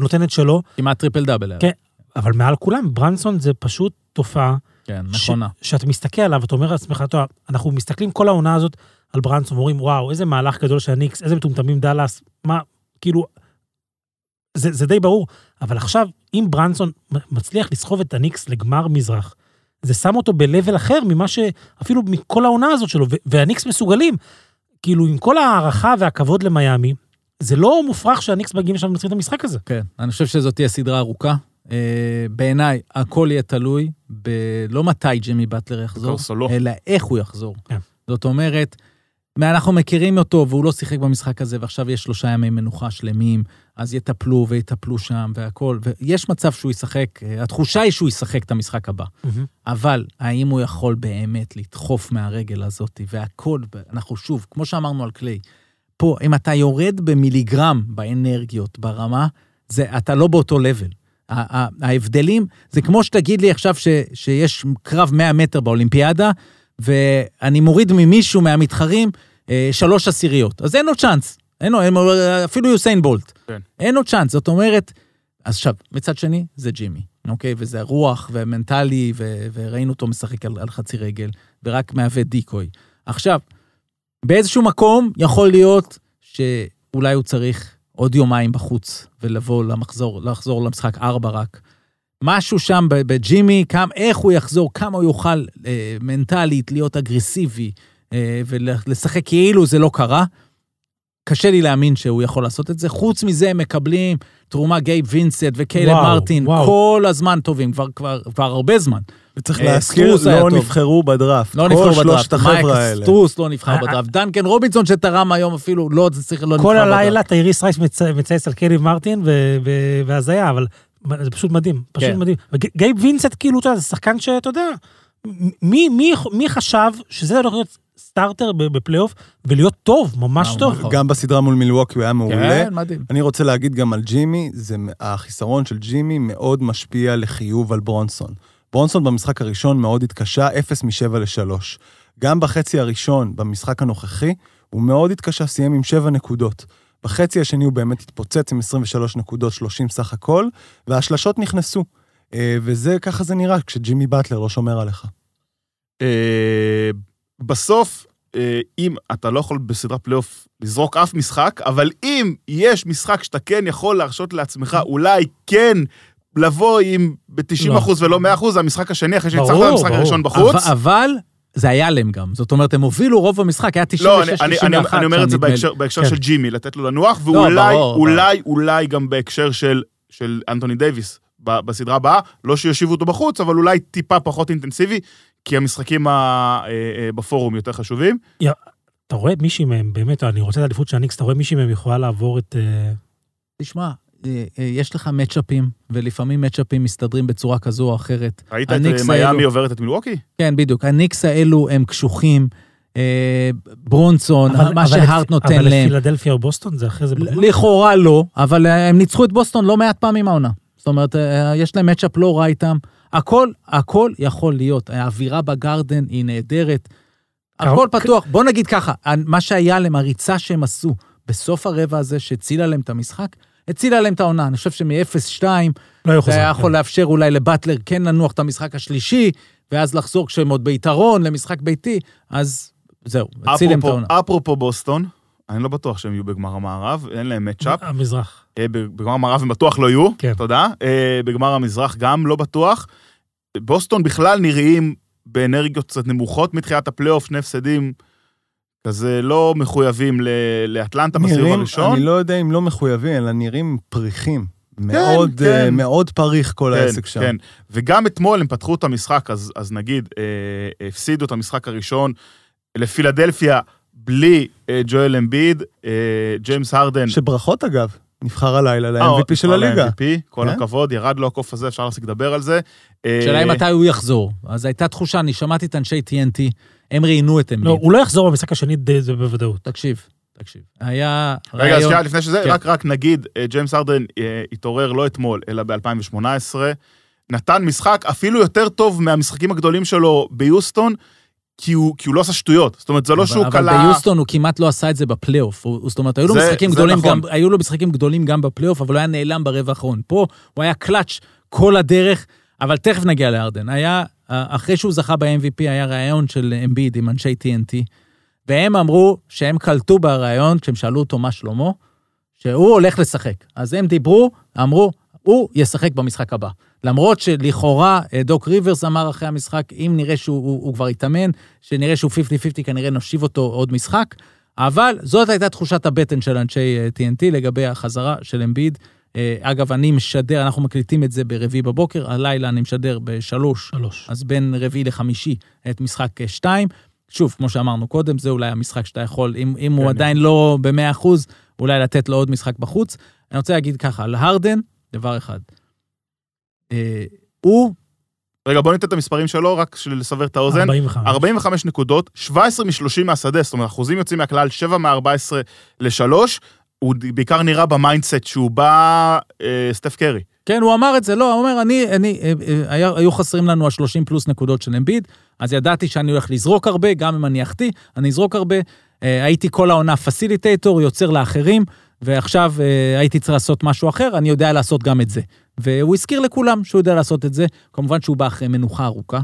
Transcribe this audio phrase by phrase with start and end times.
[0.00, 1.52] נותן את שלו, כמעט טריפל דאבל.
[1.60, 1.70] כן.
[2.16, 4.56] אבל מעל כולם, ברנסון זה פשוט תופעה.
[4.84, 5.48] כן, ש- נכונה.
[5.62, 8.76] שאתה מסתכל עליו, אתה אומר לעצמך, אתה, אנחנו מסתכלים כל העונה הזאת
[9.12, 12.58] על ברנסון, ואומרים, וואו, איזה מהלך גדול של הניקס, איזה מטומטמים דאלאס, מה,
[13.00, 13.26] כאילו,
[14.56, 15.26] זה, זה די ברור.
[15.62, 16.90] אבל עכשיו, אם ברנסון
[17.30, 19.34] מצליח לסחוב את הניקס לגמר מזרח,
[19.82, 21.38] זה שם אותו ב-level אחר ממה ש...
[21.82, 24.16] אפילו מכל העונה הזאת שלו, והניקס מסוגלים.
[24.82, 26.94] כאילו, עם כל הערכה והכבוד למיאמי,
[27.40, 29.58] זה לא מופרך שהניקס מגיעים לשם ומנצחים את המשחק הזה.
[29.66, 31.34] כן, אני חושב שזאת תהיה סדרה ארוכה.
[31.70, 36.50] אה, בעיניי, הכל יהיה תלוי בלא מתי ג'ימי באטלר יחזור, קורסולו.
[36.50, 37.54] אלא איך הוא יחזור.
[37.64, 37.78] כן.
[38.08, 38.76] זאת אומרת,
[39.38, 43.44] אנחנו מכירים אותו, והוא לא שיחק במשחק הזה, ועכשיו יש שלושה ימי מנוחה שלמים,
[43.76, 48.50] אז יטפלו ויטפלו שם והכל, ויש מצב שהוא ישחק, אה, התחושה היא שהוא ישחק את
[48.50, 49.04] המשחק הבא.
[49.66, 53.60] אבל האם הוא יכול באמת לדחוף מהרגל הזאת, והכל,
[53.92, 55.38] אנחנו שוב, כמו שאמרנו על קליי,
[55.96, 59.26] פה, אם אתה יורד במיליגרם באנרגיות, ברמה,
[59.68, 60.88] זה, אתה לא באותו לבל.
[61.82, 66.30] ההבדלים, זה כמו שתגיד לי עכשיו ש, שיש קרב 100 מטר באולימפיאדה,
[66.78, 69.10] ואני מוריד ממישהו מהמתחרים
[69.50, 70.62] אה, שלוש עשיריות.
[70.62, 71.38] אז אין לו צ'אנס.
[71.62, 71.80] אין לו,
[72.44, 73.32] אפילו יוסיין בולט.
[73.46, 73.60] כן.
[73.80, 74.32] אין לו צ'אנס.
[74.32, 74.92] זאת אומרת,
[75.44, 77.54] אז עכשיו, מצד שני, זה ג'ימי, אוקיי?
[77.56, 81.30] וזה הרוח והמנטלי, ו- וראינו אותו משחק על, על חצי רגל,
[81.62, 82.68] ורק מהווה דיקוי.
[83.06, 83.40] עכשיו,
[84.24, 91.28] באיזשהו מקום יכול להיות שאולי הוא צריך עוד יומיים בחוץ, ולבוא למחזור, לחזור למשחק ארבע
[91.28, 91.60] רק.
[92.24, 97.72] משהו שם בג'ימי, כמה, איך הוא יחזור, כמה הוא יוכל אה, מנטלית להיות אגרסיבי
[98.12, 100.24] אה, ולשחק כאילו זה לא קרה.
[101.24, 102.88] קשה לי להאמין שהוא יכול לעשות את זה.
[102.88, 104.16] חוץ מזה, הם מקבלים
[104.48, 106.64] תרומה גייב וינסט וקיילב וואו, מרטין, וואו.
[106.66, 108.98] כל הזמן טובים, כבר, כבר, כבר הרבה זמן.
[109.36, 110.50] וצריך אה, להזכיר, לא.
[110.50, 111.54] נבחרו בדראפט.
[111.54, 112.46] לא נבחרו כל שלושת בדראפט.
[112.46, 113.02] מייק החבר'ה האלה.
[113.04, 114.08] סטרוס לא נבחר אה, בדראפט.
[114.10, 116.92] דנקן רובינסון שתרם היום אפילו, לא צריך, לא נבחר כל בדראפט.
[116.92, 119.22] הלילה תייריס רייס מצ- מצייץ על קיילב מרטין
[120.06, 120.66] והזיה, אבל
[121.22, 122.18] זה פשוט מדהים, פשוט כן.
[122.18, 122.36] מדהים.
[122.52, 124.68] וגייב וינסט, כאילו, אתה יודע, זה שחקן שאתה יודע,
[125.62, 130.78] מי, מי, מי חשב שזה הולך להיות starter בפלייאוף ולהיות טוב, ממש אה, טוב.
[130.78, 130.90] נכון.
[130.92, 132.64] גם בסדרה מול מילווקי הוא היה מעולה.
[132.64, 133.04] כן, מדהים.
[133.10, 138.34] אני רוצה להגיד גם על ג'ימי, זה, החיסרון של ג'ימי מאוד משפיע לחיוב על ברונסון.
[138.72, 141.78] ברונסון במשחק הראשון מאוד התקשה, 0 מ-7 ל-3.
[142.20, 144.34] גם בחצי הראשון, במשחק הנוכחי,
[144.70, 146.64] הוא מאוד התקשה, סיים עם 7 נקודות.
[147.04, 150.46] בחצי השני הוא באמת התפוצץ עם 23 נקודות, 30 סך הכל,
[150.86, 151.84] והשלשות נכנסו.
[152.34, 155.06] אה, וזה, ככה זה נראה כשג'ימי באטלר לא שומר עליך.
[157.42, 163.22] בסוף, אה, אם אתה לא יכול בסדרת פלייאוף לזרוק אף משחק, אבל אם יש משחק
[163.22, 165.78] שאתה כן יכול להרשות לעצמך, אולי כן
[166.36, 167.94] לבוא עם ב-90% לא.
[167.98, 169.96] ולא 100%, זה המשחק השני, אחרי שניצחת ברור, במשחק ברור.
[169.96, 170.54] הראשון בחוץ.
[170.54, 171.10] אבל, אבל
[171.54, 172.34] זה היה להם גם.
[172.34, 175.30] זאת אומרת, הם הובילו רוב המשחק, היה 96-61 לא, אני, אני, אני, אני אומר את
[175.30, 175.38] זה.
[175.38, 176.08] בהקשר, בהקשר כן.
[176.08, 180.74] של ג'ימי, לתת לו לנוח, לא, ואולי, ברור, אולי, אולי גם בהקשר של, של אנטוני
[180.74, 185.00] דייוויס בסדרה הבאה, לא שיושיבו אותו בחוץ, אבל אולי טיפה פחות אינטנסיבי,
[185.44, 186.12] כי המשחקים אה,
[186.66, 188.18] אה, בפורום יותר חשובים.
[189.06, 191.70] אתה רואה מישהי מהם, באמת, אני רוצה את האליפות של הניקס, אתה רואה מישהי מהם
[191.70, 192.56] יכולה לעבור את...
[192.58, 192.92] אה,
[193.62, 193.90] תשמע,
[194.58, 198.42] יש לך מצ'אפים, ולפעמים מצ'אפים מסתדרים בצורה כזו או אחרת.
[198.52, 200.16] ראית את האלו- מיאמי עוברת את מילווקי?
[200.38, 200.84] כן, בדיוק.
[200.84, 202.48] הניקס האלו הם קשוחים,
[203.76, 205.86] ברונסון, אבל- מה אבל שהארט נותן אבל להם.
[205.86, 207.14] לפילדלפיה או בוסטון זה אחרי זה...
[207.14, 207.40] בגמר?
[207.48, 210.50] לכאורה לא, אבל הם ניצחו את בוסטון לא מעט פעמים העונה.
[210.76, 211.16] זאת אומרת,
[211.56, 212.76] יש להם מצ'אפ לא רע איתם.
[213.12, 214.90] הכל, הכל יכול להיות.
[214.90, 216.88] האווירה בגרדן היא נהדרת.
[217.60, 218.24] הכל פתוח.
[218.30, 218.92] בוא נגיד ככה,
[219.26, 220.94] מה שהיה להם, הריצה שהם עשו
[221.26, 223.36] בסוף הרבע הזה, שהצילה להם את המשחק,
[223.68, 224.46] הצילה להם את העונה.
[224.46, 225.44] אני חושב שמ-0-2,
[226.04, 226.50] לא זה היה.
[226.50, 229.30] יכול לאפשר אולי לבטלר כן לנוח את המשחק השלישי,
[229.72, 232.72] ואז לחזור כשהם עוד ביתרון למשחק ביתי, אז
[233.04, 234.06] זהו, הציל להם את העונה.
[234.10, 235.04] אפרופו בוסטון,
[235.50, 237.78] אני לא בטוח שהם יהיו בגמר המערב, אין להם matchup.
[237.82, 238.44] המזרח.
[238.58, 240.34] אה, בגמר המערב הם בטוח לא יהיו, כן.
[240.34, 240.66] תודה.
[240.82, 242.86] אה, בגמר המזרח גם לא בטוח.
[243.60, 244.94] בוסטון בכלל נראים
[245.26, 247.92] באנרגיות קצת נמוכות מתחילת הפלייאוף, שני הפסדים
[248.86, 250.28] כזה לא מחויבים ל-
[250.68, 251.96] לאטלנטה בסיבוב נראים, הראשון.
[251.96, 254.46] אני לא יודע אם לא מחויבים, אלא נראים פריכים.
[254.78, 255.44] מאוד, כן.
[255.64, 257.20] אה, מאוד פריך כל כן, העסק שם.
[257.20, 257.36] כן,
[257.70, 262.12] וגם אתמול הם פתחו את המשחק, אז, אז נגיד, אה, הפסידו את המשחק הראשון
[262.78, 263.60] לפילדלפיה
[263.94, 265.90] בלי אה, ג'ואל אמביד, אה,
[266.40, 267.08] ג'יימס הרדן.
[267.08, 269.84] שברכות אגב, נבחר הלילה אה, ל-MVP של הליגה.
[269.86, 270.54] ל-MVP, כל כן?
[270.54, 272.60] הכבוד, ירד לו הקוף הזה, אפשר להפסיק לדבר על זה.
[273.06, 274.32] אה, השאלה אם מתי הוא יחזור.
[274.46, 276.42] אז הייתה תחושה, אני שמעתי את אנשי TNT,
[276.90, 277.66] הם ראיינו את אמביד.
[277.66, 279.58] לא, הוא לא יחזור במשחק השני, די- זה בוודאות.
[279.62, 280.02] תקשיב,
[280.38, 280.62] תקשיב.
[280.80, 281.82] היה רגע, אז ראיון...
[281.90, 282.50] שנייה, לפני שזה, כן.
[282.50, 286.54] רק, רק נגיד, אה, ג'יימס הרדן אה, התעורר לא אתמול, אלא ב-2018,
[287.32, 290.94] נתן משחק אפילו יותר טוב מהמשחקים הגדולים שלו ביוסטון,
[291.58, 292.76] כי הוא, כי הוא לא עשה שטויות.
[292.78, 293.82] זאת אומרת, זה לא שהוא אבל קלע...
[293.84, 295.66] ביוסטון הוא כמעט לא עשה את זה בפלייאוף.
[295.86, 297.10] זאת אומרת, היו לו זה- משחקים זה גדולים נכון.
[297.10, 300.00] גם, היו לו משחקים גדולים גם בפלייאוף, אבל הוא היה נעלם ברבע האחרון.
[300.06, 302.26] פה הוא היה קלאץ' כל הדרך,
[302.60, 303.68] אבל תכף נגיע להארדן.
[303.68, 307.74] היה, אחרי שהוא זכה ב-MVP, היה ראיון של אמביד עם אנשי TNT,
[308.48, 311.70] והם אמרו שהם קלטו בראיון, כשהם שאלו אותו מה שלמה,
[312.38, 313.34] שהוא הולך לשחק.
[313.56, 314.30] אז הם דיברו,
[314.62, 314.90] אמרו,
[315.22, 316.48] הוא ישחק במשחק הבא.
[316.84, 321.30] למרות שלכאורה אה, דוק ריברס אמר אחרי המשחק, אם נראה שהוא הוא, הוא כבר התאמן,
[321.60, 324.14] שנראה שהוא 50-50, כנראה נושיב אותו עוד משחק.
[324.58, 328.78] אבל זאת הייתה תחושת הבטן של אנשי אה, TNT לגבי החזרה של אמביד.
[329.16, 334.06] אה, אגב, אני משדר, אנחנו מקליטים את זה ברביעי בבוקר, הלילה אני משדר בשלוש, שלוש.
[334.10, 335.36] אז בין רביעי לחמישי
[335.70, 336.68] את משחק אה, שתיים.
[337.08, 339.88] שוב, כמו שאמרנו קודם, זה אולי המשחק שאתה יכול, אם, אם הוא כן.
[339.88, 341.06] עדיין לא ב-100%,
[341.58, 342.96] אולי לתת לו עוד משחק בחוץ.
[343.30, 344.58] אני רוצה להגיד ככה, על הרדן,
[344.92, 345.38] דבר אחד.
[346.72, 347.04] אה,
[347.40, 347.74] הוא,
[348.48, 350.60] רגע, בוא ניתן את המספרים שלו, רק בשביל לסבר את האוזן.
[350.60, 351.06] 45.
[351.06, 355.32] 45 נקודות, 17 מ-30 מהשדה, זאת אומרת, אחוזים יוצאים מהכלל, 7 מ-14
[355.80, 356.12] ל-3.
[356.78, 360.20] הוא בעיקר נראה ב mindset שהוא בא אה, סטף קרי.
[360.46, 363.46] כן, הוא אמר את זה, לא, הוא אומר, אני, אני, אה, אה, היה, היו חסרים
[363.46, 365.08] לנו ה-30 פלוס נקודות של אמביד,
[365.38, 368.56] אז ידעתי שאני הולך לזרוק הרבה, גם אם אני אחטיא, אני אזרוק הרבה.
[369.02, 371.64] אה, הייתי כל העונה פסיליטייטור, יוצר לאחרים,
[372.02, 375.20] ועכשיו אה, הייתי צריך לעשות משהו אחר, אני יודע לעשות גם את זה.
[375.58, 379.20] והוא הזכיר לכולם שהוא יודע לעשות את זה, כמובן שהוא בא אחרי מנוחה ארוכה.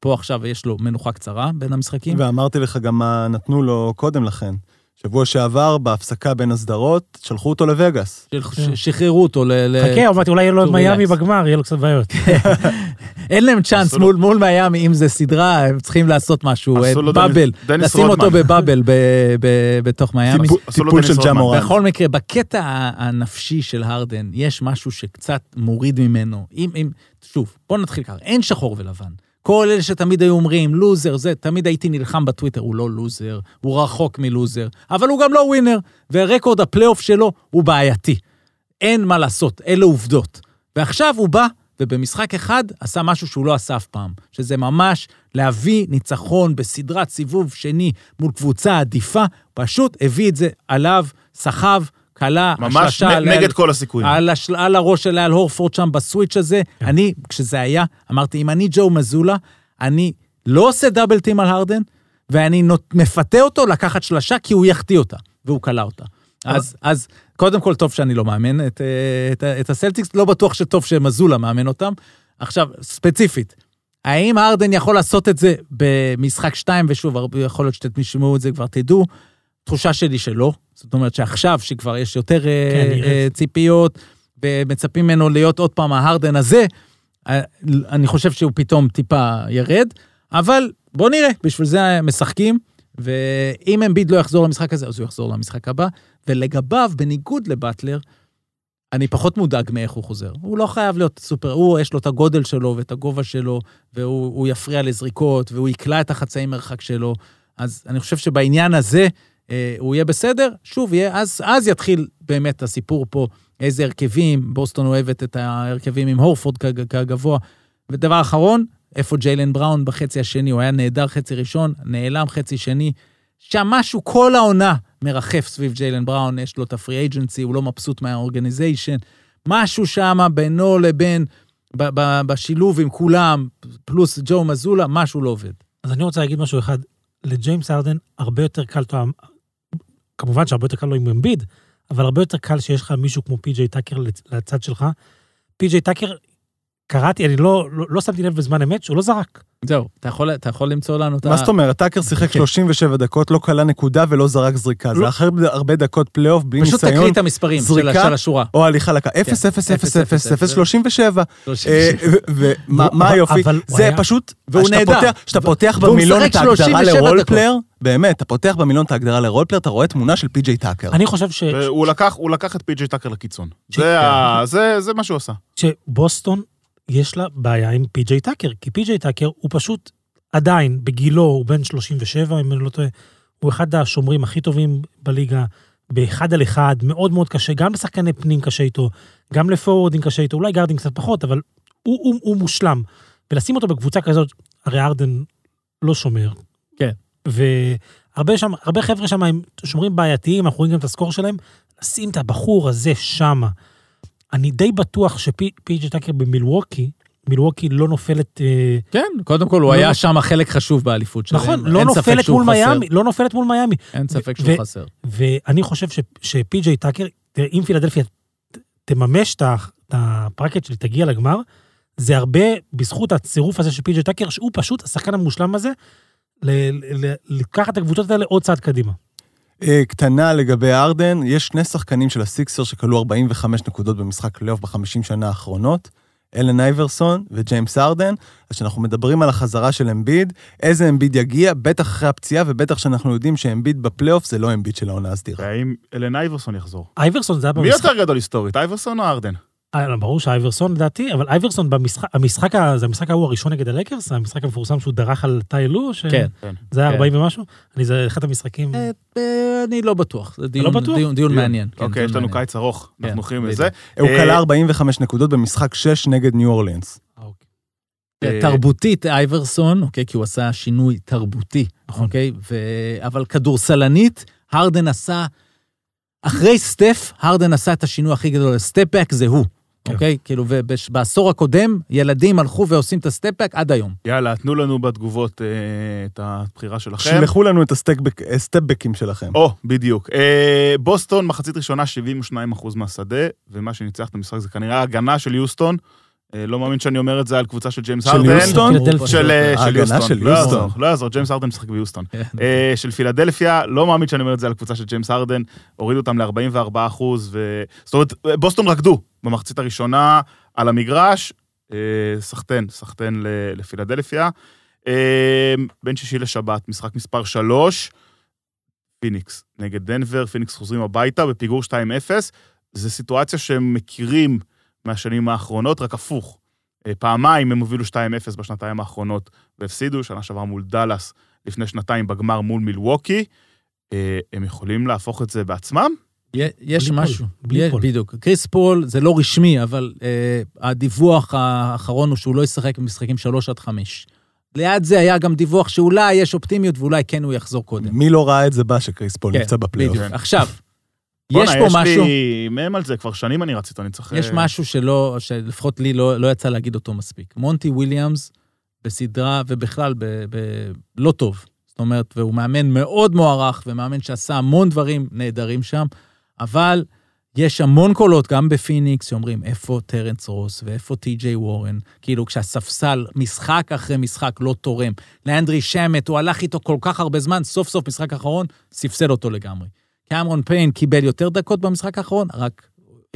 [0.00, 2.18] פה עכשיו יש לו מנוחה קצרה בין המשחקים.
[2.18, 4.54] ואמרתי לך גם מה נתנו לו קודם לכן.
[5.02, 8.28] שבוע שעבר, בהפסקה בין הסדרות, שלחו אותו לווגאס.
[8.74, 9.52] ש- שחררו אותו ל...
[9.82, 11.06] חכה, אמרתי, אולי יהיה לו to מיאמי.
[11.06, 12.12] בגמר, יהיה לו קצת בעיות.
[13.30, 17.50] אין להם צ'אנס מול, מול מיאמי, אם זה סדרה, הם צריכים לעשות משהו, אה, באבל,
[17.68, 18.30] לשים אותו.
[18.30, 18.90] בבאבל ב-
[19.40, 20.48] ב- בתוך מיאמי.
[20.48, 20.58] טיפול-
[21.02, 21.62] של מורנט.
[21.62, 22.60] בכל מקרה, בקטע
[22.96, 26.46] הנפשי של הרדן, יש משהו שקצת מוריד ממנו.
[26.56, 26.88] אם, אם,
[27.32, 29.10] שוב, בוא נתחיל ככה, אין שחור ולבן.
[29.48, 33.82] כל אלה שתמיד היו אומרים, לוזר, זה, תמיד הייתי נלחם בטוויטר, הוא לא לוזר, הוא
[33.82, 35.78] רחוק מלוזר, אבל הוא גם לא ווינר,
[36.10, 38.18] ורקורד הפלייאוף שלו הוא בעייתי.
[38.80, 40.40] אין מה לעשות, אלה עובדות.
[40.76, 41.46] ועכשיו הוא בא,
[41.80, 47.54] ובמשחק אחד עשה משהו שהוא לא עשה אף פעם, שזה ממש להביא ניצחון בסדרת סיבוב
[47.54, 51.82] שני מול קבוצה עדיפה, פשוט הביא את זה עליו, סחב,
[52.18, 54.08] כלה, ממש נ- על- נגד כל הסיכויים.
[54.08, 54.56] על, השל...
[54.56, 56.62] על הראש של אל הורפורד שם בסוויץ' הזה.
[56.80, 56.86] כן.
[56.86, 59.36] אני, כשזה היה, אמרתי, אם אני ג'ו מזולה,
[59.80, 60.12] אני
[60.46, 61.82] לא עושה דאבל טים על הרדן,
[62.30, 62.94] ואני נות...
[62.94, 66.04] מפתה אותו לקחת שלשה, כי הוא יחטיא אותה, והוא כלה אותה.
[66.44, 68.80] אז, אז קודם כל, טוב שאני לא מאמן את,
[69.32, 71.92] את, את הסלטיקס, לא בטוח שטוב שמזולה מאמן אותם.
[72.38, 73.54] עכשיו, ספציפית,
[74.04, 78.40] האם הרדן יכול לעשות את זה במשחק שתיים, ושוב, הרבה- יכול להיות שאתם תשמעו את
[78.40, 79.04] זה, כבר תדעו.
[79.64, 80.52] תחושה שלי שלא.
[80.82, 83.02] זאת אומרת שעכשיו, שכבר יש יותר אה, כן.
[83.04, 83.98] אה, ציפיות,
[84.42, 86.66] ומצפים ממנו להיות עוד פעם ההרדן הזה,
[87.28, 87.40] אה,
[87.88, 89.86] אני חושב שהוא פתאום טיפה ירד,
[90.32, 92.58] אבל בוא נראה, בשביל זה משחקים,
[92.98, 95.86] ואם אמביד לא יחזור למשחק הזה, אז הוא יחזור למשחק הבא,
[96.28, 97.98] ולגביו, בניגוד לבטלר,
[98.92, 100.32] אני פחות מודאג מאיך הוא חוזר.
[100.40, 103.60] הוא לא חייב להיות סופר, הוא, יש לו את הגודל שלו ואת הגובה שלו,
[103.94, 107.14] והוא הוא יפריע לזריקות, והוא יקלע את החצאי מרחק שלו.
[107.56, 109.08] אז אני חושב שבעניין הזה,
[109.78, 110.48] הוא יהיה בסדר.
[110.64, 113.26] שוב, יהיה, אז, אז יתחיל באמת הסיפור פה,
[113.60, 117.38] איזה הרכבים, בוסטון אוהבת את ההרכבים עם הורפורד כג- כגבוה.
[117.92, 118.64] ודבר אחרון,
[118.96, 122.92] איפה ג'יילן בראון בחצי השני, הוא היה נהדר חצי ראשון, נעלם חצי שני.
[123.38, 127.54] שם משהו כל העונה מרחף סביב ג'יילן בראון, יש לו את ה free agency, הוא
[127.54, 128.96] לא מבסוט מה organization.
[129.48, 131.24] משהו שם בינו לבין,
[131.76, 133.48] ב- ב- בשילוב עם כולם,
[133.84, 135.52] פלוס ג'ו מזולה, משהו לא עובד.
[135.84, 136.78] אז אני רוצה להגיד משהו אחד.
[137.24, 138.84] לג'יימס הארדן הרבה יותר קל,
[140.18, 141.44] כמובן שהרבה יותר קל לו עם אמביד,
[141.90, 144.84] אבל הרבה יותר קל שיש לך מישהו כמו פי.ג'יי טאקר לצ- לצד שלך.
[145.56, 146.14] פי.ג'יי טאקר,
[146.90, 149.42] קראתי, אני לא, לא, לא שמתי לב בזמן אמת שהוא לא זרק.
[149.64, 151.28] זהו, אתה יכול, אתה יכול למצוא לנו את ה...
[151.28, 151.76] מה זאת אומרת?
[151.78, 152.38] טאקר שיחק כן.
[152.38, 154.94] 37 דקות, לא קלע נקודה ולא זרק זריקה.
[154.94, 155.08] זה לא.
[155.08, 158.02] אחרי הרבה דקות פלייאוף, בלי פשוט תקריא ניסיון, את המספרים של, זריקה.
[158.02, 158.44] של השורה.
[158.54, 159.10] או הליכה לקו.
[159.20, 161.22] 0, 0, 0, 0, 0, 37.
[161.68, 161.90] אה,
[162.68, 163.42] ומה היופי?
[163.66, 165.00] זה היה- פשוט, והוא נהדר.
[165.26, 169.20] כשאתה פותח במילון את ההגדרה 37 ל role player, באמת, אתה פותח במילון את ההגדרה
[169.20, 170.88] ל role player, אתה רואה תמונה של פי.ג'יי טאקר.
[170.92, 171.86] אני חושב ש, הוא
[172.30, 173.48] לקח את פי.ג'יי טאקר לקיצון.
[173.76, 173.98] זה
[174.44, 175.32] זה- זה מה שהוא עשה.
[175.56, 176.42] שבוסטון,
[176.88, 179.90] יש לה בעיה עם פי.ג'יי טאקר, כי פי.ג'יי טאקר הוא פשוט
[180.32, 182.88] עדיין, בגילו, הוא בן 37, אם אני לא טועה,
[183.38, 185.44] הוא אחד השומרים הכי טובים בליגה,
[185.92, 188.90] באחד על אחד, מאוד מאוד קשה, גם לשחקני פנים קשה איתו,
[189.34, 191.40] גם לפורורדים קשה איתו, אולי גארדים קצת פחות, אבל
[191.82, 192.82] הוא, הוא, הוא מושלם.
[193.32, 194.28] ולשים אותו בקבוצה כזאת,
[194.64, 195.22] הרי ארדן
[195.82, 196.30] לא שומר.
[196.78, 196.90] כן.
[197.28, 201.36] והרבה שם, הרבה חבר'ה שם הם שומרים בעייתיים, אנחנו רואים גם את הסקור שלהם,
[201.82, 203.48] לשים את הבחור הזה שמה.
[204.32, 206.90] אני די בטוח שפי.ג'י טאקר במילווקי,
[207.28, 208.40] מילווקי לא נופלת...
[208.40, 211.42] אה, כן, קודם כל, הוא לא היה שם החלק חשוב באליפות שלהם.
[211.42, 212.44] נכון, לא נופלת מול.
[212.44, 213.76] מיאמי, לא נופלת מול מיאמי.
[213.94, 214.84] אין ספק שהוא חסר.
[215.04, 218.04] ואני חושב ש- שפי.ג'יי טאקר, תראה, אם פילדלפיה
[218.84, 219.42] תממש את
[219.90, 221.36] ה predict שלי, תגיע לגמר,
[221.96, 222.40] זה הרבה
[222.72, 225.70] בזכות הצירוף הזה של פי.ג'יי טאקר, שהוא פשוט השחקן המושלם הזה,
[227.28, 228.92] לקחת את הקבוצות האלה עוד צעד קדימה.
[229.62, 235.02] אה, קטנה לגבי הארדן, יש שני שחקנים של הסיקסר שקלעו 45 נקודות במשחק פלייאוף ב-50
[235.02, 235.90] שנה האחרונות,
[236.36, 238.14] אלן אייברסון וג'יימס הארדן.
[238.50, 243.12] אז כשאנחנו מדברים על החזרה של אמביד, איזה אמביד יגיע, בטח אחרי הפציעה, ובטח שאנחנו
[243.12, 245.44] יודעים שאמביד בפלייאוף זה לא אמביד של העונה הסדירה.
[245.44, 246.86] והאם אלן אייברסון יחזור?
[246.98, 247.84] אייברסון זה היה מי במשחק...
[247.84, 249.32] יותר גדול היסטורית, אייברסון או הארדן?
[249.74, 254.12] אה, לא, ברור שאייברסון לדעתי, אבל אייברסון במשחק, המשחק, זה המשחק ההוא הראשון נגד הלייקרס,
[254.12, 256.06] המשחק המפורסם שהוא דרך על טיילו, ש...
[256.06, 256.26] כן.
[256.70, 256.94] זה היה כן.
[256.94, 257.44] 40 ומשהו?
[257.76, 258.74] אני, זה אחד המשחקים...
[258.74, 260.96] אה, אה, אני לא בטוח, זה דיון בטוח?
[260.96, 261.68] דיון- דיון מעניין.
[261.76, 262.46] כן, אוקיי, יש דיון לנו מעניין.
[262.46, 263.52] קיץ ארוך, כן, אנחנו הולכים בדיוק.
[263.52, 263.68] לזה.
[264.00, 267.00] הוא קלע 45 נקודות במשחק 6 נגד ניו אורלינס.
[267.18, 268.40] אוקיי.
[268.40, 272.04] תרבותית אייברסון, אוקיי, כי הוא עשה שינוי תרבותי, נכון.
[272.04, 272.32] אוקיי?
[272.50, 272.56] ו...
[273.00, 275.26] אבל כדורסלנית, הרדן עשה,
[276.22, 279.44] אחרי סטף, הרדן עשה את השינוי הכי גדול, step-back זה הוא,
[279.84, 279.92] כן.
[279.92, 280.16] אוקיי?
[280.24, 283.94] כאילו, ובעשור הקודם, ילדים הלכו ועושים את ה step-back עד היום.
[284.04, 285.46] יאללה, תנו לנו בתגובות אה,
[286.06, 287.10] את הבחירה שלכם.
[287.10, 289.30] שלחו לנו את ה step-back- הסטפבקים שלכם.
[289.34, 290.10] או, בדיוק.
[290.14, 293.16] אה, בוסטון, מחצית ראשונה, 72% מהשדה,
[293.50, 295.76] ומה שניצח את המשחק זה כנראה ההגנה של יוסטון.
[296.34, 298.24] אה, לא מאמין שאני אומר את זה על קבוצה של ג'יימס הרדן.
[298.24, 298.74] של, אה, יוסטון.
[300.02, 300.70] של לא יוסטון.
[300.76, 302.04] לא יעזור, ג'יימס הרדן משחק ביוסטון.
[302.10, 302.22] כן.
[302.40, 305.42] אה, של פילדלפיה, לא מאמין שאני אומר את זה על קבוצה של ג'יימס הרדן,
[305.76, 307.62] הורידו אותם ל-44 אחוז, ו...
[307.84, 310.20] זאת אומרת, בוסטון רקדו במחצית הראשונה
[310.54, 311.32] על המגרש,
[311.72, 311.78] אה,
[312.20, 314.28] סחטיין, סחטיין ל- לפילדלפיה.
[314.88, 317.90] אה, בין שישי לשבת, משחק מספר 3,
[319.00, 321.70] פיניקס נגד דנבר, פיניקס חוזרים הביתה בפיגור 2-0.
[322.72, 324.38] זו סיטואציה שהם מכירים
[324.84, 326.38] מהשנים האחרונות, רק הפוך.
[326.86, 327.90] אה, פעמיים הם הובילו 2-0
[328.38, 331.12] בשנתיים האחרונות והפסידו, שנה שעברה מול דאלאס,
[331.46, 333.24] לפני שנתיים בגמר מול מילווקי.
[333.92, 335.90] אה, הם יכולים להפוך את זה בעצמם?
[336.34, 337.26] יש בלי משהו.
[337.26, 337.80] פול, בלי פול.
[337.82, 338.14] בדיוק.
[338.20, 343.48] קריס פול זה לא רשמי, אבל אה, הדיווח האחרון הוא שהוא לא ישחק במשחקים 3
[343.48, 344.06] עד 5.
[344.56, 347.98] ליד זה היה גם דיווח שאולי יש אופטימיות ואולי כן הוא יחזור קודם.
[347.98, 349.98] מי לא ראה את זה בא שקריס פול כן, נמצא בפלייאוף?
[350.12, 350.48] עכשיו,
[351.32, 354.12] יש פה משהו, יש לי מם על זה, כבר שנים אני רציתי, אני צריך...
[354.12, 357.34] יש אה, משהו שלא, שלפחות לי לא, לא יצא להגיד אותו מספיק.
[357.36, 358.32] מונטי וויליאמס
[358.84, 360.36] בסדרה, ובכלל, ב, ב,
[360.96, 361.44] לא טוב.
[361.66, 365.86] זאת אומרת, והוא מאמן מאוד מוערך, ומאמן שעשה המון דברים נהדרים שם,
[366.40, 366.84] אבל
[367.36, 371.78] יש המון קולות, גם בפיניקס, שאומרים, איפה טרנס רוס ואיפה טי.ג'יי וורן?
[372.02, 374.92] כאילו, כשהספסל, משחק אחרי משחק, לא תורם.
[375.26, 379.30] לאנדרי שמט, הוא הלך איתו כל כך הרבה זמן, סוף סוף משחק אחרון, ספסל אותו
[379.30, 379.66] לגמרי.
[380.08, 382.66] קמרון פיין קיבל יותר דקות במשחק האחרון, רק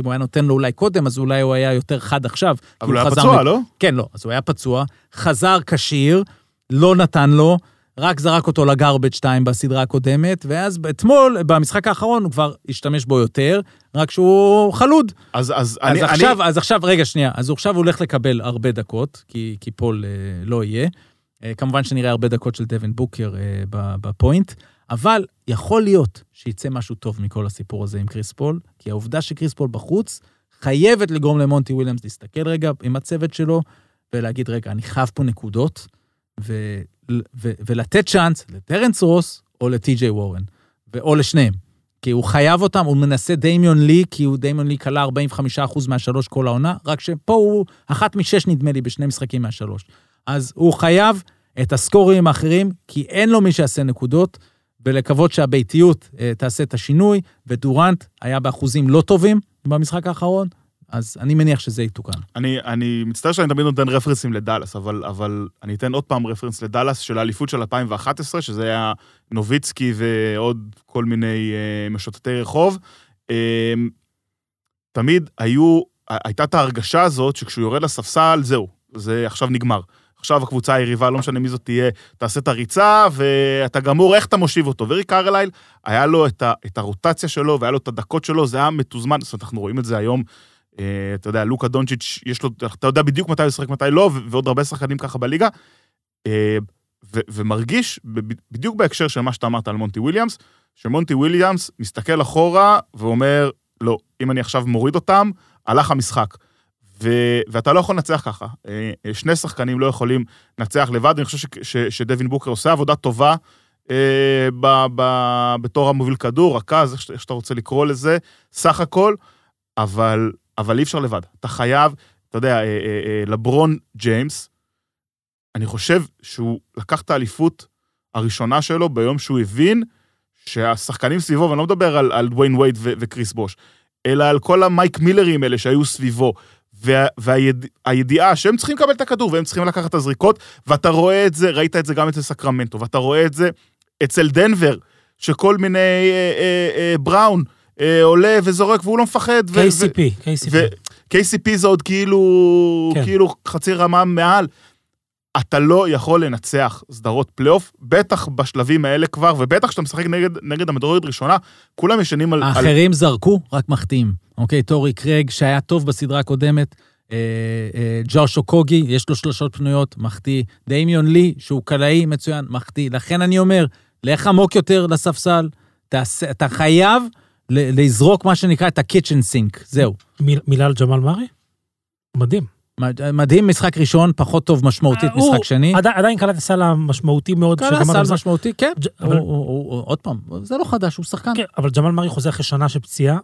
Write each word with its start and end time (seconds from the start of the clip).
אם 0.00 0.04
הוא 0.04 0.12
היה 0.12 0.18
נותן 0.18 0.44
לו 0.44 0.54
אולי 0.54 0.72
קודם, 0.72 1.06
אז 1.06 1.18
אולי 1.18 1.40
הוא 1.40 1.54
היה 1.54 1.72
יותר 1.72 1.98
חד 1.98 2.26
עכשיו. 2.26 2.56
אבל 2.80 2.92
הוא 2.92 3.00
היה 3.00 3.10
פצוע, 3.10 3.42
מ- 3.42 3.44
לא? 3.44 3.58
כן, 3.78 3.94
לא, 3.94 4.08
אז 4.14 4.24
הוא 4.24 4.30
היה 4.32 4.42
פצוע, 4.42 4.84
חזר 5.14 5.58
כשיר, 5.66 6.22
לא 6.70 6.96
נתן 6.96 7.30
לו, 7.30 7.56
רק 7.98 8.20
זרק 8.20 8.46
אותו 8.46 8.64
לגרבג' 8.64 9.14
2 9.14 9.44
בסדרה 9.44 9.82
הקודמת, 9.82 10.46
ואז 10.48 10.78
אתמול, 10.90 11.36
במשחק 11.46 11.86
האחרון, 11.88 12.24
הוא 12.24 12.32
כבר 12.32 12.52
השתמש 12.68 13.04
בו 13.04 13.18
יותר, 13.18 13.60
רק 13.96 14.10
שהוא 14.10 14.72
חלוד. 14.72 15.12
אז, 15.32 15.50
אז, 15.50 15.56
אז 15.56 15.78
אני... 15.82 16.02
עכשיו, 16.02 16.40
אני... 16.42 16.48
אז 16.48 16.58
עכשיו, 16.58 16.80
רגע, 16.82 17.04
שנייה, 17.04 17.30
אז 17.34 17.48
הוא 17.48 17.54
עכשיו 17.54 17.76
הולך 17.76 18.00
לקבל 18.00 18.40
הרבה 18.40 18.72
דקות, 18.72 19.24
כי, 19.28 19.56
כי 19.60 19.70
פול 19.70 20.04
אה, 20.04 20.10
לא 20.44 20.64
יהיה. 20.64 20.88
אה, 21.44 21.52
כמובן 21.56 21.84
שנראה 21.84 22.10
הרבה 22.10 22.28
דקות 22.28 22.54
של 22.54 22.64
דווין 22.64 22.92
בוקר 22.96 23.34
אה, 23.36 23.40
ב- 23.70 23.94
ב 24.00 24.07
point, 24.07 24.52
אבל 24.92 25.24
יכול 25.48 25.82
להיות 25.82 26.22
שיצא 26.32 26.68
משהו 26.70 26.94
טוב 26.94 27.22
מכל 27.22 27.46
הסיפור 27.46 27.84
הזה 27.84 28.00
עם 28.00 28.06
קריס 28.06 28.32
פול, 28.32 28.60
כי 28.78 28.90
העובדה 28.90 29.22
שקריס 29.22 29.54
פול 29.54 29.68
בחוץ, 29.70 30.20
חייבת 30.60 31.10
לגרום 31.10 31.38
למונטי 31.38 31.72
וויליאמס 31.72 32.04
להסתכל 32.04 32.48
רגע 32.48 32.70
עם 32.82 32.96
הצוות 32.96 33.34
שלו, 33.34 33.62
ולהגיד, 34.12 34.50
רגע, 34.50 34.70
אני 34.70 34.82
חייב 34.82 35.10
פה 35.14 35.24
נקודות, 35.24 35.86
ו, 36.40 36.80
ו, 37.10 37.52
ולתת 37.66 38.08
צ'אנס 38.08 38.46
לטרנס 38.50 39.02
רוס 39.02 39.42
או 39.60 39.68
לטי.ג'יי 39.68 40.10
וורן, 40.10 40.42
ו- 40.94 41.00
או 41.00 41.14
לשניהם. 41.14 41.54
כי 42.02 42.10
הוא 42.10 42.24
חייב 42.24 42.62
אותם, 42.62 42.84
הוא 42.84 42.96
מנסה 42.96 43.36
דמיון 43.36 43.86
לי, 43.86 44.04
כי 44.10 44.24
הוא 44.24 44.36
דמיון 44.40 44.66
לי 44.66 44.78
קלע 44.78 45.04
45% 45.04 45.88
מהשלוש 45.88 46.28
כל 46.28 46.46
העונה, 46.46 46.76
רק 46.86 47.00
שפה 47.00 47.32
הוא 47.32 47.66
אחת 47.86 48.16
משש 48.16 48.46
נדמה 48.46 48.72
לי 48.72 48.80
בשני 48.80 49.06
משחקים 49.06 49.42
מהשלוש. 49.42 49.84
אז 50.26 50.52
הוא 50.54 50.72
חייב 50.72 51.22
את 51.62 51.72
הסקורים 51.72 52.26
האחרים, 52.26 52.70
כי 52.88 53.02
אין 53.02 53.30
לו 53.30 53.40
מי 53.40 53.52
שיעשה 53.52 53.82
נקודות, 53.82 54.38
ולקוות 54.86 55.32
שהביתיות 55.32 56.08
אה, 56.20 56.32
תעשה 56.38 56.62
את 56.62 56.74
השינוי, 56.74 57.20
ודורנט 57.46 58.04
היה 58.22 58.40
באחוזים 58.40 58.90
לא 58.90 59.00
טובים 59.00 59.40
במשחק 59.66 60.06
האחרון, 60.06 60.48
אז 60.92 61.16
אני 61.20 61.34
מניח 61.34 61.60
שזה 61.60 61.82
יתוקן. 61.82 62.18
אני, 62.36 62.60
אני 62.60 63.04
מצטער 63.06 63.32
שאני 63.32 63.48
תמיד 63.48 63.64
נותן 63.64 63.88
רפרנסים 63.88 64.32
לדאלאס, 64.32 64.76
אבל, 64.76 65.04
אבל 65.04 65.48
אני 65.62 65.74
אתן 65.74 65.92
עוד 65.92 66.04
פעם 66.04 66.26
רפרנס 66.26 66.62
לדאלאס 66.62 66.98
של 66.98 67.18
האליפות 67.18 67.48
של 67.48 67.60
2011, 67.60 68.42
שזה 68.42 68.62
היה 68.62 68.92
נוביצקי 69.30 69.92
ועוד 69.96 70.76
כל 70.86 71.04
מיני 71.04 71.52
אה, 71.52 71.88
משוטטי 71.90 72.40
רחוב. 72.40 72.78
אה, 73.30 73.74
תמיד 74.92 75.30
היו, 75.38 75.80
הייתה 76.08 76.44
את 76.44 76.54
ההרגשה 76.54 77.02
הזאת 77.02 77.36
שכשהוא 77.36 77.62
יורד 77.62 77.82
לספסל, 77.82 78.40
זהו, 78.42 78.68
זה 78.94 79.26
עכשיו 79.26 79.48
נגמר. 79.50 79.80
עכשיו 80.22 80.42
הקבוצה 80.42 80.74
היריבה, 80.74 81.10
לא 81.10 81.18
משנה 81.18 81.40
מי 81.40 81.48
זאת 81.48 81.60
תהיה, 81.64 81.90
תעשה 82.18 82.40
את 82.40 82.48
הריצה, 82.48 83.06
ואתה 83.12 83.80
גמור, 83.80 84.14
איך 84.14 84.26
אתה 84.26 84.36
מושיב 84.36 84.66
אותו? 84.66 84.88
וריק 84.88 85.08
קרלייל, 85.08 85.50
היה 85.84 86.06
לו 86.06 86.26
את, 86.26 86.42
ה, 86.42 86.52
את 86.66 86.78
הרוטציה 86.78 87.28
שלו, 87.28 87.60
והיה 87.60 87.70
לו 87.70 87.78
את 87.78 87.88
הדקות 87.88 88.24
שלו, 88.24 88.46
זה 88.46 88.56
היה 88.56 88.70
מתוזמן, 88.70 89.20
זאת 89.20 89.32
אומרת, 89.32 89.42
אנחנו 89.42 89.60
רואים 89.60 89.78
את 89.78 89.84
זה 89.84 89.96
היום 89.96 90.22
אה, 90.78 91.14
אתה 91.14 91.28
יודע, 91.28 91.44
לוקה 91.44 91.68
דונצ'יץ', 91.68 92.18
יש 92.26 92.42
לו, 92.42 92.50
אתה 92.66 92.86
יודע 92.86 93.02
בדיוק 93.02 93.28
מתי 93.28 93.42
הוא 93.42 93.48
ישחק, 93.48 93.68
מתי 93.68 93.84
לא, 93.90 94.10
ועוד 94.30 94.48
הרבה 94.48 94.64
שחקנים 94.64 94.98
ככה 94.98 95.18
בליגה. 95.18 95.48
אה, 96.26 96.58
ו- 97.14 97.20
ומרגיש, 97.28 98.00
בדיוק 98.50 98.76
בהקשר 98.76 99.08
של 99.08 99.20
מה 99.20 99.32
שאתה 99.32 99.46
אמרת 99.46 99.68
על 99.68 99.76
מונטי 99.76 100.00
וויליאמס, 100.00 100.38
שמונטי 100.74 101.14
וויליאמס 101.14 101.70
מסתכל 101.78 102.22
אחורה 102.22 102.78
ואומר, 102.94 103.50
לא, 103.80 103.98
אם 104.22 104.30
אני 104.30 104.40
עכשיו 104.40 104.66
מוריד 104.66 104.94
אותם, 104.94 105.30
הלך 105.66 105.90
המשחק. 105.90 106.34
ו- 107.02 107.40
ואתה 107.48 107.72
לא 107.72 107.80
יכול 107.80 107.94
לנצח 107.94 108.22
ככה. 108.24 108.46
אה, 108.68 108.92
אה, 109.06 109.14
שני 109.14 109.36
שחקנים 109.36 109.80
לא 109.80 109.86
יכולים 109.86 110.24
לנצח 110.58 110.90
לבד, 110.92 111.14
אני 111.16 111.24
חושב 111.24 111.38
ש- 111.38 111.46
ש- 111.62 111.76
שדווין 111.98 112.28
בוקר 112.28 112.50
עושה 112.50 112.72
עבודה 112.72 112.96
טובה 112.96 113.34
אה, 113.90 114.48
ב- 114.60 114.86
ב- 114.94 115.54
בתור 115.62 115.88
המוביל 115.88 116.16
כדור, 116.16 116.56
רכז, 116.56 116.92
איך 116.92 117.20
שאתה- 117.20 117.34
רוצה 117.34 117.54
לקרוא 117.54 117.86
לזה, 117.86 118.18
סך 118.52 118.80
הכל, 118.80 119.14
אבל, 119.78 120.32
אבל 120.58 120.78
אי 120.78 120.82
אפשר 120.82 120.98
לבד. 120.98 121.20
אתה 121.40 121.48
חייב, 121.48 121.92
אתה 122.28 122.38
יודע, 122.38 122.56
אה, 122.56 122.62
אה, 122.62 122.66
אה, 123.06 123.22
לברון 123.26 123.76
ג'יימס, 123.96 124.48
אני 125.54 125.66
חושב 125.66 126.02
שהוא 126.22 126.60
לקח 126.76 127.00
את 127.00 127.10
האליפות 127.10 127.66
הראשונה 128.14 128.62
שלו 128.62 128.88
ביום 128.88 129.18
שהוא 129.18 129.40
הבין 129.40 129.82
שהשחקנים 130.46 131.20
סביבו, 131.20 131.44
ואני 131.48 131.58
לא 131.58 131.64
מדבר 131.64 131.96
על, 131.96 132.12
על 132.12 132.28
דוויין 132.28 132.54
וייד 132.54 132.78
ו- 132.78 132.92
וקריס 132.98 133.32
בוש, 133.32 133.56
אלא 134.06 134.24
על 134.24 134.38
כל 134.38 134.62
המייק 134.62 134.98
מילרים 134.98 135.42
האלה 135.42 135.58
שהיו 135.58 135.84
סביבו, 135.84 136.32
והידיעה 137.18 138.36
שהם 138.36 138.56
צריכים 138.56 138.76
לקבל 138.76 138.92
את 138.92 139.00
הכדור 139.00 139.32
והם 139.32 139.44
צריכים 139.44 139.64
לקחת 139.64 139.90
את 139.90 139.94
הזריקות, 139.94 140.38
ואתה 140.66 140.88
רואה 140.88 141.26
את 141.26 141.34
זה, 141.34 141.50
ראית 141.50 141.76
את 141.76 141.86
זה 141.86 141.94
גם 141.94 142.08
אצל 142.08 142.22
סקרמנטו, 142.22 142.80
ואתה 142.80 142.98
רואה 142.98 143.26
את 143.26 143.34
זה 143.34 143.50
אצל 144.04 144.28
דנבר, 144.28 144.76
שכל 145.18 145.56
מיני 145.56 145.78
אה, 145.78 146.32
אה, 146.38 146.70
אה, 146.76 146.98
בראון 146.98 147.42
אה, 147.80 148.02
עולה 148.02 148.38
וזורק 148.44 148.80
והוא 148.84 148.98
לא 148.98 149.04
מפחד. 149.04 149.42
ו- 149.48 149.52
ו- 149.52 149.68
KCP, 149.68 150.22
KCP. 150.22 150.48
ו-KCP 150.50 151.56
זה 151.56 151.66
עוד 151.66 151.82
כאילו, 151.82 152.92
כן. 152.94 153.04
כאילו 153.04 153.34
חצי 153.48 153.72
רמה 153.72 154.04
מעל. 154.04 154.46
אתה 155.40 155.58
לא 155.58 155.88
יכול 155.88 156.24
לנצח 156.24 156.82
סדרות 156.90 157.30
פלייאוף, 157.34 157.72
בטח 157.80 158.28
בשלבים 158.28 158.84
האלה 158.84 159.06
כבר, 159.06 159.34
ובטח 159.38 159.68
כשאתה 159.68 159.82
משחק 159.82 160.06
נגד, 160.06 160.30
נגד 160.42 160.68
המדורגת 160.68 161.04
ראשונה, 161.06 161.36
כולם 161.74 162.00
ישנים 162.00 162.32
על... 162.32 162.42
על... 162.42 162.48
האחרים 162.48 162.92
זרקו, 162.92 163.40
רק 163.52 163.68
מחטיאים. 163.68 164.12
אוקיי, 164.38 164.62
טורי 164.62 164.92
קרג, 164.92 165.30
שהיה 165.30 165.60
טוב 165.60 165.86
בסדרה 165.86 166.18
הקודמת, 166.18 166.74
אה, 167.12 167.16
אה, 167.74 168.00
ג'וש 168.08 168.36
אוקוגי, 168.36 168.84
יש 168.88 169.08
לו 169.08 169.16
שלושות 169.16 169.56
פנויות, 169.56 169.98
מחטיא. 169.98 170.42
דמיון 170.68 171.06
לי, 171.06 171.34
שהוא 171.38 171.62
קלעי 171.64 172.06
מצוין, 172.06 172.44
מחטיא. 172.48 172.90
לכן 172.92 173.22
אני 173.22 173.38
אומר, 173.38 173.66
לך 174.04 174.26
עמוק 174.26 174.54
יותר 174.56 174.86
לספסל, 174.86 175.48
תעשה, 175.88 176.30
אתה 176.30 176.48
חייב 176.48 177.02
לזרוק 177.50 178.24
מה 178.24 178.34
שנקרא 178.34 178.68
את 178.68 178.78
ה-kitchen 178.78 179.22
sink, 179.32 179.58
זהו. 179.66 179.94
מיל- 180.20 180.40
מילה 180.48 180.66
על 180.66 180.72
ג'מאל 180.80 181.00
מארי? 181.00 181.26
מדהים. 182.16 182.61
מדהים, 183.12 183.48
משחק 183.48 183.78
ראשון, 183.78 184.12
פחות 184.16 184.44
טוב 184.44 184.66
משמעותית, 184.66 185.10
אה, 185.10 185.16
משחק 185.16 185.44
שני. 185.44 185.74
עדי- 185.74 185.88
עדיין 185.94 186.18
קלט 186.18 186.36
הסל 186.36 186.62
המשמעותי 186.62 187.34
מאוד. 187.34 187.58
שגמר 187.64 188.04
סל. 188.04 188.12
משמעותי, 188.14 188.52
כן. 188.58 188.72
עוד 189.84 189.98
פעם, 190.02 190.18
זה 190.42 190.56
לא 190.58 190.64
חדש, 190.64 190.96
הוא 190.96 191.04
שחקן. 191.04 191.32
כן, 191.36 191.44
אבל 191.58 191.70
ג'מאל 191.70 191.90
מארי 191.92 192.08
חוזר 192.08 192.30
אחרי 192.30 192.44
שנה 192.44 192.68
של 192.68 192.80
פציעה, 192.80 193.18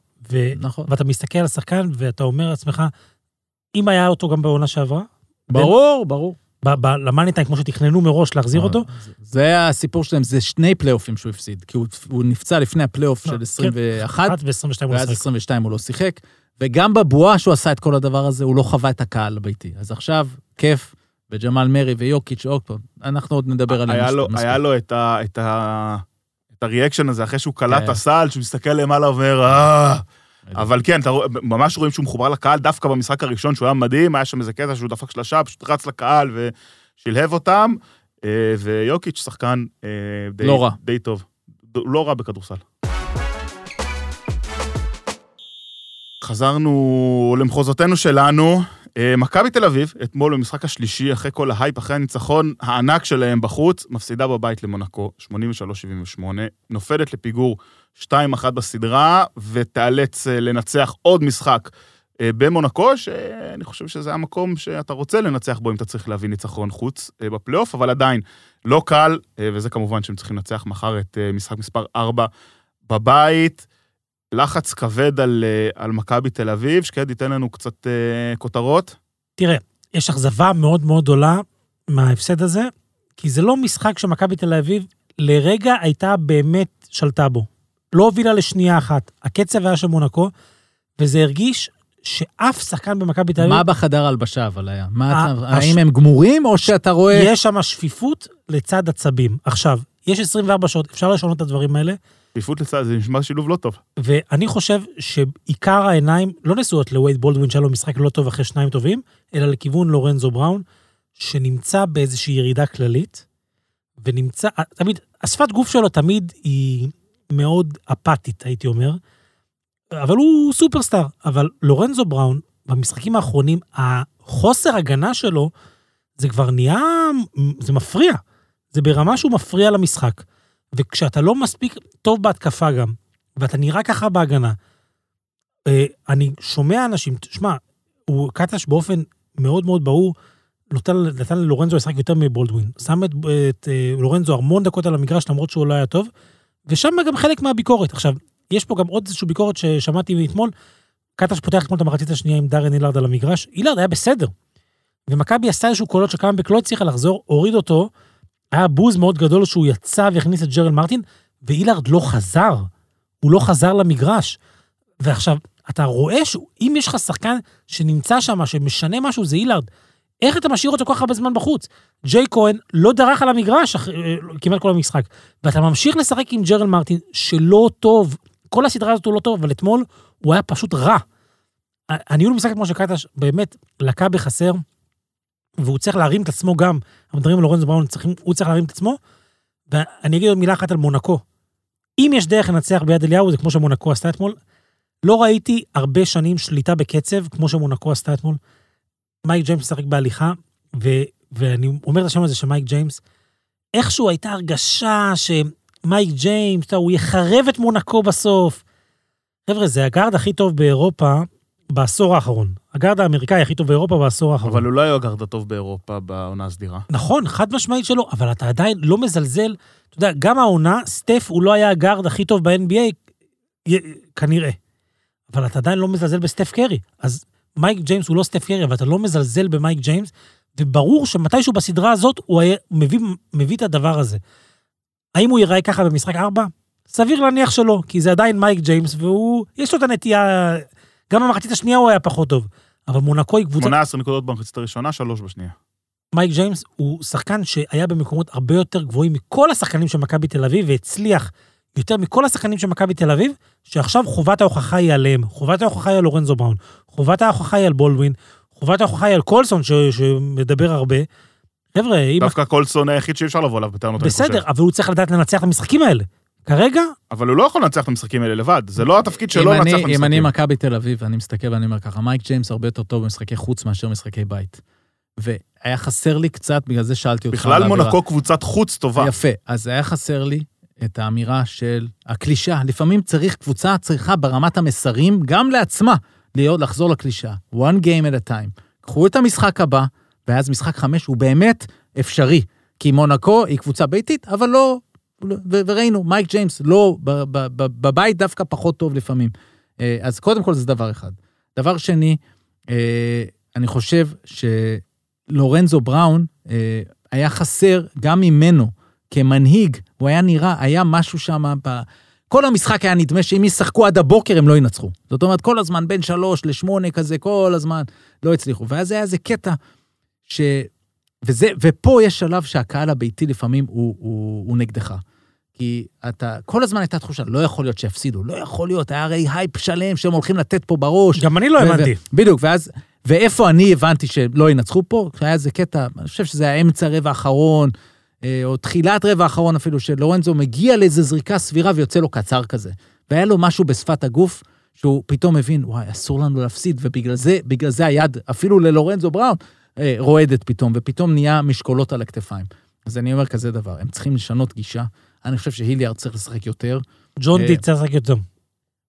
נכון. 0.60 0.86
ואתה 0.88 1.04
מסתכל 1.04 1.38
על 1.38 1.44
השחקן 1.44 1.88
ואתה 1.94 2.24
אומר 2.24 2.50
לעצמך, 2.50 2.82
אם 3.74 3.88
היה 3.88 4.08
אותו 4.08 4.28
גם 4.28 4.42
בעונה 4.42 4.66
שעברה, 4.66 5.02
ברור, 5.52 6.04
ברור. 6.06 6.34
ב- 6.64 6.74
ב- 6.80 6.86
למאני 6.86 7.20
טיים 7.20 7.46
כמו 7.46 7.56
שתכננו 7.56 8.00
מראש 8.00 8.36
להחזיר 8.36 8.60
אותו, 8.60 8.84
זה- 9.22 9.68
הסיפור 9.68 10.04
שלהם, 10.04 10.22
זה 10.24 10.40
שני 10.40 10.74
פלייאופים 10.74 11.16
שהוא 11.16 11.30
הפסיד, 11.30 11.64
כי 11.68 11.76
הוא- 11.76 12.24
נפצע 12.24 12.58
לפני 12.58 12.82
הפלייאוף 12.82 13.26
לא, 13.26 13.32
של 13.32 13.36
כן. 13.36 13.42
21, 13.42 14.30
1 14.30 14.38
ו-22 14.44 14.84
הוא 14.84 14.92
ואז 14.94 15.02
משחק. 15.02 15.20
22 15.20 15.62
הוא 15.62 15.70
לא 15.72 15.78
שיחק, 15.78 16.20
וגם 16.60 16.94
בבועה 16.94 17.38
שהוא 17.38 17.52
עשה 17.52 17.72
את 17.72 17.80
כל 17.80 17.94
הדבר 17.94 18.26
הזה, 18.26 18.44
הוא 18.44 18.56
לא 18.56 18.62
חווה 18.62 18.90
את 18.90 19.00
הקהל 19.00 19.36
הביתי. 19.36 19.72
אז 19.78 19.90
עכשיו, 19.90 20.28
כיף, 20.56 20.94
וג'מאל 21.30 21.68
מרי 21.68 21.94
ויוקיץ' 21.98 22.46
עוד 22.46 22.62
פעם, 22.62 22.78
אנחנו 23.04 23.36
עוד 23.36 23.48
נדבר 23.48 23.82
עליהם. 23.82 24.00
היה 24.00 24.10
לו, 24.10 24.26
מספיק. 24.30 24.38
היה 24.46 24.58
לו 24.58 24.76
את, 24.76 24.92
את, 24.92 25.38
את 26.58 26.62
הריאקשן 26.62 27.08
הזה 27.08 27.24
אחרי 27.24 27.38
שהוא 27.38 27.54
קלט 27.54 27.78
את 27.82 27.86
כן. 27.86 27.90
הסל, 27.92 28.26
שהוא 28.30 28.40
מסתכל 28.40 28.70
למעלה 28.70 29.10
ואומר, 29.10 29.42
אה... 29.44 29.96
אבל 30.54 30.80
כן, 30.84 31.00
אתה 31.00 31.10
ממש 31.42 31.78
רואים 31.78 31.92
שהוא 31.92 32.02
מחובר 32.04 32.28
לקהל, 32.28 32.58
דווקא 32.58 32.88
במשחק 32.88 33.22
הראשון, 33.22 33.54
שהוא 33.54 33.66
היה 33.66 33.74
מדהים, 33.74 34.14
היה 34.14 34.24
שם 34.24 34.40
איזה 34.40 34.52
קטע 34.52 34.76
שהוא 34.76 34.88
דפק 34.88 35.10
שלושה, 35.10 35.44
פשוט 35.44 35.70
רץ 35.70 35.86
לקהל 35.86 36.30
ושלהב 36.34 37.32
אותם, 37.32 37.74
אה, 38.24 38.54
ויוקיץ' 38.58 39.18
שחקן 39.24 39.64
אה, 39.84 39.88
די, 40.32 40.46
לא 40.46 40.62
רע. 40.62 40.70
די 40.84 40.98
טוב. 40.98 41.24
לא 41.74 42.08
רע 42.08 42.14
בכדורסל. 42.14 42.54
חזרנו 46.24 47.36
למחוזותינו 47.38 47.96
שלנו. 47.96 48.62
אה, 48.98 49.16
מכבי 49.16 49.50
תל 49.50 49.64
אביב, 49.64 49.94
אתמול 50.02 50.34
במשחק 50.34 50.64
השלישי, 50.64 51.12
אחרי 51.12 51.30
כל 51.34 51.50
ההייפ, 51.50 51.78
אחרי 51.78 51.96
הניצחון 51.96 52.54
הענק 52.60 53.04
שלהם 53.04 53.40
בחוץ, 53.40 53.86
מפסידה 53.90 54.26
בבית 54.26 54.62
למונקו, 54.62 55.12
83-78, 55.20 56.22
נופלת 56.70 57.12
לפיגור 57.12 57.56
2-1 58.02 58.50
בסדרה, 58.54 59.24
ותיאלץ 59.52 60.26
אה, 60.26 60.40
לנצח 60.40 60.94
עוד 61.02 61.24
משחק 61.24 61.68
אה, 62.20 62.30
במונקו, 62.36 62.96
שאני 62.96 63.64
חושב 63.64 63.88
שזה 63.88 64.14
המקום 64.14 64.56
שאתה 64.56 64.92
רוצה 64.92 65.20
לנצח 65.20 65.58
בו 65.58 65.70
אם 65.70 65.76
אתה 65.76 65.84
צריך 65.84 66.08
להביא 66.08 66.28
ניצחון 66.28 66.70
חוץ 66.70 67.10
בפלייאוף, 67.20 67.74
אבל 67.74 67.90
עדיין 67.90 68.20
לא 68.64 68.82
קל, 68.86 69.18
וזה 69.38 69.70
כמובן 69.70 70.02
שהם 70.02 70.16
צריכים 70.16 70.36
לנצח 70.36 70.66
מחר 70.66 70.98
את 70.98 71.18
משחק 71.34 71.58
מספר 71.58 71.84
4 71.96 72.26
בבית. 72.90 73.66
לחץ 74.34 74.74
כבד 74.74 75.20
על, 75.20 75.44
אה, 75.46 75.82
על 75.84 75.92
מכבי 75.92 76.30
תל 76.30 76.50
אביב, 76.50 76.82
שקד 76.82 77.10
ייתן 77.10 77.30
לנו 77.30 77.50
קצת 77.50 77.86
אה, 77.86 77.92
כותרות. 78.38 78.96
תראה, 79.34 79.56
יש 79.94 80.10
אכזבה 80.10 80.52
מאוד 80.52 80.84
מאוד 80.84 81.04
גדולה 81.04 81.40
מההפסד 81.90 82.42
הזה, 82.42 82.62
כי 83.16 83.30
זה 83.30 83.42
לא 83.42 83.56
משחק 83.56 83.98
שמכבי 83.98 84.36
תל 84.36 84.54
אביב 84.54 84.86
לרגע 85.18 85.74
הייתה 85.80 86.16
באמת 86.16 86.86
שלטה 86.90 87.28
בו. 87.28 87.44
לא 87.92 88.04
הובילה 88.04 88.32
לשנייה 88.32 88.78
אחת. 88.78 89.10
הקצב 89.22 89.66
היה 89.66 89.76
של 89.76 89.86
מונקו, 89.86 90.30
וזה 91.00 91.22
הרגיש 91.22 91.70
שאף 92.02 92.62
שחקן 92.62 92.98
במכבי 92.98 93.32
תל 93.32 93.40
אביב, 93.40 93.52
מה 93.54 93.62
בחדר 93.64 94.04
ההלבשה 94.04 94.46
אבל 94.46 94.68
היה? 94.68 94.86
מה 94.90 95.10
אתה- 95.32 95.48
הש- 95.56 95.64
האם 95.64 95.78
הם 95.78 95.90
גמורים, 95.90 96.44
או 96.44 96.58
שאתה 96.58 96.90
רואה... 96.90 97.14
יש 97.24 97.42
שם 97.42 97.62
שפיפות 97.62 98.28
לצד 98.48 98.88
עצבים. 98.88 99.36
עכשיו, 99.44 99.78
יש 100.06 100.20
24 100.20 100.68
שעות, 100.68 100.90
אפשר 100.90 101.10
לשנות 101.12 101.36
את 101.36 101.42
הדברים 101.42 101.76
האלה, 101.76 101.94
עדיפות 102.38 102.60
לצד, 102.60 102.82
זה 102.82 102.96
נשמע 102.96 103.22
שילוב 103.22 103.48
לא 103.48 103.56
טוב. 103.56 103.76
ואני 103.98 104.46
חושב 104.46 104.82
שעיקר 104.98 105.82
העיניים 105.88 106.32
לא 106.44 106.56
נשואות 106.56 106.92
לווייד 106.92 107.20
בולדווין 107.20 107.50
שהיה 107.50 107.62
לו 107.62 107.70
משחק 107.70 107.98
לא 107.98 108.10
טוב 108.10 108.26
אחרי 108.26 108.44
שניים 108.44 108.70
טובים, 108.70 109.02
אלא 109.34 109.46
לכיוון 109.46 109.88
לורנזו 109.88 110.30
בראון, 110.30 110.62
שנמצא 111.14 111.84
באיזושהי 111.84 112.34
ירידה 112.34 112.66
כללית, 112.66 113.26
ונמצא, 114.04 114.48
תמיד, 114.74 115.00
השפת 115.22 115.52
גוף 115.52 115.68
שלו 115.68 115.88
תמיד 115.88 116.32
היא 116.44 116.88
מאוד 117.32 117.78
אפתית, 117.92 118.42
הייתי 118.46 118.66
אומר, 118.66 118.90
אבל 119.92 120.16
הוא 120.16 120.52
סופרסטאר. 120.52 121.06
אבל 121.24 121.48
לורנזו 121.62 122.04
בראון, 122.04 122.40
במשחקים 122.66 123.16
האחרונים, 123.16 123.58
החוסר 123.74 124.76
הגנה 124.76 125.14
שלו, 125.14 125.50
זה 126.16 126.28
כבר 126.28 126.50
נהיה, 126.50 126.80
זה 127.60 127.72
מפריע. 127.72 128.12
זה 128.70 128.82
ברמה 128.82 129.16
שהוא 129.16 129.32
מפריע 129.32 129.70
למשחק. 129.70 130.22
וכשאתה 130.74 131.20
לא 131.20 131.34
מספיק 131.34 131.74
טוב 132.02 132.22
בהתקפה 132.22 132.72
גם, 132.72 132.92
ואתה 133.36 133.56
נראה 133.56 133.82
ככה 133.82 134.08
בהגנה, 134.08 134.52
אה, 135.66 135.86
אני 136.08 136.30
שומע 136.40 136.84
אנשים, 136.84 137.14
שמע, 137.30 137.54
הוא 138.04 138.30
קטש 138.34 138.66
באופן 138.66 139.02
מאוד 139.40 139.66
מאוד 139.66 139.84
ברור, 139.84 140.14
נותן, 140.72 140.96
נתן 141.20 141.38
ללורנזו 141.38 141.76
לשחק 141.76 141.98
יותר 141.98 142.14
מבולדווין. 142.14 142.70
שם 142.78 143.04
את, 143.04 143.10
את 143.48 143.68
אה, 143.68 143.94
לורנזו 143.98 144.34
המון 144.34 144.62
דקות 144.62 144.86
על 144.86 144.94
המגרש, 144.94 145.28
למרות 145.28 145.50
שהוא 145.50 145.66
לא 145.66 145.74
היה 145.74 145.86
טוב, 145.86 146.08
ושם 146.66 146.94
גם 147.06 147.16
חלק 147.16 147.42
מהביקורת. 147.42 147.92
עכשיו, 147.92 148.14
יש 148.50 148.64
פה 148.64 148.74
גם 148.78 148.86
עוד 148.86 149.06
איזושהי 149.06 149.28
ביקורת 149.28 149.56
ששמעתי 149.56 150.26
אתמול, 150.26 150.50
קטש 151.16 151.40
פותח 151.40 151.64
אתמול 151.64 151.76
את 151.76 151.80
המחצית 151.80 152.10
השנייה 152.10 152.38
עם 152.38 152.48
דארן 152.48 152.72
אילארד 152.72 152.96
על 152.96 153.04
המגרש, 153.04 153.48
אילארד 153.52 153.78
היה 153.78 153.88
בסדר. 153.88 154.26
ומכבי 155.10 155.48
עשתה 155.48 155.68
איזשהו 155.68 155.86
קולות 155.86 156.10
שקם 156.10 156.36
בק 156.36 156.50
לא 156.50 156.58
הצליחה 156.58 156.84
לחזור, 156.84 157.22
הוריד 157.26 157.54
אותו, 157.54 157.90
היה 158.52 158.68
בוז 158.68 158.96
מאוד 158.96 159.18
גדול 159.18 159.44
שהוא 159.44 159.66
יצא 159.66 160.08
והכניס 160.14 160.42
את 160.42 160.48
ג'רל 160.48 160.70
מרטין, 160.70 161.02
ואילארד 161.42 161.88
לא 161.88 162.00
חזר. 162.00 162.56
הוא 163.20 163.32
לא 163.32 163.38
חזר 163.38 163.72
למגרש. 163.72 164.38
ועכשיו, 165.00 165.36
אתה 165.70 165.84
רואה 165.84 166.24
שאם 166.24 166.74
יש 166.76 166.88
לך 166.88 166.98
שחקן 166.98 167.38
שנמצא 167.66 168.20
שם, 168.20 168.46
שמשנה 168.46 169.00
משהו, 169.00 169.24
זה 169.24 169.36
אילארד. 169.36 169.64
איך 170.22 170.36
אתה 170.36 170.48
משאיר 170.48 170.70
אותו 170.72 170.84
כל 170.84 170.94
כך 170.94 171.00
הרבה 171.00 171.14
זמן 171.14 171.34
בחוץ? 171.34 171.68
ג'יי 172.06 172.24
כהן 172.30 172.58
לא 172.74 172.92
דרך 172.92 173.22
על 173.22 173.28
המגרש 173.28 173.76
אה, 173.76 173.82
כמעט 174.40 174.60
כל 174.60 174.70
המשחק. 174.70 175.02
ואתה 175.44 175.60
ממשיך 175.60 175.96
לשחק 175.96 176.32
עם 176.32 176.42
ג'רל 176.42 176.66
מרטין, 176.66 176.98
שלא 177.12 177.70
טוב. 177.80 178.16
כל 178.48 178.66
הסדרה 178.66 178.92
הזאת 178.92 179.06
הוא 179.06 179.14
לא 179.14 179.20
טוב, 179.20 179.40
אבל 179.40 179.50
אתמול 179.50 179.84
הוא 180.24 180.32
היה 180.32 180.42
פשוט 180.42 180.74
רע. 180.74 180.96
הניהול 181.88 182.34
משחק 182.34 182.52
כמו 182.52 182.66
שקטש 182.66 183.06
באמת 183.16 183.56
לקה 183.80 184.08
בחסר, 184.08 184.52
והוא 185.58 185.78
צריך 185.78 185.96
להרים 185.96 186.22
את 186.22 186.28
עצמו 186.28 186.56
גם. 186.56 186.78
אנחנו 187.04 187.18
מדברים 187.18 187.36
על 187.36 187.42
לורנזו 187.42 187.66
בראון, 187.66 187.86
צריכים- 187.86 188.14
הוא 188.22 188.34
צריך 188.34 188.48
להרים 188.48 188.64
את 188.64 188.70
עצמו. 188.70 188.96
ואני 189.72 190.16
אגיד 190.16 190.28
עוד 190.28 190.38
מילה 190.38 190.52
אחת 190.52 190.70
על 190.70 190.76
מונקו. 190.76 191.18
אם 191.98 192.10
יש 192.14 192.26
דרך 192.26 192.48
לנצח 192.48 192.82
ביד 192.86 193.04
אליהו, 193.04 193.30
זה 193.30 193.36
כמו 193.36 193.50
שמונקו 193.50 193.92
עשתה 193.92 194.08
אתמול. 194.08 194.34
לא 195.02 195.22
ראיתי 195.22 195.62
הרבה 195.74 196.06
שנים 196.06 196.38
שליטה 196.38 196.74
בקצב, 196.74 197.28
כמו 197.28 197.48
שמונקו 197.48 197.92
עשתה 197.92 198.14
אתמול. 198.14 198.36
מייק 199.26 199.46
ג'יימס 199.46 199.60
משחק 199.60 199.84
בהליכה, 199.84 200.32
ו, 200.82 200.88
ואני 201.32 201.78
אומר 201.86 202.00
את 202.00 202.06
השם 202.06 202.22
הזה 202.22 202.34
של 202.34 202.46
מייק 202.46 202.64
ג'יימס, 202.64 203.00
איכשהו 203.74 204.08
הייתה 204.08 204.30
הרגשה 204.30 205.12
שמייק 205.14 206.08
ג'יימס, 206.14 206.74
הוא 206.74 206.90
יחרב 206.92 207.44
את 207.48 207.58
מונקו 207.58 208.02
בסוף. 208.02 208.64
חבר'ה, 209.50 209.66
זה 209.66 209.84
הגארד 209.84 210.14
הכי 210.14 210.32
טוב 210.32 210.56
באירופה 210.56 211.20
בעשור 211.72 212.14
האחרון. 212.14 212.54
הגארד 212.74 213.00
האמריקאי 213.00 213.42
הכי 213.42 213.54
טוב 213.54 213.66
באירופה 213.66 213.98
בעשור 213.98 214.32
האחרון. 214.32 214.52
אבל 214.52 214.64
הוא 214.64 214.72
לא 214.72 214.80
היה 214.80 214.94
הגארד 214.94 215.22
הטוב 215.22 215.48
באירופה 215.48 216.00
בעונה 216.00 216.46
הסדירה. 216.46 216.80
נכון, 216.90 217.28
חד 217.28 217.54
משמעית 217.54 217.84
שלא, 217.84 218.08
אבל 218.12 218.32
אתה 218.32 218.48
עדיין 218.48 218.78
לא 218.82 218.98
מזלזל. 218.98 219.54
אתה 219.88 219.98
יודע, 219.98 220.12
גם 220.18 220.38
העונה, 220.38 220.80
סטף 220.86 221.26
הוא 221.28 221.42
לא 221.42 221.52
היה 221.52 221.70
הגארד 221.70 222.06
הכי 222.06 222.24
טוב 222.24 222.48
ב-NBA, 222.48 223.72
כנראה. 224.16 224.50
אבל 225.34 225.46
אתה 225.46 225.58
עדיין 225.58 225.78
לא 225.78 225.88
מזלזל 225.88 226.18
בסטף 226.18 226.52
קרי. 226.52 226.78
אז 226.98 227.24
מייק 227.56 227.78
ג'יימס 227.78 228.08
הוא 228.08 228.16
לא 228.16 228.22
סטף 228.22 228.44
קרי, 228.44 228.64
אבל 228.64 228.74
אתה 228.74 228.84
לא 228.84 228.98
מזלזל 228.98 229.48
במייק 229.48 229.78
ג'יימס, 229.78 230.12
וברור 230.60 231.06
שמתישהו 231.06 231.52
בסדרה 231.52 231.90
הזאת 231.90 232.20
הוא 232.26 232.40
היה 232.40 232.56
מביא, 232.70 233.00
מביא 233.34 233.56
את 233.56 233.62
הדבר 233.62 233.98
הזה. 233.98 234.18
האם 235.14 235.30
הוא 235.30 235.38
ייראה 235.38 235.62
ככה 235.62 235.84
במשחק 235.84 236.16
4? 236.16 236.44
סביר 236.88 237.20
להניח 237.20 237.50
שלא, 237.50 237.80
כי 237.88 238.00
זה 238.00 238.10
עדיין 238.10 238.40
מייק 238.40 238.58
ג'יימס, 238.58 238.94
והוא, 238.98 239.46
יש 239.58 239.72
לו 239.72 239.78
את 239.78 239.82
הנטייה, 239.82 240.56
גם 241.12 241.22
במחצית 241.22 241.52
השנייה 241.52 241.76
הוא 241.78 241.90
היה 241.90 242.00
פחות 242.00 242.28
טוב. 242.28 242.46
אבל 242.88 243.00
מונקו 243.00 243.36
היא 243.38 243.46
קבוצה 243.46 243.66
18 243.68 244.00
נקודות 244.00 244.26
במחצית 244.26 244.56
הראשונה, 244.56 244.92
שלוש 244.92 245.20
בשנייה. 245.20 245.50
מייק 246.14 246.32
ג'יימס 246.32 246.64
הוא 246.76 247.02
שחקן 247.02 247.44
שהיה 247.44 247.86
במקומות 247.86 248.30
הרבה 248.32 248.54
יותר 248.54 248.82
גבוהים 248.82 249.12
מכל 249.12 249.50
השחקנים 249.50 249.88
של 249.88 249.98
מכבי 249.98 250.28
תל 250.28 250.44
אביב, 250.44 250.64
והצליח 250.68 251.30
יותר 251.76 251.96
מכל 251.96 252.24
השחקנים 252.24 252.58
של 252.58 252.66
מכבי 252.66 252.94
תל 252.94 253.10
אביב, 253.10 253.32
שעכשיו 253.64 254.04
חובת 254.06 254.40
ההוכחה 254.40 254.76
היא 254.76 254.92
עליהם. 254.92 255.24
חובת 255.26 255.62
ההוכחה 255.62 255.90
היא 255.90 255.98
על 255.98 256.04
לורנזו 256.04 256.36
בראון, 256.36 256.56
חובת 256.88 257.22
ההוכחה 257.22 257.56
היא 257.56 257.66
על 257.66 257.72
בולדווין, 257.72 258.12
חובת 258.54 258.80
ההוכחה 258.80 259.06
היא 259.06 259.14
על 259.14 259.22
קולסון, 259.22 259.62
ש... 259.62 259.72
שמדבר 259.90 260.72
הרבה. 260.72 260.96
חבר'ה, 261.78 261.98
אם... 261.98 262.18
דווקא 262.20 262.44
קולסון 262.44 262.88
היחיד 262.88 263.16
שאי 263.16 263.26
אפשר 263.26 263.40
לבוא 263.40 263.58
אליו 263.58 263.70
בטענות, 263.70 264.02
אני 264.02 264.10
חושב. 264.10 264.24
בסדר, 264.24 264.42
אבל 264.46 264.60
הוא 264.60 264.70
צריך 264.70 264.90
לדעת 264.90 265.10
לנצח 265.10 265.38
את 265.38 265.42
המשחקים 265.42 265.82
האלה. 265.82 266.04
כרגע, 266.48 266.82
אבל 267.10 267.28
הוא 267.28 267.36
לא 267.36 267.42
יכול 267.42 267.62
לנצח 267.62 267.82
את 267.82 267.88
המשחקים 267.88 268.22
האלה 268.22 268.34
לבד, 268.34 268.62
זה 268.68 268.84
לא 268.84 268.98
התפקיד 268.98 269.30
שלו 269.30 269.52
לנצח 269.52 269.68
את 269.68 269.74
אם 269.74 269.78
אני 269.78 269.88
המשחקים. 269.94 270.22
מכבי 270.22 270.56
תל 270.56 270.74
אביב, 270.74 271.04
אני 271.04 271.16
מסתכל 271.16 271.48
ואני 271.48 271.64
אומר 271.64 271.80
ככה, 271.80 272.00
מייק 272.00 272.22
ג'יימס 272.22 272.50
הרבה 272.50 272.68
יותר 272.68 272.82
טוב 272.82 273.02
במשחקי 273.02 273.36
חוץ 273.36 273.64
מאשר 273.64 273.88
משחקי 273.88 274.24
בית. 274.24 274.60
והיה 275.20 275.76
חסר 275.76 276.18
לי 276.18 276.28
קצת, 276.28 276.62
בגלל 276.68 276.82
זה 276.82 276.94
שאלתי 276.94 277.28
אותך 277.28 277.38
בכלל 277.38 277.52
על 277.52 277.62
האווירה. 277.62 277.84
מונקו 277.84 278.02
קבוצת 278.02 278.42
חוץ 278.42 278.76
טובה. 278.76 279.04
יפה, 279.08 279.28
אז 279.46 279.66
היה 279.66 279.82
חסר 279.82 280.24
לי 280.24 280.40
את 280.84 280.98
האמירה 280.98 281.44
של 281.44 281.88
הקלישאה. 282.06 282.64
לפעמים 282.64 283.02
צריך, 283.02 283.34
קבוצה 283.36 283.78
צריכה 283.78 284.16
ברמת 284.16 284.58
המסרים, 284.58 285.20
גם 285.24 285.50
לעצמה, 285.50 285.94
להיות, 286.34 286.60
לחזור 286.60 286.90
לקלישאה. 286.90 287.34
one 287.54 287.78
game 287.82 288.12
at 288.12 288.28
a 288.28 288.30
time. 288.30 288.60
קחו 288.80 289.06
את 289.06 289.16
המשחק 289.16 289.60
הבא, 289.60 289.84
ואז 290.28 290.50
משחק 290.50 290.76
חמש 290.76 291.04
הוא 291.04 291.16
באמת 291.16 291.66
אפשרי. 292.00 292.42
כי 292.80 292.92
מונקו 292.92 293.46
היא 293.46 293.58
קבוצה 293.58 293.86
ביתית, 293.86 294.28
אבל 294.28 294.48
לא... 294.48 294.78
ו- 295.24 295.60
וראינו, 295.66 296.04
מייק 296.04 296.28
ג'יימס 296.30 296.62
לא, 296.64 296.96
בבית 297.56 298.16
דווקא 298.16 298.44
פחות 298.48 298.76
טוב 298.76 298.94
לפעמים. 298.94 299.30
אה, 299.80 299.98
אז 300.00 300.20
קודם 300.20 300.42
כל 300.42 300.54
זה 300.54 300.66
דבר 300.66 300.90
אחד. 300.90 301.10
דבר 301.58 301.76
שני, 301.76 302.16
אה, 302.70 303.24
אני 303.56 303.66
חושב 303.66 304.08
שלורנזו 305.30 305.80
בראון, 305.80 306.26
אה, 306.50 306.82
היה 307.12 307.30
חסר 307.30 307.86
גם 308.00 308.20
ממנו 308.20 308.70
כמנהיג, 309.10 309.76
הוא 309.96 310.08
היה 310.08 310.22
נראה, 310.22 310.56
היה 310.58 310.84
משהו 310.84 311.18
שם 311.18 311.54
ב... 311.64 311.80
כל 312.28 312.44
המשחק 312.44 312.84
היה 312.84 312.94
נדמה 312.94 313.22
שאם 313.22 313.44
ישחקו 313.44 313.86
עד 313.86 313.98
הבוקר 313.98 314.38
הם 314.38 314.48
לא 314.48 314.56
ינצחו. 314.56 314.90
זאת 315.10 315.22
אומרת, 315.22 315.40
כל 315.40 315.58
הזמן 315.58 315.88
בין 315.88 316.02
שלוש 316.02 316.46
לשמונה 316.46 316.90
כזה, 316.90 317.18
כל 317.18 317.52
הזמן 317.54 317.82
לא 318.22 318.34
הצליחו. 318.34 318.68
ואז 318.68 318.90
היה 318.90 319.00
איזה 319.00 319.18
קטע 319.18 319.54
ש... 320.24 320.40
וזה, 321.24 321.48
ופה 321.60 322.02
יש 322.02 322.18
שלב 322.18 322.42
שהקהל 322.42 322.90
הביתי 322.90 323.26
לפעמים 323.26 323.66
הוא, 323.68 323.94
הוא, 323.98 324.48
הוא 324.48 324.58
נגדך. 324.58 324.94
כי 325.54 325.86
אתה, 326.08 326.36
כל 326.44 326.62
הזמן 326.62 326.80
הייתה 326.80 326.98
תחושה, 326.98 327.22
לא 327.26 327.38
יכול 327.38 327.64
להיות 327.64 327.78
שיפסידו, 327.78 328.24
לא 328.24 328.34
יכול 328.34 328.68
להיות, 328.68 328.90
היה 328.90 329.04
הרי 329.04 329.26
הייפ 329.32 329.56
שלם 329.56 329.96
שהם 329.96 330.12
הולכים 330.12 330.36
לתת 330.36 330.64
פה 330.64 330.76
בראש. 330.76 331.20
גם 331.20 331.38
אני 331.38 331.48
לא. 331.48 331.60
ו- 331.60 332.16
בדיוק, 332.16 332.40
ואז, 332.42 332.70
ואיפה 333.04 333.50
אני 333.50 333.72
הבנתי 333.72 334.06
שלא 334.06 334.50
ינצחו 334.50 334.82
פה? 334.88 335.10
היה 335.20 335.32
איזה 335.32 335.50
קטע, 335.50 335.86
אני 335.98 336.08
חושב 336.08 336.24
שזה 336.24 336.44
היה 336.44 336.60
אמצע 336.60 336.88
רבע 336.88 337.10
האחרון, 337.10 337.70
אה, 338.24 338.40
או 338.44 338.56
תחילת 338.56 339.04
רבע 339.04 339.24
האחרון 339.24 339.56
אפילו, 339.56 339.80
שלורנזו 339.80 340.34
מגיע 340.34 340.76
לאיזו 340.76 341.02
זריקה 341.02 341.38
סבירה 341.38 341.72
ויוצא 341.74 342.00
לו 342.00 342.08
קצר 342.08 342.44
כזה. 342.44 342.70
והיה 343.10 343.24
לו 343.24 343.38
משהו 343.38 343.64
בשפת 343.64 344.04
הגוף, 344.04 344.42
שהוא 344.74 345.02
פתאום 345.06 345.36
מבין, 345.36 345.64
וואי, 345.64 345.90
אסור 345.90 346.20
לנו 346.20 346.40
להפסיד, 346.40 346.80
ובגלל 346.82 347.14
זה, 347.14 347.38
בגלל 347.44 347.70
זה 347.70 347.86
היד, 347.86 348.16
אפילו 348.30 348.60
ללורנזו 348.60 349.10
בראון, 349.10 349.36
אה, 349.78 349.94
רועדת 349.98 350.44
פתאום, 350.44 350.72
ופתאום 350.76 351.14
נהיה 351.14 351.42
משקולות 351.42 351.92
על 351.92 352.02
הכתפיים. 352.02 352.44
אז 352.86 352.98
אני 352.98 353.12
אומר 353.12 353.26
כזה 353.26 353.50
דבר, 353.50 353.76
הם 353.80 353.88
צריכים 353.88 354.14
לשנות 354.14 354.54
גישה. 354.54 354.84
אני 355.24 355.38
חושב 355.38 355.50
שהיליארד 355.50 355.96
צריך 355.96 356.14
לשחק 356.14 356.46
יותר. 356.46 356.78
ג'ון 357.20 357.40
אה, 357.40 357.46
די 357.46 357.56
צריך 357.56 357.78
לשחק 357.82 357.94
יותר. 357.94 358.14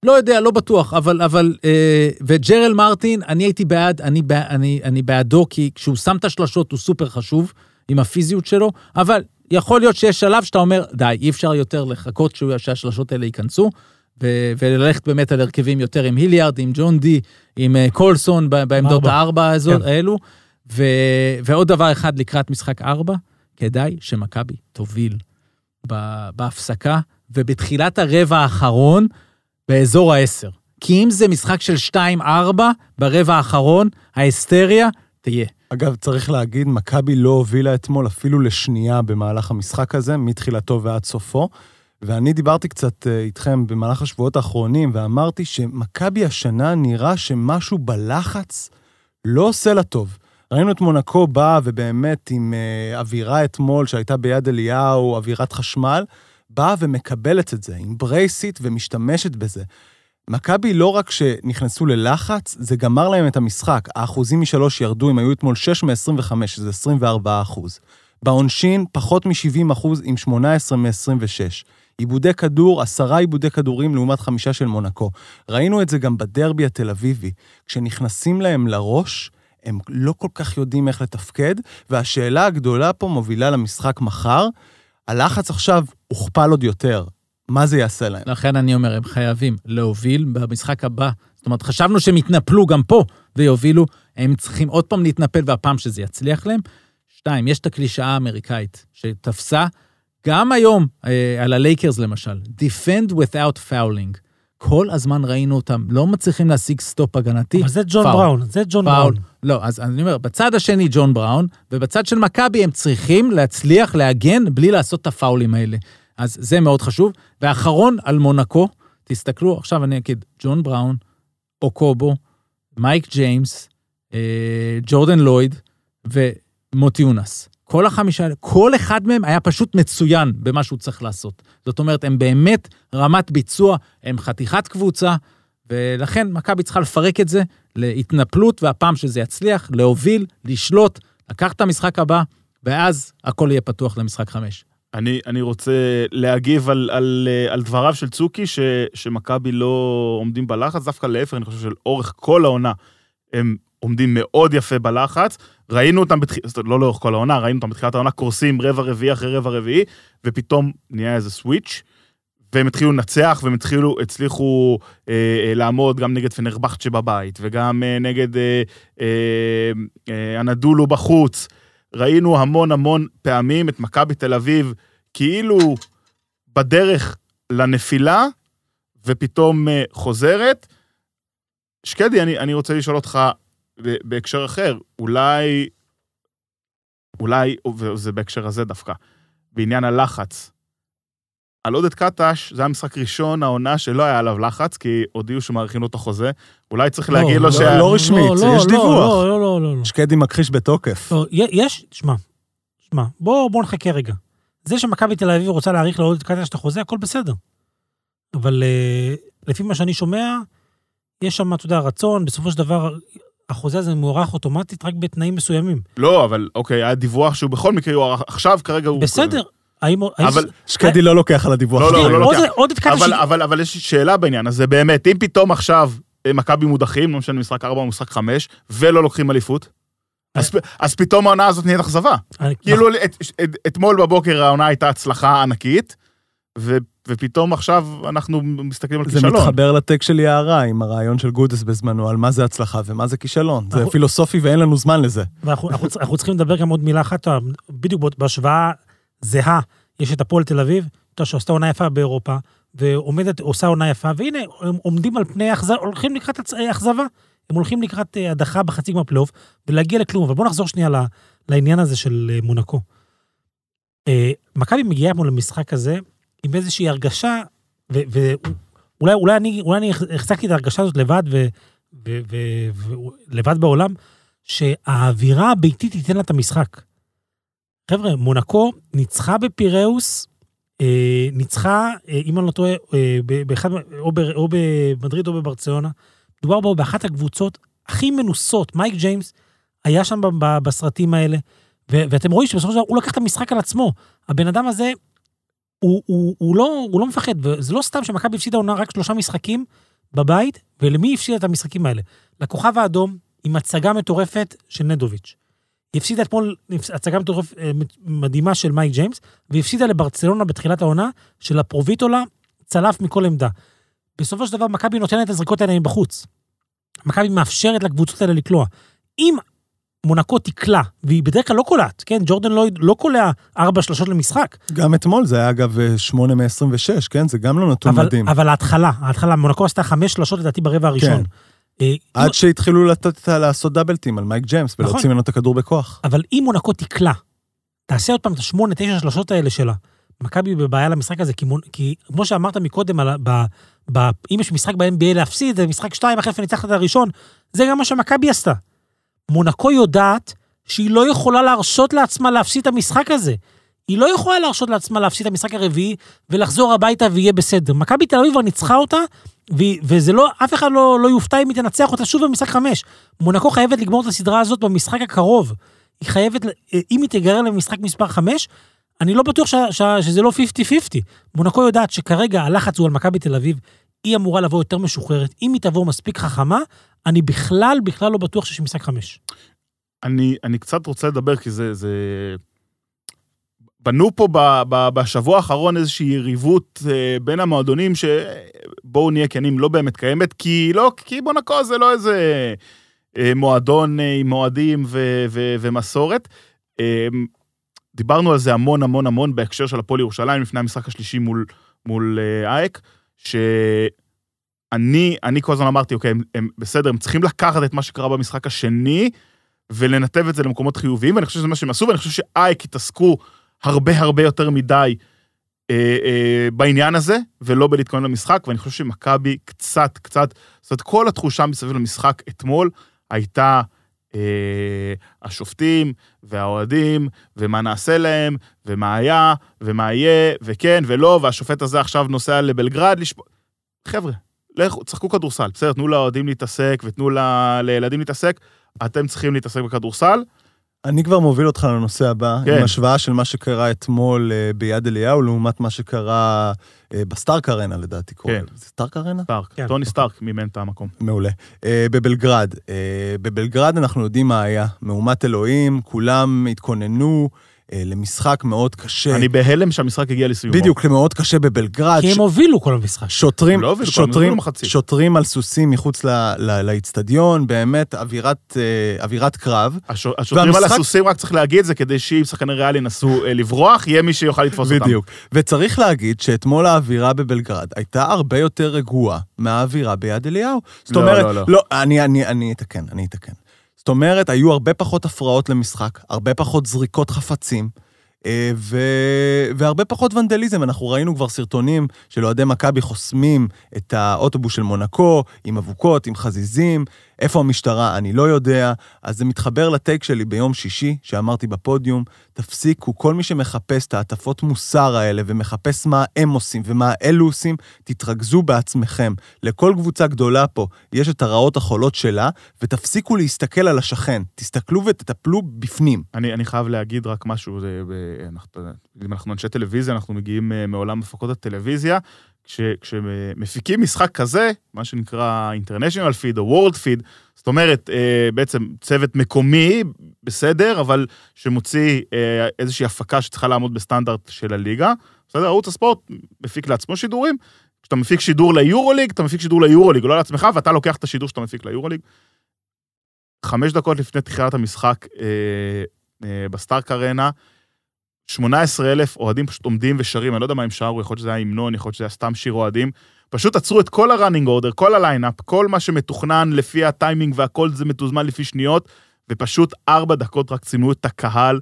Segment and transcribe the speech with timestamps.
[0.05, 5.01] לא יודע, לא בטוח, אבל, אבל, אה, וג'רל מרטין, אני הייתי בעד, אני, אני, אני
[5.01, 7.53] בעדו, כי כשהוא שם את השלשות הוא סופר חשוב,
[7.87, 9.21] עם הפיזיות שלו, אבל
[9.51, 13.69] יכול להיות שיש שלב שאתה אומר, די, אי אפשר יותר לחכות שהוא- שהשלשות האלה ייכנסו,
[14.23, 17.21] ו- וללכת באמת על הרכבים יותר עם היליארד, עם ג'ון די,
[17.57, 19.13] עם קולסון בעמדות ארבע.
[19.13, 19.87] הארבע הזאת, כן.
[19.87, 20.17] האלו.
[20.71, 23.15] ו- ועוד דבר אחד לקראת משחק ארבע,
[23.57, 25.17] כדאי שמכבי תוביל
[26.35, 26.99] בהפסקה,
[27.29, 29.07] ובתחילת הרבע האחרון,
[29.67, 30.49] באזור העשר.
[30.81, 31.75] כי אם זה משחק של
[32.21, 32.61] 2-4
[32.97, 34.89] ברבע האחרון, ההיסטריה
[35.21, 35.45] תהיה.
[35.69, 41.49] אגב, צריך להגיד, מכבי לא הובילה אתמול אפילו לשנייה במהלך המשחק הזה, מתחילתו ועד סופו.
[42.01, 48.69] ואני דיברתי קצת אה, איתכם במהלך השבועות האחרונים, ואמרתי שמכבי השנה נראה שמשהו בלחץ
[49.25, 50.17] לא עושה לה טוב.
[50.53, 56.05] ראינו את מונקו באה ובאמת עם אה, אווירה אתמול שהייתה ביד אליהו, אווירת חשמל,
[56.49, 59.63] באה ומקבלת את זה, עם ברייסית ומשתמשת בזה.
[60.29, 63.87] מכבי לא רק שנכנסו ללחץ, זה גמר להם את המשחק.
[63.95, 67.79] האחוזים משלוש ירדו, הם היו אתמול 6 מ-25, שזה 24 אחוז.
[68.23, 71.65] בעונשין, פחות מ-70 אחוז עם 18 מ-26.
[71.97, 75.11] עיבודי כדור, עשרה עיבודי כדורים לעומת חמישה של מונקו.
[75.49, 77.31] ראינו את זה גם בדרבי התל אביבי.
[77.65, 79.31] כשנכנסים להם לראש,
[79.63, 81.55] הם לא כל כך יודעים איך לתפקד,
[81.89, 84.47] והשאלה הגדולה פה מובילה למשחק מחר.
[85.07, 87.05] הלחץ עכשיו הוכפל עוד יותר.
[87.49, 88.23] מה זה יעשה להם?
[88.25, 91.09] לכן אני אומר, הם חייבים להוביל במשחק הבא.
[91.35, 93.03] זאת אומרת, חשבנו שהם יתנפלו גם פה
[93.35, 93.85] ויובילו,
[94.17, 96.59] הם צריכים עוד פעם להתנפל, והפעם שזה יצליח להם.
[97.07, 99.65] שתיים, יש את הקלישאה האמריקאית שתפסה,
[100.27, 104.28] גם היום, אה, על הלייקרס למשל, Defend without fouling.
[104.61, 107.61] כל הזמן ראינו אותם, לא מצליחים להשיג stop הגנתי.
[107.61, 108.13] אבל זה ג'ון פאול.
[108.13, 108.95] בראון, זה ג'ון פאול.
[108.95, 109.13] בראון.
[109.43, 114.55] לא, אז אני אומר, בצד השני ג'ון בראון, ובצד של מכבי הם צריכים להצליח להגן
[114.55, 115.77] בלי לעשות את הפאולים האלה.
[116.17, 117.11] אז זה מאוד חשוב.
[117.41, 118.67] ואחרון על מונקו,
[119.03, 120.95] תסתכלו, עכשיו אני אגיד, ג'ון בראון,
[121.61, 122.15] אוקובו,
[122.77, 123.69] מייק ג'יימס,
[124.13, 125.55] אה, ג'ורדן לויד
[126.05, 127.49] ומוטי יונס.
[127.69, 131.41] כל החמישה כל אחד מהם היה פשוט מצוין במה שהוא צריך לעשות.
[131.65, 135.15] זאת אומרת, הם באמת רמת ביצוע, הם חתיכת קבוצה,
[135.69, 137.43] ולכן מכבי צריכה לפרק את זה
[137.75, 140.99] להתנפלות, והפעם שזה יצליח, להוביל, לשלוט,
[141.29, 142.23] לקחת את המשחק הבא,
[142.63, 144.65] ואז הכל יהיה פתוח למשחק חמש.
[144.93, 148.59] אני, אני רוצה להגיב על, על, על דבריו של צוקי, ש,
[148.93, 152.71] שמכבי לא עומדים בלחץ, דווקא להפך, אני חושב שלאורך כל העונה
[153.33, 155.37] הם עומדים מאוד יפה בלחץ.
[155.71, 156.35] ראינו אותם, בתח...
[156.65, 159.83] לא לאורך כל העונה, ראינו אותם בתחילת העונה קורסים רבע רביעי אחרי רבע רביעי,
[160.25, 161.83] ופתאום נהיה איזה סוויץ',
[162.53, 167.99] והם התחילו לנצח, והם התחילו, הצליחו אה, אה, לעמוד גם נגד פנרבכצ'ה בבית, וגם אה,
[167.99, 168.61] נגד אה,
[169.01, 169.71] אה,
[170.09, 171.47] אה, אנדולו בחוץ.
[171.95, 174.73] ראינו המון המון פעמים את מכבי תל אביב
[175.13, 175.75] כאילו
[176.55, 177.17] בדרך
[177.51, 178.25] לנפילה,
[179.05, 180.67] ופתאום אה, חוזרת.
[181.83, 183.19] שקדי, אני, אני רוצה לשאול אותך
[184.03, 185.69] בהקשר אחר, אולי,
[187.19, 188.93] אולי, וזה בהקשר הזה דווקא,
[189.51, 190.51] בעניין הלחץ.
[191.63, 195.81] על עודד קטש, זה היה משחק ראשון, העונה שלא היה עליו לחץ, כי הודיעו שמאריכים
[195.81, 196.31] לו את החוזה.
[196.71, 197.77] אולי צריך להגיד לו לא, שה...
[197.77, 198.85] לא רשמית, לא, לא, יש לא, דיווח.
[198.85, 199.77] לא, לא, לא, לא.
[199.77, 199.85] לא.
[199.85, 201.11] שקדי מכחיש בתוקף.
[201.11, 202.13] לא, יש, שמע,
[202.91, 204.13] שמע, בוא, בוא נחכה רגע.
[204.65, 207.33] זה שמכבי תל אביב רוצה להאריך לעוד את קטש את החוזה, הכל בסדר.
[208.33, 209.15] אבל אה,
[209.47, 210.37] לפי מה שאני שומע,
[211.23, 212.95] יש שם, אתה יודע, רצון, בסופו של דבר,
[213.49, 215.81] החוזה הזה מוארך אוטומטית רק בתנאים מסוימים.
[215.97, 219.01] לא, אבל אוקיי, היה דיווח שהוא בכל מקרה יוארך, עכשיו כרגע הוא...
[219.01, 219.41] בסדר,
[219.81, 219.99] האם...
[220.19, 221.81] אבל, שקדי לא לוקח על הדיווח.
[221.81, 222.19] לא, לא.
[222.19, 222.51] לא עוד- לוקח.
[222.55, 222.71] עוד.
[222.91, 225.91] אבל, אבל, אבל יש שאלה בעניין הזה, באמת, אם פתאום עכשיו
[226.25, 229.69] אה, מכבי מודחים, לא משנה, משחק 4 או משחק 5, ולא לוקחים אליפות,
[230.35, 232.15] אז, פ- אז פתאום העונה הזאת נהיית אכזבה.
[232.39, 235.95] אני- כאילו, את, את, אתמול בבוקר העונה הייתה הצלחה ענקית,
[236.57, 236.77] ו,
[237.09, 239.33] ופתאום עכשיו אנחנו מסתכלים על זה כישלון.
[239.35, 243.17] מתחבר לטק של יערה עם הרעיון של גודס בזמנו, על מה זה הצלחה ומה זה
[243.17, 243.67] כישלון.
[243.71, 245.23] זה אנחנו- פילוסופי ואין לנו זמן לזה.
[245.43, 247.27] ואנחנו אנחנו, אנחנו צריכים לדבר גם עוד מילה אחת,
[247.69, 248.71] בדיוק בהשוואה
[249.21, 249.59] זהה,
[249.99, 250.83] יש את הפועל תל אביב,
[251.13, 252.37] אתה יודע, שעשתה עונה יפה באירופה,
[252.75, 257.03] ועומדת, עושה עונה יפה, והנה, הם עומדים על פני אכזבה, הולכים לקראת אה, אכזבה,
[257.49, 259.31] הם הולכים לקראת אה, הדחה בחצי גמר פלייאוף,
[259.67, 260.23] ולהגיע לכלום.
[260.23, 261.03] אבל בואו נחזור שנייה ל-
[261.49, 262.81] לעניין הזה של אה, מונקו.
[264.07, 265.97] אה, מכבי מגיעה מול המשחק הזה
[266.43, 267.41] עם איזושהי הרגשה,
[267.89, 271.47] ואולי אולי אני, אני החזקתי את ההרגשה הזאת לבד, ו-
[272.07, 272.19] ו-
[272.73, 272.93] ו-
[273.27, 273.93] ולבד בעולם,
[274.43, 276.81] שהאווירה הביתית תיתן לה את המשחק.
[277.91, 280.27] חבר'ה, מונקו ניצחה בפיראוס,
[280.81, 283.69] אה, ניצחה, אה, אם אני לא טועה, אה, באחד,
[283.99, 285.89] או, ב, או במדריד או בברצלונה.
[286.39, 288.75] מדובר בו באחת הקבוצות הכי מנוסות.
[288.75, 289.33] מייק ג'יימס
[289.85, 291.37] היה שם ב- ב- בסרטים האלה,
[291.91, 293.93] ו- ואתם רואים שבסופו של דבר הוא לקח את המשחק על עצמו.
[294.29, 294.91] הבן אדם הזה,
[295.79, 299.13] הוא, הוא, הוא, לא, הוא לא מפחד, וזה לא סתם שמכבי הפסידה עונה רק שלושה
[299.13, 299.65] משחקים
[300.13, 302.01] בבית, ולמי הפסידה את המשחקים האלה?
[302.41, 305.35] לכוכב האדום, עם הצגה מטורפת של נדוביץ'.
[305.93, 306.55] היא הפסידה אתמול
[306.93, 307.71] הצגה מטורפת אה,
[308.05, 311.09] מדהימה של מייק ג'יימס, והיא הפסידה לברצלונה בתחילת העונה,
[311.39, 312.23] של הפרוביטולה
[312.65, 313.47] צלף מכל עמדה.
[314.17, 316.25] בסופו של דבר, מכבי נותנת את הזריקות האלה מבחוץ.
[317.05, 318.65] מכבי מאפשרת לקבוצות האלה לקלוע.
[319.19, 319.35] אם
[320.05, 322.21] מונקו תקלע, והיא בדרך כלל לא קולעת, כן?
[322.25, 324.57] ג'ורדן לויד לא קולע ארבע שלושות למשחק.
[324.73, 327.27] גם אתמול זה היה אגב 8 מ-26, כן?
[327.27, 328.27] זה גם לא נתון אבל, מדהים.
[328.27, 331.23] אבל ההתחלה, ההתחלה, מונקו עשתה חמש שלושות לדעתי ברבע הראשון.
[331.81, 335.09] אה, עד שהתחילו לתת, לעשות דאבלטים על מייק ג'יימס ולהוציא נכון.
[335.09, 336.01] ממנו את הכדור בכוח.
[336.03, 337.11] אבל אם מונקו תקלע,
[337.85, 339.73] תעשה עוד פעם את השמונה, תשע שלושות האלה שלה.
[340.23, 341.61] מכבי בבעיה למשחק הזה, כי, מונ...
[341.71, 343.09] כי כמו שאמרת מקודם, על...
[343.23, 343.29] ב...
[343.91, 343.99] ב...
[344.31, 347.09] אם יש משחק ב-NBA להפסיד, זה משחק שתיים, אחרי ניצחת את הראשון,
[347.53, 348.53] זה גם מה שמכבי עשתה.
[349.29, 350.33] מונקו יודעת
[350.65, 353.35] שהיא לא יכולה להרשות לעצמה להפסיד את המשחק הזה.
[353.87, 355.95] היא לא יכולה להרשות לעצמה להפסיד את המשחק הרביעי
[356.29, 357.73] ולחזור הביתה ויהיה בסדר.
[357.73, 358.97] מכבי תל אביב כבר ניצחה אותה.
[359.83, 362.83] וזה לא, אף אחד לא, לא יופתע אם היא תנצח אותה שוב במשחק חמש.
[363.21, 365.53] מונקו חייבת לגמור את הסדרה הזאת במשחק הקרוב.
[366.01, 366.45] היא חייבת,
[366.91, 368.47] אם היא תגרר למשחק מספר 5,
[369.01, 370.99] אני לא בטוח ש, ש, שזה לא 50-50.
[371.35, 373.59] מונקו יודעת שכרגע הלחץ הוא על מכבי תל אביב,
[374.03, 375.33] היא אמורה לבוא יותר משוחררת.
[375.41, 376.59] אם היא תבוא מספיק חכמה,
[377.05, 379.19] אני בכלל, בכלל לא בטוח שיש משחק 5.
[380.03, 381.73] אני, אני קצת רוצה לדבר, כי זה...
[381.73, 381.95] זה...
[383.79, 389.67] בנו פה ב, ב, בשבוע האחרון איזושהי יריבות אה, בין המועדונים, שבואו נהיה כנים, לא
[389.67, 392.53] באמת קיימת, כי לא, כי מונקו זה לא איזה
[393.17, 396.27] אה, מועדון אה, עם מועדים ו, ו, ומסורת.
[396.79, 397.07] אה,
[397.95, 401.45] דיברנו על זה המון המון המון בהקשר של הפועל ירושלים לפני המשחק השלישי מול,
[401.85, 402.81] מול אה, אייק,
[403.17, 403.89] שאני
[404.73, 408.47] אני כל הזמן אמרתי, אוקיי, הם, הם בסדר, הם צריכים לקחת את מה שקרה במשחק
[408.47, 409.09] השני,
[409.71, 413.17] ולנתב את זה למקומות חיוביים, ואני חושב שזה מה שהם עשו, ואני חושב שאייק התעסקו
[413.63, 414.95] הרבה הרבה יותר מדי
[415.69, 421.07] אה, אה, בעניין הזה, ולא בלהתכונן למשחק, ואני חושב שמכבי קצת, קצת, זאת אומרת, כל
[421.07, 422.69] התחושה מסביב למשחק אתמול
[423.11, 423.61] הייתה
[424.15, 425.93] אה, השופטים
[426.23, 427.07] והאוהדים,
[427.37, 433.29] ומה נעשה להם, ומה היה, ומה יהיה, וכן ולא, והשופט הזה עכשיו נוסע לבלגרד לשפוט.
[433.87, 434.13] חבר'ה,
[434.65, 437.19] לכו, תשחקו כדורסל, בסדר, תנו לאוהדים להתעסק ותנו ל...
[437.63, 438.39] לילדים להתעסק,
[438.85, 440.23] אתם צריכים להתעסק בכדורסל.
[440.85, 442.57] אני כבר מוביל אותך לנושא הבא, כן.
[442.57, 446.51] עם השוואה של מה שקרה אתמול אה, ביד אליהו, לעומת מה שקרה
[446.93, 448.45] אה, בסטארק ארנה, לדעתי קוראים.
[448.45, 448.55] כן.
[448.55, 449.23] זה סטארק ארנה?
[449.23, 449.67] סטארק, כן.
[449.67, 450.87] טוני סטארק מימן את המקום.
[450.99, 451.29] מעולה.
[451.65, 452.53] אה, בבלגרד,
[453.21, 454.67] בבלגרד אנחנו יודעים מה היה.
[454.81, 457.29] מהומת אלוהים, כולם התכוננו
[457.75, 459.15] למשחק מאוד קשה.
[459.15, 460.57] אני בהלם שהמשחק הגיע לסיומו.
[460.59, 462.01] בדיוק, מאוד קשה בבלגרד.
[462.01, 463.09] כי הם הובילו כל המשחק.
[463.09, 464.37] שוטרים, לא הובילו, שוטרים.
[464.63, 466.01] שוטרים על סוסים מחוץ
[466.63, 469.77] לאיצטדיון, באמת אווירת, אה, אווירת קרב.
[469.89, 473.33] הש- השוטרים על והמשחק- הסוסים, רק צריך להגיד זה, כדי שאם שחקני ריאל ינסו אה,
[473.33, 474.85] לברוח, יהיה מי שיוכל לתפוס אותם.
[474.85, 475.05] בדיוק.
[475.31, 480.61] וצריך להגיד שאתמול האווירה בבלגרד הייתה הרבה יותר רגועה מהאווירה ביד אליהו.
[480.83, 481.43] זאת לא, אומרת, לא, לא.
[481.47, 483.33] לא, אני, אני, אני אתקן, אני אתקן.
[483.79, 487.69] זאת אומרת, היו הרבה פחות הפרעות למשחק, הרבה פחות זריקות חפצים.
[488.25, 488.77] אה, ו...
[489.55, 490.63] והרבה פחות ונדליזם.
[490.63, 496.15] אנחנו ראינו כבר סרטונים של אוהדי מכבי חוסמים את האוטובוס של מונקו, עם אבוקות, עם
[496.15, 496.85] חזיזים.
[497.19, 497.97] איפה המשטרה?
[497.97, 498.73] אני לא יודע.
[499.03, 502.03] אז זה מתחבר לטייק שלי ביום שישי, שאמרתי בפודיום,
[502.33, 507.55] תפסיקו, כל מי שמחפש את ההטפות מוסר האלה ומחפש מה הם עושים ומה אלו עושים,
[507.83, 509.13] תתרכזו בעצמכם.
[509.43, 512.29] לכל קבוצה גדולה פה יש את הרעות החולות שלה,
[512.61, 514.21] ותפסיקו להסתכל על השכן.
[514.35, 516.03] תסתכלו ותטפלו בפנים.
[516.13, 517.81] אני, אני חייב להגיד רק משהו, זה,
[518.29, 518.61] אנחנו,
[519.05, 521.99] אם אנחנו אנשי טלוויזיה, אנחנו מגיעים אה, מעולם הפקות הטלוויזיה,
[522.49, 527.03] כש, כשמפיקים משחק כזה, מה שנקרא International Feed או World Feed,
[527.35, 529.83] זאת אומרת, אה, בעצם צוות מקומי,
[530.23, 534.93] בסדר, אבל שמוציא אה, איזושהי הפקה שצריכה לעמוד בסטנדרט של הליגה,
[535.27, 535.45] בסדר?
[535.45, 535.97] ערוץ הספורט
[536.43, 537.37] מפיק לעצמו שידורים,
[537.81, 541.41] כשאתה מפיק שידור ליורוליג, אתה מפיק שידור ליורוליג, לא לעצמך, ואתה לוקח את השידור שאתה
[541.41, 542.01] מפיק ליורוליג.
[543.45, 545.83] חמש דקות לפני תחילת המשחק אה,
[546.23, 547.29] אה, בסטארק ארנה,
[548.29, 551.29] 18 אלף אוהדים פשוט עומדים ושרים, אני לא יודע מה הם שרו, יכול להיות שזה
[551.29, 552.91] היה המנון, יכול להיות שזה היה סתם שיר אוהדים.
[553.29, 557.33] פשוט עצרו את כל ה running order, כל ה lineup, כל מה שמתוכנן לפי הטיימינג
[557.37, 558.89] והכל זה מתוזמן לפי שניות,
[559.31, 561.59] ופשוט ארבע דקות רק ציינו את הקהל.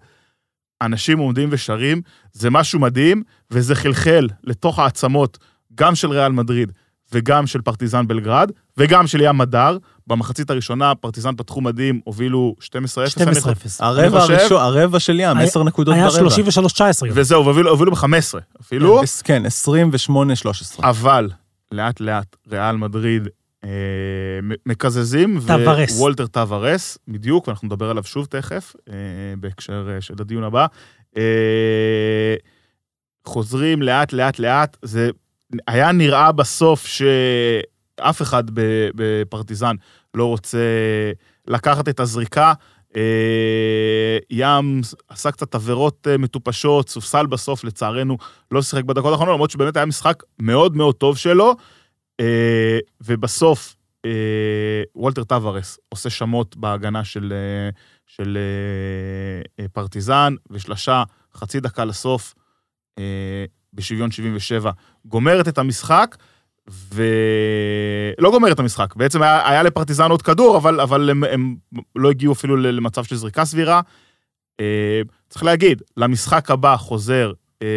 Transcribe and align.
אנשים 0.82 1.20
עומדים 1.20 1.50
ושרים, 1.52 2.02
זה 2.32 2.50
משהו 2.50 2.80
מדהים, 2.80 3.24
וזה 3.52 3.76
חלחל 3.76 4.28
לתוך 4.44 4.80
העצמות, 4.80 5.38
גם 5.76 5.96
של 5.96 6.10
ריאל 6.10 6.32
מדריד 6.32 6.72
וגם 7.12 7.48
של 7.48 7.62
פרטיזן 7.62 8.08
בלגרד, 8.08 8.52
וגם 8.78 9.08
של 9.08 9.22
ים 9.22 9.38
מדר. 9.38 9.78
במחצית 10.08 10.50
הראשונה 10.50 10.96
פרטיזן 10.96 11.36
פתחו 11.36 11.62
מדהים, 11.62 12.02
הובילו 12.04 12.56
12-0. 12.60 12.68
אני 13.22 13.36
חושב. 13.36 13.52
12-0. 13.52 13.84
הרבע 13.84 14.20
הראשון, 14.22 14.62
הרבע 14.62 15.00
של 15.00 15.20
ים, 15.20 15.38
היה- 15.38 15.48
10 15.48 15.64
נקודות 15.64 15.96
היה 15.96 16.08
ברבע. 16.08 16.30
33-19. 16.30 17.10
וזהו, 17.14 17.46
והובילו 17.46 17.70
הובילו 17.70 17.92
ב-15 17.92 18.06
אפילו. 18.62 19.02
כן, 19.24 19.44
28-13. 19.46 20.80
אבל 20.90 21.30
לאט 21.72 22.00
לאט 22.00 22.36
ריאל 22.52 22.76
מדריד 22.78 23.28
אה, 23.64 23.70
מקזזים, 24.66 25.40
טווארס. 25.48 26.00
וולטר 26.00 26.28
טווארס, 26.28 26.98
בדיוק, 27.08 27.48
ואנחנו 27.48 27.66
נדבר 27.66 27.90
עליו 27.90 28.04
שוב 28.04 28.26
תכף, 28.26 28.76
אה, 28.90 28.94
בהקשר 29.40 29.90
אה, 29.96 30.02
של 30.02 30.14
הדיון 30.20 30.44
הבא. 30.44 30.66
אה, 31.18 32.36
חוזרים 33.26 33.82
לאט 33.82 34.14
לאט 34.14 34.40
לאט, 34.40 34.78
זה 34.82 35.10
היה 35.68 35.92
נראה 35.92 36.32
בסוף 36.32 36.88
שאף 36.88 38.22
אחד 38.22 38.44
בפרטיזן 38.96 39.76
לא 40.14 40.26
רוצה 40.26 40.58
לקחת 41.48 41.90
את 41.90 42.00
הזריקה. 42.00 42.54
אה, 42.96 44.18
ים 44.30 44.82
עשה 45.08 45.32
קצת 45.32 45.56
עבירות 45.56 46.08
אה, 46.10 46.18
מטופשות, 46.18 46.90
סופסל 46.90 47.26
בסוף, 47.26 47.64
לצערנו, 47.64 48.18
לא 48.52 48.62
שיחק 48.62 48.84
בדקות 48.84 49.12
האחרונות, 49.12 49.34
למרות 49.34 49.52
שבאמת 49.52 49.78
היה 49.78 49.86
משחק 49.86 50.24
מאוד 50.40 50.76
מאוד 50.76 50.96
טוב 50.96 51.18
שלו. 51.18 51.56
אה, 52.20 52.80
ובסוף, 53.02 53.74
וולטר 54.96 55.24
טווארס 55.24 55.80
עושה 55.90 56.10
שמות 56.10 56.58
בהגנה 56.58 57.04
של, 57.04 57.34
של 58.06 58.38
פרטיזן, 59.74 60.36
ושלשה 60.50 61.04
חצי 61.36 61.60
דקה 61.60 61.86
לסוף, 61.86 62.34
בשוויון 63.78 64.12
77, 64.12 64.72
גומרת 65.06 65.48
את 65.48 65.58
המשחק, 65.58 66.18
ולא 66.68 68.32
גומרת 68.32 68.52
את 68.52 68.60
המשחק. 68.60 68.96
בעצם 68.96 69.22
היה, 69.22 69.50
היה 69.50 69.64
לפרטיזן 69.64 70.12
עוד 70.12 70.22
כדור, 70.22 70.58
אבל, 70.58 70.82
אבל 70.82 71.10
הם, 71.10 71.24
הם 71.24 71.56
לא 71.96 72.10
הגיעו 72.10 72.34
אפילו 72.34 72.58
למצב 72.58 73.04
של 73.04 73.16
זריקה 73.16 73.46
סבירה. 73.46 73.82
אה, 74.60 75.02
צריך 75.30 75.44
להגיד, 75.44 75.82
למשחק 75.98 76.52
הבא 76.52 76.78
חוזר 76.78 77.32
אה, 77.62 77.68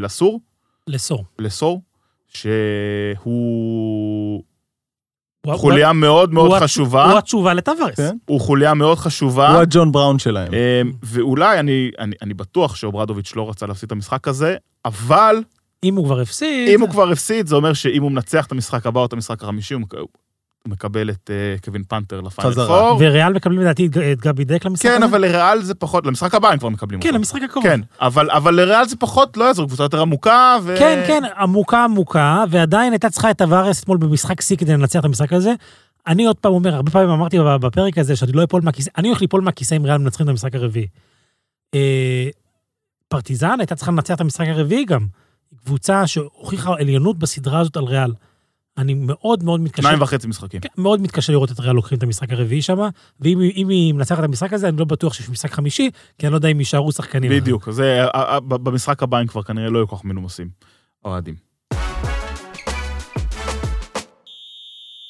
לסור, 0.00 0.40
לסור. 0.86 1.24
לסור, 1.38 1.82
שהוא 2.28 3.22
הוא- 5.52 5.60
חוליה 5.60 5.92
מאוד 5.92 6.32
מאוד 6.32 6.50
הוא- 6.50 6.58
חשובה. 6.60 7.04
הוא 7.10 7.18
התשובה 7.18 7.54
לטווארס. 7.54 7.96
כן. 7.96 8.16
הוא 8.24 8.40
חוליה 8.40 8.74
מאוד 8.74 8.98
חשובה. 8.98 9.48
הוא 9.52 9.60
הג'ון 9.60 9.92
בראון 9.92 10.18
שלהם. 10.18 10.52
אמ, 10.54 10.92
ואולי, 11.02 11.60
אני, 11.60 11.90
אני, 11.98 12.14
אני 12.22 12.34
בטוח 12.34 12.76
שאוברדוביץ' 12.76 13.32
לא 13.36 13.50
רצה 13.50 13.66
להפסיד 13.66 13.86
את 13.86 13.92
המשחק 13.92 14.28
הזה, 14.28 14.56
אבל 14.84 15.36
אם 15.84 15.96
הוא 15.96 16.04
כבר 16.04 16.20
הפסיד... 16.20 16.68
אם 16.68 16.80
הוא 16.80 16.90
כבר 16.90 17.10
הפסיד, 17.10 17.46
זה 17.46 17.56
אומר 17.56 17.72
שאם 17.72 18.02
הוא 18.02 18.12
מנצח 18.12 18.46
את 18.46 18.52
המשחק 18.52 18.86
הבא 18.86 19.00
או 19.00 19.06
את 19.06 19.12
המשחק 19.12 19.42
החמישי, 19.42 19.74
מקבל 20.66 21.10
את 21.10 21.30
uh, 21.58 21.64
קווין 21.64 21.84
פנתר 21.88 22.20
לפיינל. 22.20 22.54
פור. 22.54 22.96
וריאל 23.00 23.32
מקבלים 23.32 23.60
לדעתי 23.60 23.86
את- 24.12 24.20
גבי 24.20 24.44
דק 24.44 24.64
למשחק 24.64 24.88
כן? 24.88 25.02
אבל 25.02 25.20
לריאל 25.20 25.62
זה 25.62 25.74
פחות, 25.74 26.06
למשחק 26.06 26.34
הבא 26.34 26.48
הם 26.50 26.58
כבר 26.58 26.68
מקבלים 26.68 27.00
כן, 27.00 27.08
אותו. 27.08 27.18
למשחק 27.18 27.42
הקרוב. 27.42 27.64
כן, 27.64 27.80
אבל, 28.00 28.30
אבל 28.30 28.54
לריאל 28.54 28.88
זה 28.88 28.96
פחות, 28.96 29.36
לא 29.36 29.44
יעזור, 29.44 29.66
קבוצה 29.66 29.82
יותר 29.82 30.00
עמוקה, 30.00 30.56
ו... 30.62 30.74
כן, 30.78 31.04
כן, 31.06 31.22
עמוקה 31.38 31.84
עמוקה, 31.84 32.44
ועדיין 32.50 32.92
הייתה 32.92 33.10
צריכה 33.10 33.30
את 33.30 33.38
טווארס 33.38 33.82
אתמול 33.82 33.98
במשחק 33.98 34.40
שיא 34.40 34.56
כדי 34.56 34.72
לנצח 34.72 35.00
את 35.00 35.04
המשחק 35.04 35.32
הזה. 35.32 35.52
אני 36.06 36.26
עוד 36.26 36.36
פעם 36.36 36.52
אומר, 36.52 36.74
הרבה 36.74 36.90
פעמים 36.90 37.10
אמרתי 37.10 37.38
בפרק 37.60 37.98
הזה 37.98 38.16
שאני 38.16 38.32
לא 38.32 38.44
אפול 38.44 38.62
מהכיסא, 38.62 38.90
אני 38.98 39.08
הולך 39.08 39.20
ליפול 39.20 39.40
מהכיסא 39.40 39.74
אם 39.74 39.84
ריאל 39.84 39.98
מנצחים 39.98 40.24
את 40.26 40.30
המשחק 40.30 40.54
הרביעי. 40.54 40.86
אה, 41.74 42.28
פרטיזן 43.08 43.60
הייתה 43.60 43.74
צריכה 43.74 43.90
לנצח 43.92 44.14
את 44.14 44.20
המשחק 44.20 44.46
הרביעי 44.48 44.84
גם. 44.84 45.06
קבוצה 45.64 46.06
שהוכיחה 46.06 46.74
עליונות 46.78 47.18
בסדרה 47.18 47.58
הזאת 47.60 47.76
על 47.76 47.84
ריאל. 47.84 48.12
אני 48.78 48.94
מאוד 48.94 49.44
מאוד 49.44 49.60
מתקשה, 49.60 49.82
שניים 49.82 50.02
וחצי 50.02 50.26
משחקים. 50.28 50.60
כן, 50.60 50.68
מאוד 50.78 51.00
מתקשה 51.00 51.32
לראות 51.32 51.50
את 51.50 51.60
ריאל 51.60 51.72
לוקחים 51.72 51.98
את 51.98 52.02
המשחק 52.02 52.32
הרביעי 52.32 52.62
שם, 52.62 52.78
ואם 53.20 53.38
היא- 53.68 53.94
מנצחת 53.94 54.18
את 54.18 54.24
המשחק 54.24 54.52
הזה, 54.52 54.68
אני 54.68 54.76
לא 54.76 54.84
בטוח 54.84 55.14
שיש 55.14 55.28
משחק 55.30 55.52
חמישי, 55.52 55.90
כי 56.18 56.26
אני 56.26 56.32
לא 56.32 56.36
יודע 56.36 56.48
אם 56.48 56.58
יישארו 56.58 56.92
שחקנים. 56.92 57.30
בדיוק, 57.30 57.70
זה, 57.70 58.04
במשחק 58.48 59.02
הבא 59.02 59.18
הם 59.18 59.26
כבר 59.26 59.42
כנראה 59.42 59.70
לא 59.70 59.78
יהיו 59.78 59.88
כל 59.88 59.96
כך 59.96 60.04
מנומסים, 60.04 60.48
אוהדים. 61.04 61.34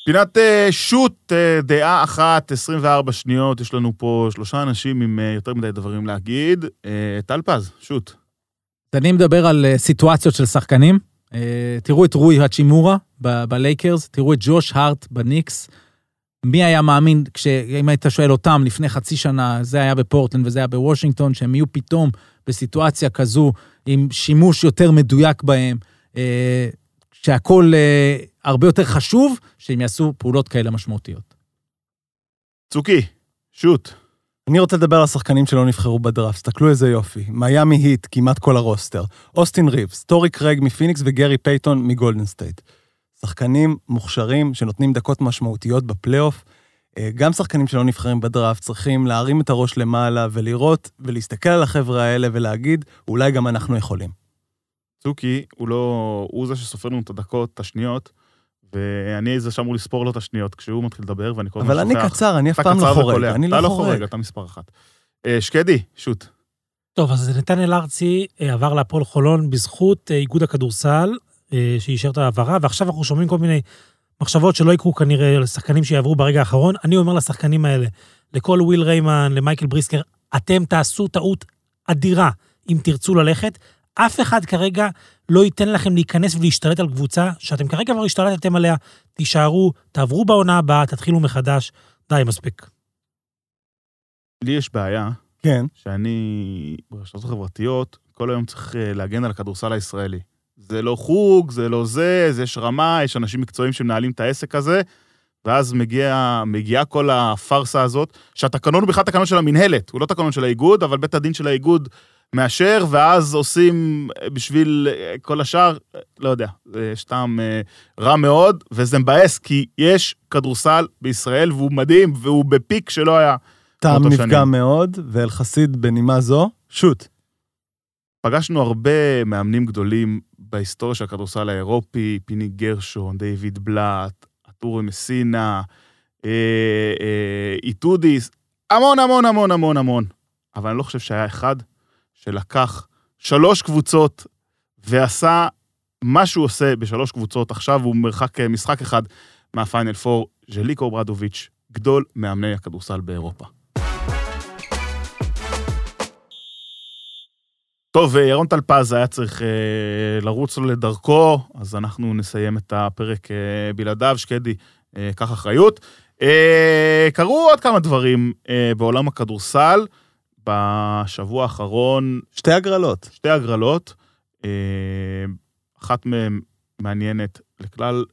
פינת 0.07 0.37
אה, 0.39 0.69
שוט, 0.71 1.33
אה, 1.33 1.61
דעה 1.62 2.05
אחת, 2.05 2.53
24 2.53 3.12
שניות, 3.12 3.61
יש 3.61 3.75
לנו 3.75 3.93
פה 3.99 4.29
שלושה 4.35 4.62
אנשים 4.62 5.03
עם 5.03 5.19
אה, 5.19 5.33
יותר 5.35 5.55
מדי 5.55 5.73
דברים 5.73 6.07
להגיד. 6.07 6.64
טל 7.27 7.41
פז, 7.45 7.71
שוט. 7.81 8.12
אני 8.95 9.12
מדבר 9.12 9.47
על 9.47 9.67
סיטואציות 9.77 10.35
של 10.35 10.47
שחקנים. 10.47 10.99
אה, 11.35 11.79
תראו 11.83 12.05
את 12.05 12.14
רוי 12.14 12.41
הצ'ימורה 12.41 12.97
בלייקרס, 13.20 14.09
תראו 14.09 14.33
את 14.33 14.39
ג'וש 14.43 14.72
הארט 14.72 15.07
בניקס. 15.11 15.68
מי 16.47 16.64
היה 16.64 16.83
מאמין, 16.83 17.24
כש- 17.35 17.47
אם 17.47 17.89
היית 17.89 18.07
שואל 18.09 18.33
אותם 18.33 18.62
לפני 18.64 18.89
חצי 18.89 19.16
שנה, 19.16 19.59
זה 19.64 19.81
היה 19.81 19.95
בפורטלנד 19.95 20.47
וזה 20.47 20.59
היה 20.59 20.66
בוושינגטון, 20.66 21.35
שהם 21.35 21.55
יהיו 21.55 21.72
פתאום 21.72 22.11
בסיטואציה 22.47 23.11
כזו, 23.11 23.53
עם 23.87 24.09
שימוש 24.11 24.64
יותר 24.64 24.91
מדויק 24.91 25.43
בהם, 25.43 25.79
אה, 26.16 26.68
שהכול 27.12 27.74
אה, 27.74 28.16
הרבה 28.45 28.66
יותר 28.66 28.85
חשוב, 28.85 29.39
שהם 29.59 29.81
יעשו 29.81 30.12
פעולות 30.18 30.49
כאלה 30.49 30.70
משמעותיות. 30.70 31.35
צוקי, 32.70 33.07
שוט. 33.53 34.06
אני 34.51 34.59
רוצה 34.59 34.76
לדבר 34.76 34.97
על 34.97 35.03
השחקנים 35.03 35.47
שלא 35.47 35.66
נבחרו 35.66 35.99
בדראפט, 35.99 36.36
תסתכלו 36.36 36.68
איזה 36.68 36.88
יופי. 36.88 37.24
מיאמי 37.28 37.76
היט, 37.76 38.07
כמעט 38.11 38.38
כל 38.38 38.57
ה 38.57 38.62
roster. 38.62 39.05
אוסטין 39.36 39.68
ריבס, 39.68 40.05
טורי 40.05 40.30
קרייג 40.30 40.59
מפיניקס 40.62 41.03
וגרי 41.05 41.38
פייתון 41.38 41.86
מגולדן 41.86 42.24
סטייט. 42.24 42.61
שחקנים 43.20 43.76
מוכשרים 43.88 44.55
שנותנים 44.55 44.92
דקות 44.92 45.20
משמעותיות 45.20 45.86
בפלייאוף. 45.86 46.44
אה, 46.99 47.11
גם 47.14 47.32
שחקנים 47.32 47.66
שלא 47.66 47.84
נבחרים 47.84 48.20
בדראפט 48.20 48.62
צריכים 48.62 49.07
להרים 49.07 49.40
את 49.40 49.51
הראש 49.51 49.78
למעלה 49.78 50.26
ולראות 50.30 50.90
ולהסתכל 51.01 51.49
על 51.49 51.62
החבר'ה 51.62 52.03
האלה 52.03 52.28
ולהגיד, 52.32 52.84
אולי 53.09 53.32
גם 53.32 53.49
אנחנו 53.49 53.76
יכולים. 53.76 54.11
צוקי 55.03 55.44
הוא 55.57 55.68
לא... 55.68 56.26
הוא 56.30 56.47
זה 56.47 56.57
שסופר 56.57 56.88
לנו 56.88 57.01
את 57.01 57.11
הדקות, 57.11 57.51
את 57.55 57.61
השניות, 57.61 58.12
ואני 58.77 59.41
זה 59.41 59.51
שאמור 59.51 59.74
לספור 59.74 60.05
לו 60.05 60.11
את 60.11 60.16
השניות 60.16 60.55
כשהוא 60.55 60.85
מתחיל 60.85 61.05
לדבר, 61.05 61.33
ואני 61.37 61.51
כל 61.51 61.61
הזמן 61.61 61.70
אבל 61.70 61.81
אני 61.81 61.95
שוכח. 61.95 62.09
קצר, 62.09 62.39
אני 62.39 62.51
אף 62.51 62.61
אתה 62.61 62.68
פעם 62.68 62.81
לא 62.81 62.83
קצר 62.83 62.95
חורג, 62.95 63.09
וקולע. 63.09 63.35
אני 63.35 63.47
אתה 63.47 63.57
לא 63.57 63.62
לא 63.62 63.68
חורג, 63.68 63.89
חורג. 63.89 64.03
אתה 64.03 64.16
מספר 64.16 64.45
אחת. 64.45 64.70
אה, 65.27 65.41
שקדי, 65.41 65.83
שוט. 65.97 66.27
טוב, 66.93 67.12
אז 67.12 67.39
נתנאל 67.39 67.74
ארצי 67.74 68.27
אה, 68.41 68.53
עבר 68.53 68.74
להפועל 68.74 69.05
חולון 69.05 69.51
בזכות 69.51 70.11
אה, 70.11 70.16
איגוד 70.16 70.43
הכדורסל, 70.43 71.11
שאישר 71.79 72.11
את 72.11 72.18
ההעברה, 72.18 72.59
ועכשיו 72.62 72.87
אנחנו 72.87 73.05
שומעים 73.05 73.29
כל 73.29 73.39
מיני 73.39 73.61
מחשבות 74.20 74.57
שלא 74.57 74.72
יקרו 74.72 74.95
כנראה 74.95 75.39
לשחקנים 75.39 75.85
שיעברו 75.85 76.16
ברגע 76.16 76.39
האחרון. 76.39 76.74
אני 76.85 76.97
אומר 76.97 77.12
לשחקנים 77.12 77.64
האלה, 77.64 77.87
לכל 78.35 78.59
וויל 78.62 78.83
ריימן, 78.83 79.33
למייקל 79.35 79.66
בריסקר, 79.66 80.01
אתם 80.37 80.64
תעשו 80.64 81.09
טעות 81.09 81.45
אדירה 81.87 82.31
אם 82.70 82.79
תרצו 82.83 83.14
ללכת. 83.14 83.59
אף 83.99 84.20
אחד 84.20 84.44
כרגע 84.44 84.88
לא 85.28 85.44
ייתן 85.44 85.68
לכם 85.68 85.94
להיכנס 85.94 86.34
ולהשתלט 86.34 86.80
על 86.80 86.88
קבוצה 86.88 87.30
שאתם 87.38 87.68
כרגע 87.68 87.94
כבר 87.94 88.05
השתלטתם 88.05 88.57
עליה. 88.57 88.74
תישארו, 89.14 89.72
תעברו 89.92 90.24
בעונה 90.24 90.59
הבאה, 90.59 90.86
תתחילו 90.86 91.20
מחדש. 91.20 91.72
די, 92.09 92.22
מספיק. 92.26 92.66
לי 94.44 94.53
יש 94.53 94.72
בעיה 94.74 95.11
כן. 95.42 95.64
שאני 95.74 96.76
ברשתות 96.90 97.24
החברתיות 97.24 97.99
כל 98.12 98.30
היום 98.30 98.44
צריך 98.44 98.76
אה, 98.76 98.92
להגן 98.94 99.24
על 99.24 99.30
הכדורסל 99.30 99.72
הישראלי. 99.72 100.20
זה 100.57 100.82
לא 100.82 100.97
חוג, 100.97 101.51
זה 101.51 101.68
לא 101.68 101.84
זה, 101.86 102.28
זה 102.30 102.42
יש 102.42 102.59
רמה, 102.59 103.01
יש 103.05 103.16
אנשים 103.16 103.40
מקצועיים 103.40 103.72
שמנהלים 103.72 104.11
את 104.11 104.20
העסק 104.20 104.55
הזה, 104.55 104.80
ואז 105.44 105.72
מגיע, 105.72 106.42
מגיעה 106.47 106.84
כל 106.84 107.11
הפארסה 107.11 107.82
הזאת, 107.82 108.16
שהתקנון 108.34 108.82
הוא 108.82 108.88
בכלל 108.88 109.05
תקנון 109.05 109.26
של 109.26 109.38
המינהלת, 109.38 109.90
הוא 109.90 110.01
לא 110.01 110.07
תקנון 110.07 110.32
של 110.32 110.44
האיגוד, 110.44 110.82
אבל 110.82 110.99
בית 110.99 111.14
הדין 111.14 111.34
של 111.34 111.47
האיגוד 111.47 111.88
מאשר, 112.35 112.87
ואז 112.91 113.35
עושים 113.35 114.09
אה, 114.22 114.31
בשביל 114.31 114.89
אה, 114.91 115.14
כל 115.22 115.41
השאר, 115.41 115.77
אה, 115.95 116.01
לא 116.18 116.29
יודע, 116.29 116.47
זה 116.64 116.95
אה, 117.12 117.61
רע 118.01 118.16
מאוד, 118.16 118.64
וזה 118.72 118.99
מבאס, 118.99 119.39
כי 119.39 119.66
יש 119.79 120.16
כדורסל 120.31 120.87
בישראל, 121.03 121.53
והוא 121.53 121.72
מדהים, 121.72 122.12
והוא 122.16 122.45
בפיק 122.45 122.91
שלא 122.91 123.16
היה. 123.16 123.37
טעם 123.81 124.07
נפגע 124.07 124.27
שנים. 124.27 124.51
מאוד, 124.51 124.99
ואל 125.09 125.31
חסיד 125.31 125.77
בנימה 125.77 126.20
זו, 126.20 126.51
שוט. 126.68 127.09
פגשנו 128.20 128.62
הרבה 128.62 129.24
מאמנים 129.24 129.66
גדולים 129.66 130.20
בהיסטוריה 130.39 130.95
של 130.95 131.05
הכדורסל 131.05 131.49
האירופי, 131.49 132.18
פיני 132.24 132.49
גרשון, 132.49 133.18
דיוויד 133.18 133.59
בלאט, 133.59 134.27
אטורי 134.51 134.83
מסינה, 134.83 135.62
אה, 136.24 136.31
אה, 137.01 137.57
איטודיס, 137.62 138.31
המון 138.70 138.99
המון 138.99 139.24
המון 139.24 139.51
המון 139.51 139.77
המון. 139.77 140.05
אבל 140.57 140.70
אני 140.70 140.79
לא 140.79 140.83
חושב 140.83 140.99
שהיה 140.99 141.27
אחד 141.27 141.57
שלקח 142.29 142.87
שלוש 143.18 143.62
קבוצות 143.62 144.27
ועשה 144.87 145.49
מה 146.05 146.27
שהוא 146.27 146.45
עושה 146.45 146.77
בשלוש 146.77 147.12
קבוצות, 147.12 147.51
עכשיו 147.51 147.81
הוא 147.83 147.97
מרחק 147.97 148.41
אה, 148.41 148.49
משחק 148.49 148.81
אחד 148.81 149.03
מהפיינל 149.55 149.93
פור, 149.93 150.29
ז'ליקו 150.51 150.91
ברדוביץ', 150.91 151.49
גדול 151.72 152.05
מאמני 152.16 152.53
הכדורסל 152.53 153.01
באירופה. 153.01 153.45
טוב, 157.91 158.16
אה, 158.16 158.22
ירון 158.22 158.47
טלפז 158.47 158.93
היה 158.93 159.07
צריך 159.07 159.43
אה, 159.43 159.49
לרוץ 160.22 160.59
לו 160.59 160.64
לדרכו, 160.64 161.39
אז 161.55 161.74
אנחנו 161.74 162.14
נסיים 162.14 162.59
את 162.59 162.72
הפרק 162.77 163.31
אה, 163.31 163.72
בלעדיו. 163.77 164.18
שקדי, 164.18 164.55
אה, 164.97 165.11
קח 165.16 165.33
אחריות. 165.33 165.81
אה, 166.22 167.09
קרו 167.12 167.47
עוד 167.51 167.61
כמה 167.61 167.79
דברים 167.81 168.33
אה, 168.49 168.72
בעולם 168.77 169.09
הכדורסל. 169.09 169.87
בשבוע 170.47 171.42
האחרון, 171.42 172.20
שתי 172.32 172.53
הגרלות. 172.53 173.09
שתי 173.12 173.28
הגרלות, 173.28 173.94
אה, 174.44 174.51
אחת 175.82 176.07
מהן 176.07 176.40
מעניינת 176.80 177.40
לכלל 177.61 178.05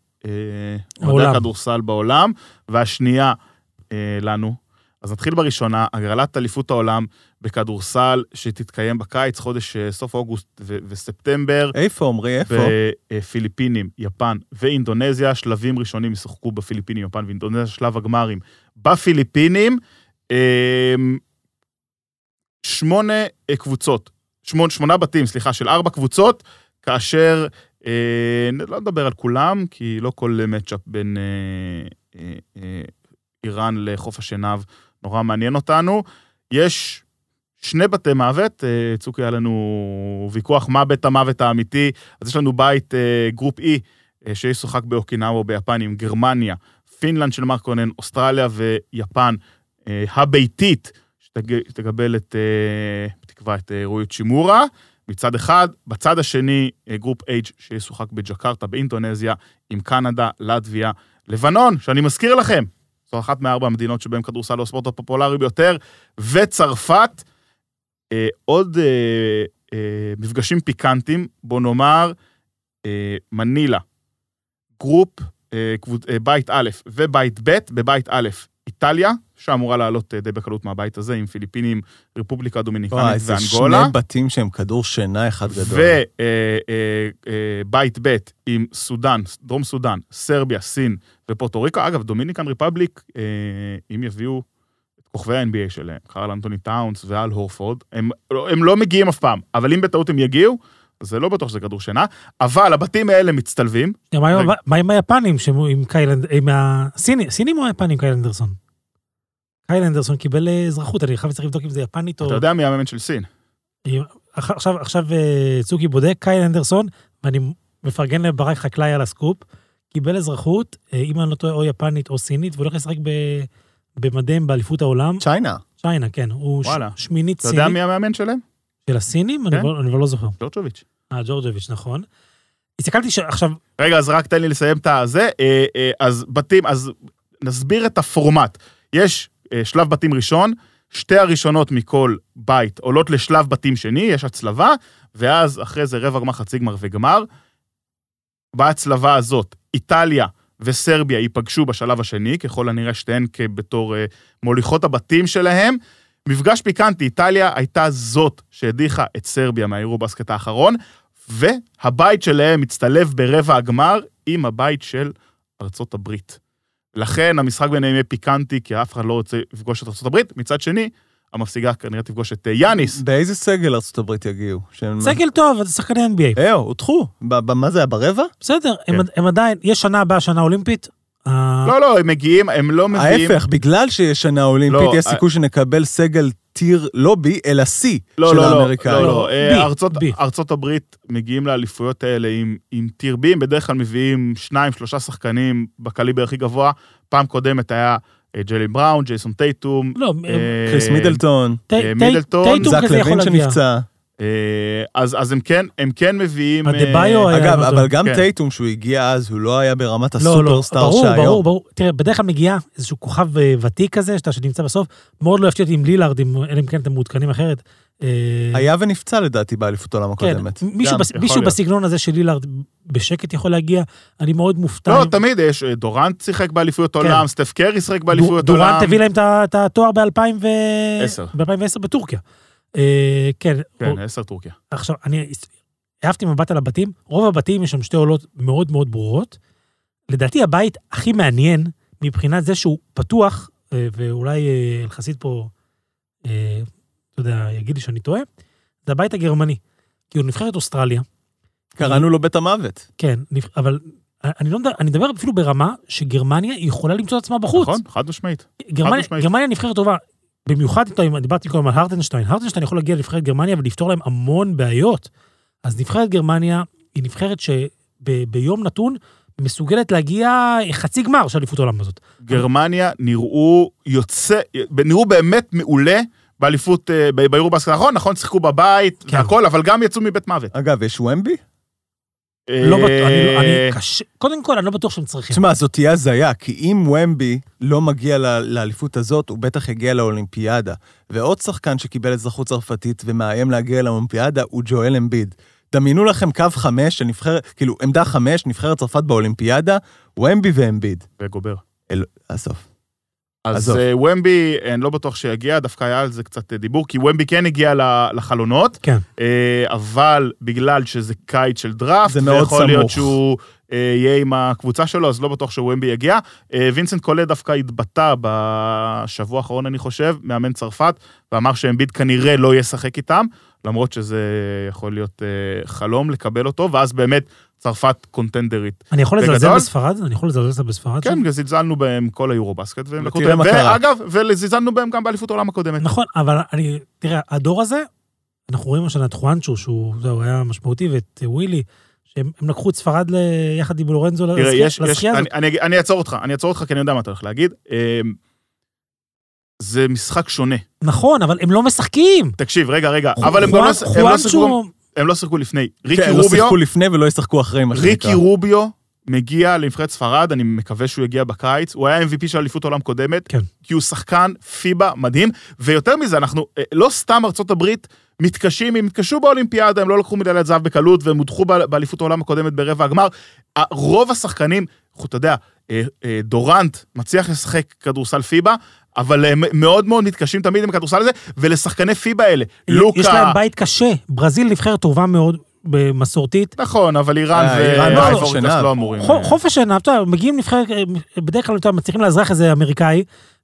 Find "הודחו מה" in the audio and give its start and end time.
176.51-177.71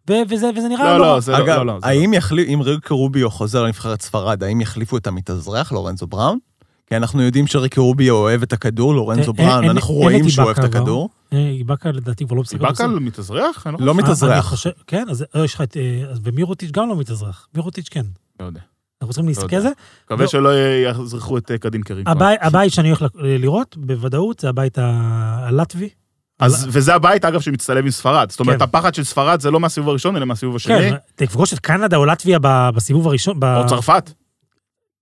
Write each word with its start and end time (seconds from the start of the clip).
וזה 0.10 0.50
וזה 0.58 0.68
נראה 0.68 0.84
לא, 0.84 1.00
לא... 1.00 1.14
לא, 1.14 1.20
זה 1.20 1.32
לא, 1.32 1.38
אגב, 1.38 1.58
לא, 1.58 1.66
לא. 1.66 1.80
זה 1.82 1.88
האם 1.88 2.14
יחליף, 2.14 2.48
אם 2.50 2.62
ריקי 2.62 2.94
רוביו 2.94 3.30
חוזר 3.30 3.64
לנבחרת 3.64 4.02
ספרד, 4.02 4.44
האם 4.44 4.62
יחליפו 4.62 4.98
את 4.98 5.08
המתאזרח, 5.08 5.72
לורנזו 5.72 6.08
בראון? 6.08 6.38
כי 6.90 6.98
אנחנו 6.98 7.22
יודעים 7.22 7.48
שריקי 7.48 7.80
רוביו 7.80 8.16
אוהב 8.16 8.42
את 8.42 8.54
הכדור, 8.54 8.94
לורנזו 8.94 9.34
בראון, 9.34 9.70
אנחנו 9.70 9.94
רואים 9.94 10.26
את 10.26 10.30
שהוא 10.30 10.46
אוהב 10.46 10.58
את 10.58 10.64
איבאקה, 10.64 10.80
הכדור. 10.80 11.10
אה, 11.34 11.50
איבאקה 11.50 11.92
לדעתי 11.92 12.26
כבר 12.26 12.36
לא 12.36 12.42
משחק. 12.42 12.62
בסדר. 12.62 12.86
על 12.86 13.00
מתאזרח? 13.00 13.68
לא 13.68 13.74
לא 13.80 13.92
אה, 13.92 13.98
מתאזרח. 13.98 14.54
כן, 14.88 15.06
אז 15.10 15.26
אה, 15.36 15.46
יש 15.46 15.54
לך 15.54 15.62
את... 15.62 15.78
אה, 15.78 16.14
ומירוטיץ' 16.24 16.72
גם 16.72 16.90
לא 16.90 16.96
מתאזרח. 16.96 17.48
מירוטיץ' 17.56 17.90
כן. 17.90 18.06
לא 18.40 18.46
יודע. 18.46 18.62
אנחנו 19.02 19.14
צריכים 19.14 19.28
להסתכל. 19.28 19.56
על 19.56 19.62
זה. 19.62 19.70
מקווה 20.06 20.24
לא. 20.26 20.30
שלא 20.30 20.50
יזרחו 21.04 21.38
את 21.38 21.52
אה, 21.52 21.58
קדין 21.58 21.82
קרינגטון. 21.82 22.18
הבית- 22.18 22.40
הבית 22.42 22.74
שאני 22.74 22.88
הולך 22.90 23.06
לראות, 23.16 23.78
בוודאות, 23.78 24.40
זה 24.40 24.50
הבית 24.50 24.78
הלטבי. 24.82 25.90
אז, 26.40 26.68
וזה 26.72 26.96
הבית, 26.96 27.26
אגב, 27.26 27.42
שמצטלב 27.42 27.84
עם 27.86 27.92
ספרד. 27.92 28.32
זאת 28.32 28.40
אומרת, 28.40 28.58
כן. 28.58 28.64
הפחד 28.64 28.94
של 28.94 29.04
ספרד 29.04 29.42
זה 29.42 29.52
לא 29.52 29.60
מהסיבוב 29.60 29.90
הראשון, 29.90 30.16
אלא 30.16 30.26
מהסיבוב 30.26 30.56
השני. 30.56 30.90
כן, 30.90 30.96
תפגוש 31.16 31.54
את 31.54 31.60
קנדה 31.60 31.98
או 31.98 32.06
לטביה 32.06 32.40
בסיבוב 32.76 33.08
הראשון. 33.08 33.40
או 33.44 33.66
צרפת, 33.68 34.12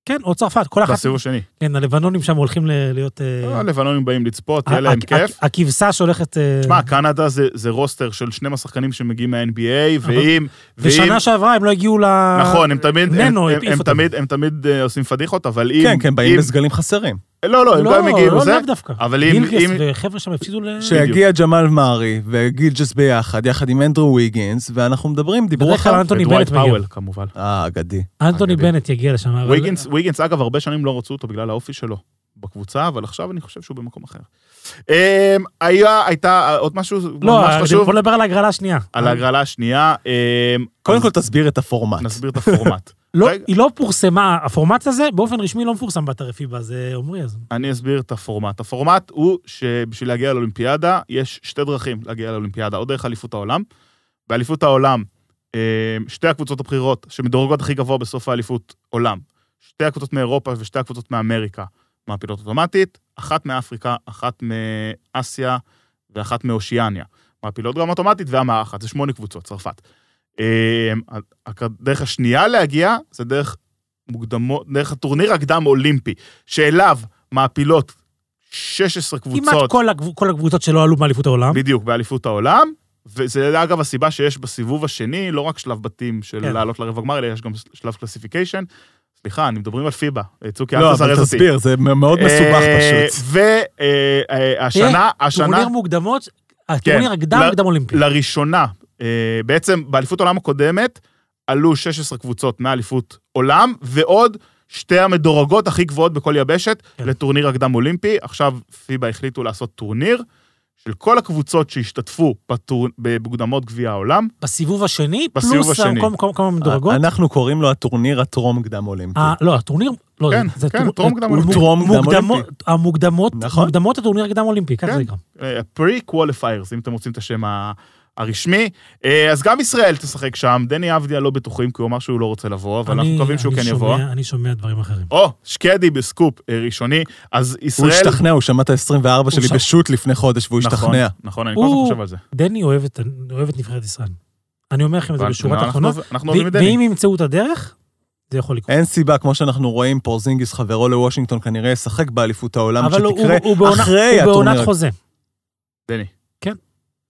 כן, 0.08 0.18
או 0.24 0.36
צרפת, 0.36 0.68
כל 0.68 0.84
אחת. 0.84 0.94
בסיבוב 0.94 1.16
השני. 1.16 1.42
כן, 1.60 1.76
הלבנונים 1.76 2.22
שם 2.22 2.36
הולכים 2.36 2.66
ל- 2.68 2.92
להיות... 2.94 3.22
אה, 3.22 3.60
הלבנונים 3.60 4.06
באים 4.06 4.26
לצפות, 4.26 4.68
יהיה 4.70 4.80
להם 4.80 5.00
כיף. 5.00 5.38
הכבשה 5.42 5.92
שהולכת... 5.92 6.38
אה, 6.38 6.60
תשמע, 6.62 6.82
קנדה 6.82 7.30
זה, 7.30 7.48
זה 7.54 7.70
roster 7.70 8.12
של 8.12 8.32
12 8.32 8.58
שחקנים 8.58 8.92
שמגיעים 8.92 9.32
מה-NBA, 9.32 10.00
ואם... 10.02 10.48
ושנה 10.78 11.20
שעברה 11.20 11.56
הם 11.56 11.64
לא 11.64 11.72
הגיעו 11.72 11.98
ל... 11.98 12.06
נכון, 12.42 12.72
הם 12.72 12.78
תמיד, 12.78 13.20
הם. 13.20 13.84
תמיד, 13.86 14.16
הם 14.16 14.26
תמיד 14.26 14.68
אה, 14.68 14.84
עושים 14.84 15.04
פדיחות, 15.04 15.46
אבל 15.46 15.72
אם... 15.72 15.84
כן, 15.84 15.98
כן, 16.00 16.16
באים 16.16 16.38
בסגלים 16.38 16.72
חסרים. 16.72 17.16
לא, 17.46 17.66
לא, 17.66 17.78
הם 17.78 17.86
גם 17.86 18.06
מגיעים 18.06 18.32
לא, 18.32 18.38
לזה. 18.38 18.52
לאו 18.52 18.60
דווקא. 18.68 18.94
אבל 19.00 19.24
אם... 19.24 19.32
גילג'ס 19.32 19.54
אם- 19.54 19.76
וחבר'ה 19.80 20.20
שם 20.20 20.32
הפסידו 20.32 20.62
ל... 20.62 20.82
שיגיע 20.82 21.32
ג'מאל 21.32 21.68
מארי 21.68 22.22
וגילג'ס 22.26 22.94
ביחד, 22.94 23.46
יחד 23.46 23.70
עם 23.70 23.82
אנדרו 23.82 24.16
ויגינס, 24.16 24.72
ואנחנו 24.74 25.10
מדברים, 25.10 25.48
דיברו 25.48 25.76
אחר. 25.76 26.02
אנטוני 26.02 26.26
בנט 26.26 26.52
מגיע. 26.52 26.64
פאוול, 26.64 26.84
כמובן. 26.90 27.26
אה, 27.38 27.68
אגדי. 27.68 28.04
אנטוני 28.22 28.54
אגדי. 28.54 28.64
בנט 28.72 28.90
יגיע 28.90 29.14
לשם. 29.14 29.30
אבל- 29.36 29.52
ויגינס, 29.52 29.88
ויגינס, 29.92 30.20
אגב, 30.20 30.42
הרבה 30.42 30.60
שנים 30.60 30.86
לא 30.86 30.98
רצו 30.98 31.14
אותו 31.14 31.28
בגלל 31.28 31.50
האופי 31.50 31.74
שלו 31.74 31.98
בקבוצה, 32.38 32.88
אבל 32.88 33.04
עכשיו 33.04 33.32
אני 33.32 33.42
חושב 33.42 33.62
שהוא 33.62 33.78
במקום 33.78 34.04
אחר. 34.04 34.20
אמ, 34.90 34.96
היה, 35.62 36.02
הייתה 36.06 36.56
עוד 36.58 36.76
משהו 36.76 37.00
לא, 37.22 37.42
ממש 37.42 37.56
חשוב 37.62 37.86
בוא 37.86 37.94
נדבר 37.94 38.12
על 38.12 38.22
ההגרלה 38.22 38.48
השנייה. 38.48 38.78
על 38.94 39.08
ההגרלה 39.08 39.42
השנייה. 39.42 39.96
אמ, 40.06 40.66
קודם 40.84 40.98
אז 40.98 41.04
כל 41.04 41.10
תסביר 41.10 41.48
את 41.48 41.58
הפורמט. 41.58 42.02
נסביר 42.02 42.30
את 42.30 42.38
הפורמט. 42.38 42.92
לא, 43.18 43.30
רגע. 43.30 43.44
היא 43.48 43.58
לא 43.58 43.70
פורסמה, 43.76 44.38
הפורמט 44.44 44.88
הזה 44.88 45.10
באופן 45.14 45.40
רשמי 45.40 45.66
לא 45.66 45.74
מפורסם 45.74 46.06
באתר 46.06 46.32
פיבה, 46.32 46.62
זה 46.62 46.92
עמרי 46.96 47.24
אז. 47.24 47.38
אני 47.52 47.72
אסביר 47.72 48.00
את 48.00 48.12
הפורמט. 48.12 48.60
הפורמט 48.60 49.10
הוא 49.12 49.38
שבשביל 49.46 50.10
להגיע 50.10 50.34
לאולימפיאדה, 50.34 51.02
יש 51.10 51.40
שתי 51.44 51.64
דרכים 51.66 52.00
להגיע 52.06 52.32
לאולימפיאדה, 52.32 52.78
או 52.78 52.86
דרך 52.86 53.06
אליפות 53.06 53.34
העולם. 53.34 53.64
באליפות 54.30 54.64
העולם, 54.64 55.04
אמ, 55.56 55.60
שתי 56.08 56.28
הקבוצות 56.28 56.60
הבכירות 56.60 57.06
שמדורגות 57.10 57.62
הכי 57.62 57.74
גבוה 57.74 57.98
בסוף 57.98 58.30
האליפות 58.30 58.76
עולם, 58.90 59.18
שתי 59.60 59.86
הקבוצות 59.86 60.14
מאירופה 60.14 60.54
ושתי 60.58 60.80
הקבוצות 60.80 61.12
מאמריקה, 61.12 61.66
מעפילות 62.08 62.40
אוטומטית, 62.40 62.98
אחת 63.16 63.46
מאפריקה, 63.46 63.96
אחת 64.06 64.44
מאסיה 65.16 65.58
ואחת 66.16 66.44
מאושיאניה. 66.44 67.04
מעפילות 67.44 67.76
גם 67.76 67.90
אוטומטית 67.90 68.28
והמארחת, 68.30 68.82
זה 68.82 68.88
שמונה 68.88 69.14
קבוצות, 69.14 69.44
צרפת. 69.44 69.82
אמ, 70.40 71.02
הדרך 71.48 72.02
השנייה 72.02 72.48
להגיע 72.48 72.98
זה 73.12 73.24
דרך 73.24 73.56
מוקדמות, 74.12 74.68
דרך 74.74 74.92
הטורניר 74.92 75.34
הקדם-אולימפי, 75.34 76.14
שאליו 76.46 77.00
מעפילות 77.32 77.94
16 78.52 79.20
כמעט 79.20 79.36
קבוצות, 79.44 79.72
כל 79.72 79.90
הקב- 79.90 80.14
כל 80.16 80.30
הקבוצות 80.30 80.62
שלא 80.62 80.84
עלו 80.84 80.98
מאליפות 80.98 81.26
העולם. 81.26 81.54
בדיוק, 81.54 81.84
באליפות 81.84 82.26
העולם, 82.26 82.68
וזה 83.16 83.64
אגב 83.64 83.80
הסיבה 83.80 84.12
שיש 84.12 84.38
בסיבוב 84.38 84.86
השני 84.86 85.32
לא 85.32 85.42
רק 85.42 85.58
שלב 85.60 85.82
בתים 85.84 86.24
של 86.24 86.40
כן. 86.42 86.54
לעלות 86.54 86.80
לרבע 86.80 87.02
גמר, 87.02 87.18
אלא 87.18 87.26
יש 87.28 87.42
גם 87.42 87.52
שלב 87.74 87.94
classification. 87.94 88.64
סליחה, 89.22 89.48
אני 89.48 89.60
מדברים 89.60 89.86
על 89.86 89.92
פיבה, 89.92 90.22
צוקי, 90.54 90.76
לא, 90.76 90.90
אל 90.90 90.96
תזרז 90.96 91.02
אבל 91.02 91.12
אותי. 91.12 91.24
תסביר, 91.24 91.58
זה 91.58 91.78
מאוד 91.78 92.20
מסובך 92.20 92.62
פשוט. 92.80 93.24
והשנה, 93.24 95.10
השנה, 95.20 95.46
טורניר 95.48 95.68
מוקדמות, 95.68 96.30
הטורניר 96.70 97.12
הקדם 97.12 97.42
ל- 97.42 97.52
קדם 97.52 97.66
אולימפי. 97.66 97.96
לראשונה, 97.96 98.58
אה, 98.62 98.66
בעצם 99.46 99.82
באליפות 99.88 100.20
העולם 100.22 100.38
הקודמת, 100.38 101.00
עלו 101.48 101.76
16 101.76 102.18
קבוצות 102.18 102.62
מאליפות 102.62 103.18
עולם, 103.32 103.74
ועוד 103.82 104.38
שתי 104.68 105.00
המדורגות 105.00 105.68
הכי 105.68 105.84
גבוהות 105.86 106.14
בכל 106.14 106.36
יבשת 106.38 106.84
כן. 106.98 107.08
לטורניר 107.08 107.48
הקדם 107.48 107.76
אולימפי. 107.76 108.18
עכשיו 108.22 108.54
פיבה 108.86 109.10
החליטו 109.10 109.44
לעשות 109.44 109.70
טורניר 109.76 110.24
של 110.86 110.94
כל 110.94 111.18
הקבוצות 111.18 111.70
שהשתתפו 111.70 112.36
בטור... 112.52 112.88
במוקדמות 112.98 113.66
גביע 113.66 113.92
העולם. 113.92 114.28
בסיבוב 114.42 114.84
השני, 114.84 115.28
בסיבוב 115.36 115.56
פלוס 115.66 115.80
השני. 115.80 116.02
כמה- 116.02 116.18
כמה 116.18 116.34
כמה 116.34 116.52
מדורגות. 116.52 116.94
אנחנו 116.96 117.30
קוראים 117.30 117.62
לו 117.62 117.70
הטורניר 117.72 118.22
הטרום 118.22 118.62
קדם 118.64 118.88
אולימפי. 118.88 119.20
אה, 119.20 119.34
לא, 119.42 119.56
הטורניר, 119.56 119.92
לא, 120.22 120.30
כן, 120.32 120.48
זה 120.56 120.70
כן, 120.70 120.84
טור- 120.84 120.94
טרום 120.94 121.20
קדם 121.20 121.32
אולימפי. 121.32 121.54
טרום 121.54 121.84
קדם 122.04 122.30
אולימפי. 122.30 122.52
המוקדמות, 122.68 123.34
נכון. 123.36 123.64
מוקדמות 123.64 123.98
הטורניר 123.98 124.26
הקדם 124.26 124.44
אולימפי, 124.46 124.78
ככה 124.78 124.88
כן. 124.88 124.94
זה 124.94 125.00
נקרא. 125.00 125.16
pre-qualifiers, 125.74 126.74
אם 126.74 126.80
אתם 126.80 126.92
רוצים 126.92 127.12
את 127.12 127.18
השם 127.18 127.44
ה- 127.44 127.72
הרשמי. 128.18 128.70
אה, 129.06 129.32
אז 129.32 129.42
גם 129.44 129.60
ישראל 129.60 129.96
תשחק 129.96 130.36
שם, 130.36 130.66
דני 130.70 130.96
אבדיה 130.96 131.20
לא 131.20 131.30
בטוחים, 131.30 131.72
כי 131.72 131.82
הוא 131.82 131.88
אמר 131.90 132.00
שהוא 132.00 132.20
לא 132.20 132.26
רוצה 132.26 132.50
לבוא, 132.50 132.80
אבל 132.80 132.94
אנחנו 132.94 133.16
מקווים 133.16 133.38
שהוא 133.38 133.54
אני 133.54 133.62
כן 133.62 133.68
שומע- 133.70 133.76
יבוא. 133.76 133.96
אני 134.12 134.24
שומע 134.24 134.54
דברים 134.54 134.80
אחרים. 134.80 135.06
או, 135.12 135.32
שקדי 135.44 135.90
בסקופ 135.90 136.34
אה, 136.50 136.60
ראשוני, 136.66 137.04
אז 137.32 137.58
הוא 137.62 137.68
ישראל... 137.68 137.92
השתכנע, 137.92 138.30
הוא 138.32 138.42
שמע 138.42 138.64
את 138.64 138.70
ה-24 138.70 139.32
שלי 139.32 139.48
בשו"ת 139.48 139.90
לפני 139.90 140.16
חודש, 140.16 140.48
והוא 140.52 140.62
נכון, 140.66 140.74
השתכנע. 140.74 141.08
נכון, 141.24 141.48
אני 141.48 141.56
כל 141.56 141.62
הזמן 141.62 141.76
הוא- 141.76 141.88
חושב 141.88 142.02
על 142.02 142.08
זה. 142.08 142.16
דני 142.36 142.64
אוהב 142.64 142.84
את- 142.86 143.00
נבחרת 143.58 143.84
ישראל. 143.84 144.10
אני 144.72 144.84
אומר 144.84 144.98
לכם 144.98 145.14
את 145.14 145.20
זה 145.20 145.24
אבל 145.26 145.34
את 146.48 146.54
דני. 146.54 146.66
ואם 146.72 146.82
ימצאו 146.82 147.16
את 147.16 147.22
הדרך, 147.22 147.76
זה 148.32 148.38
יכול 148.38 148.58
לקרות. 148.58 148.70
אין 148.70 148.86
סיבה, 148.86 149.18
כמו 149.18 149.36
שאנחנו 149.36 149.72
רואים, 149.72 150.00
פורזינגיס 150.00 150.54
חברו 150.54 150.90
לוושינגטון 150.90 151.40
כנראה 151.40 151.72
ישחק 151.72 152.12
באליפות 152.12 152.56
העולם 152.56 152.86
אבל 152.86 153.04
הוא- 153.04 153.18
שתקרה 153.20 153.38
הוא 153.44 153.58
בעונה- 153.58 153.74
אחרי 153.82 154.22
הוא 154.22 154.26
בעונת 154.26 154.48
הטורניר. 154.48 154.66
חוזה. 154.66 154.90
דני. 155.92 156.06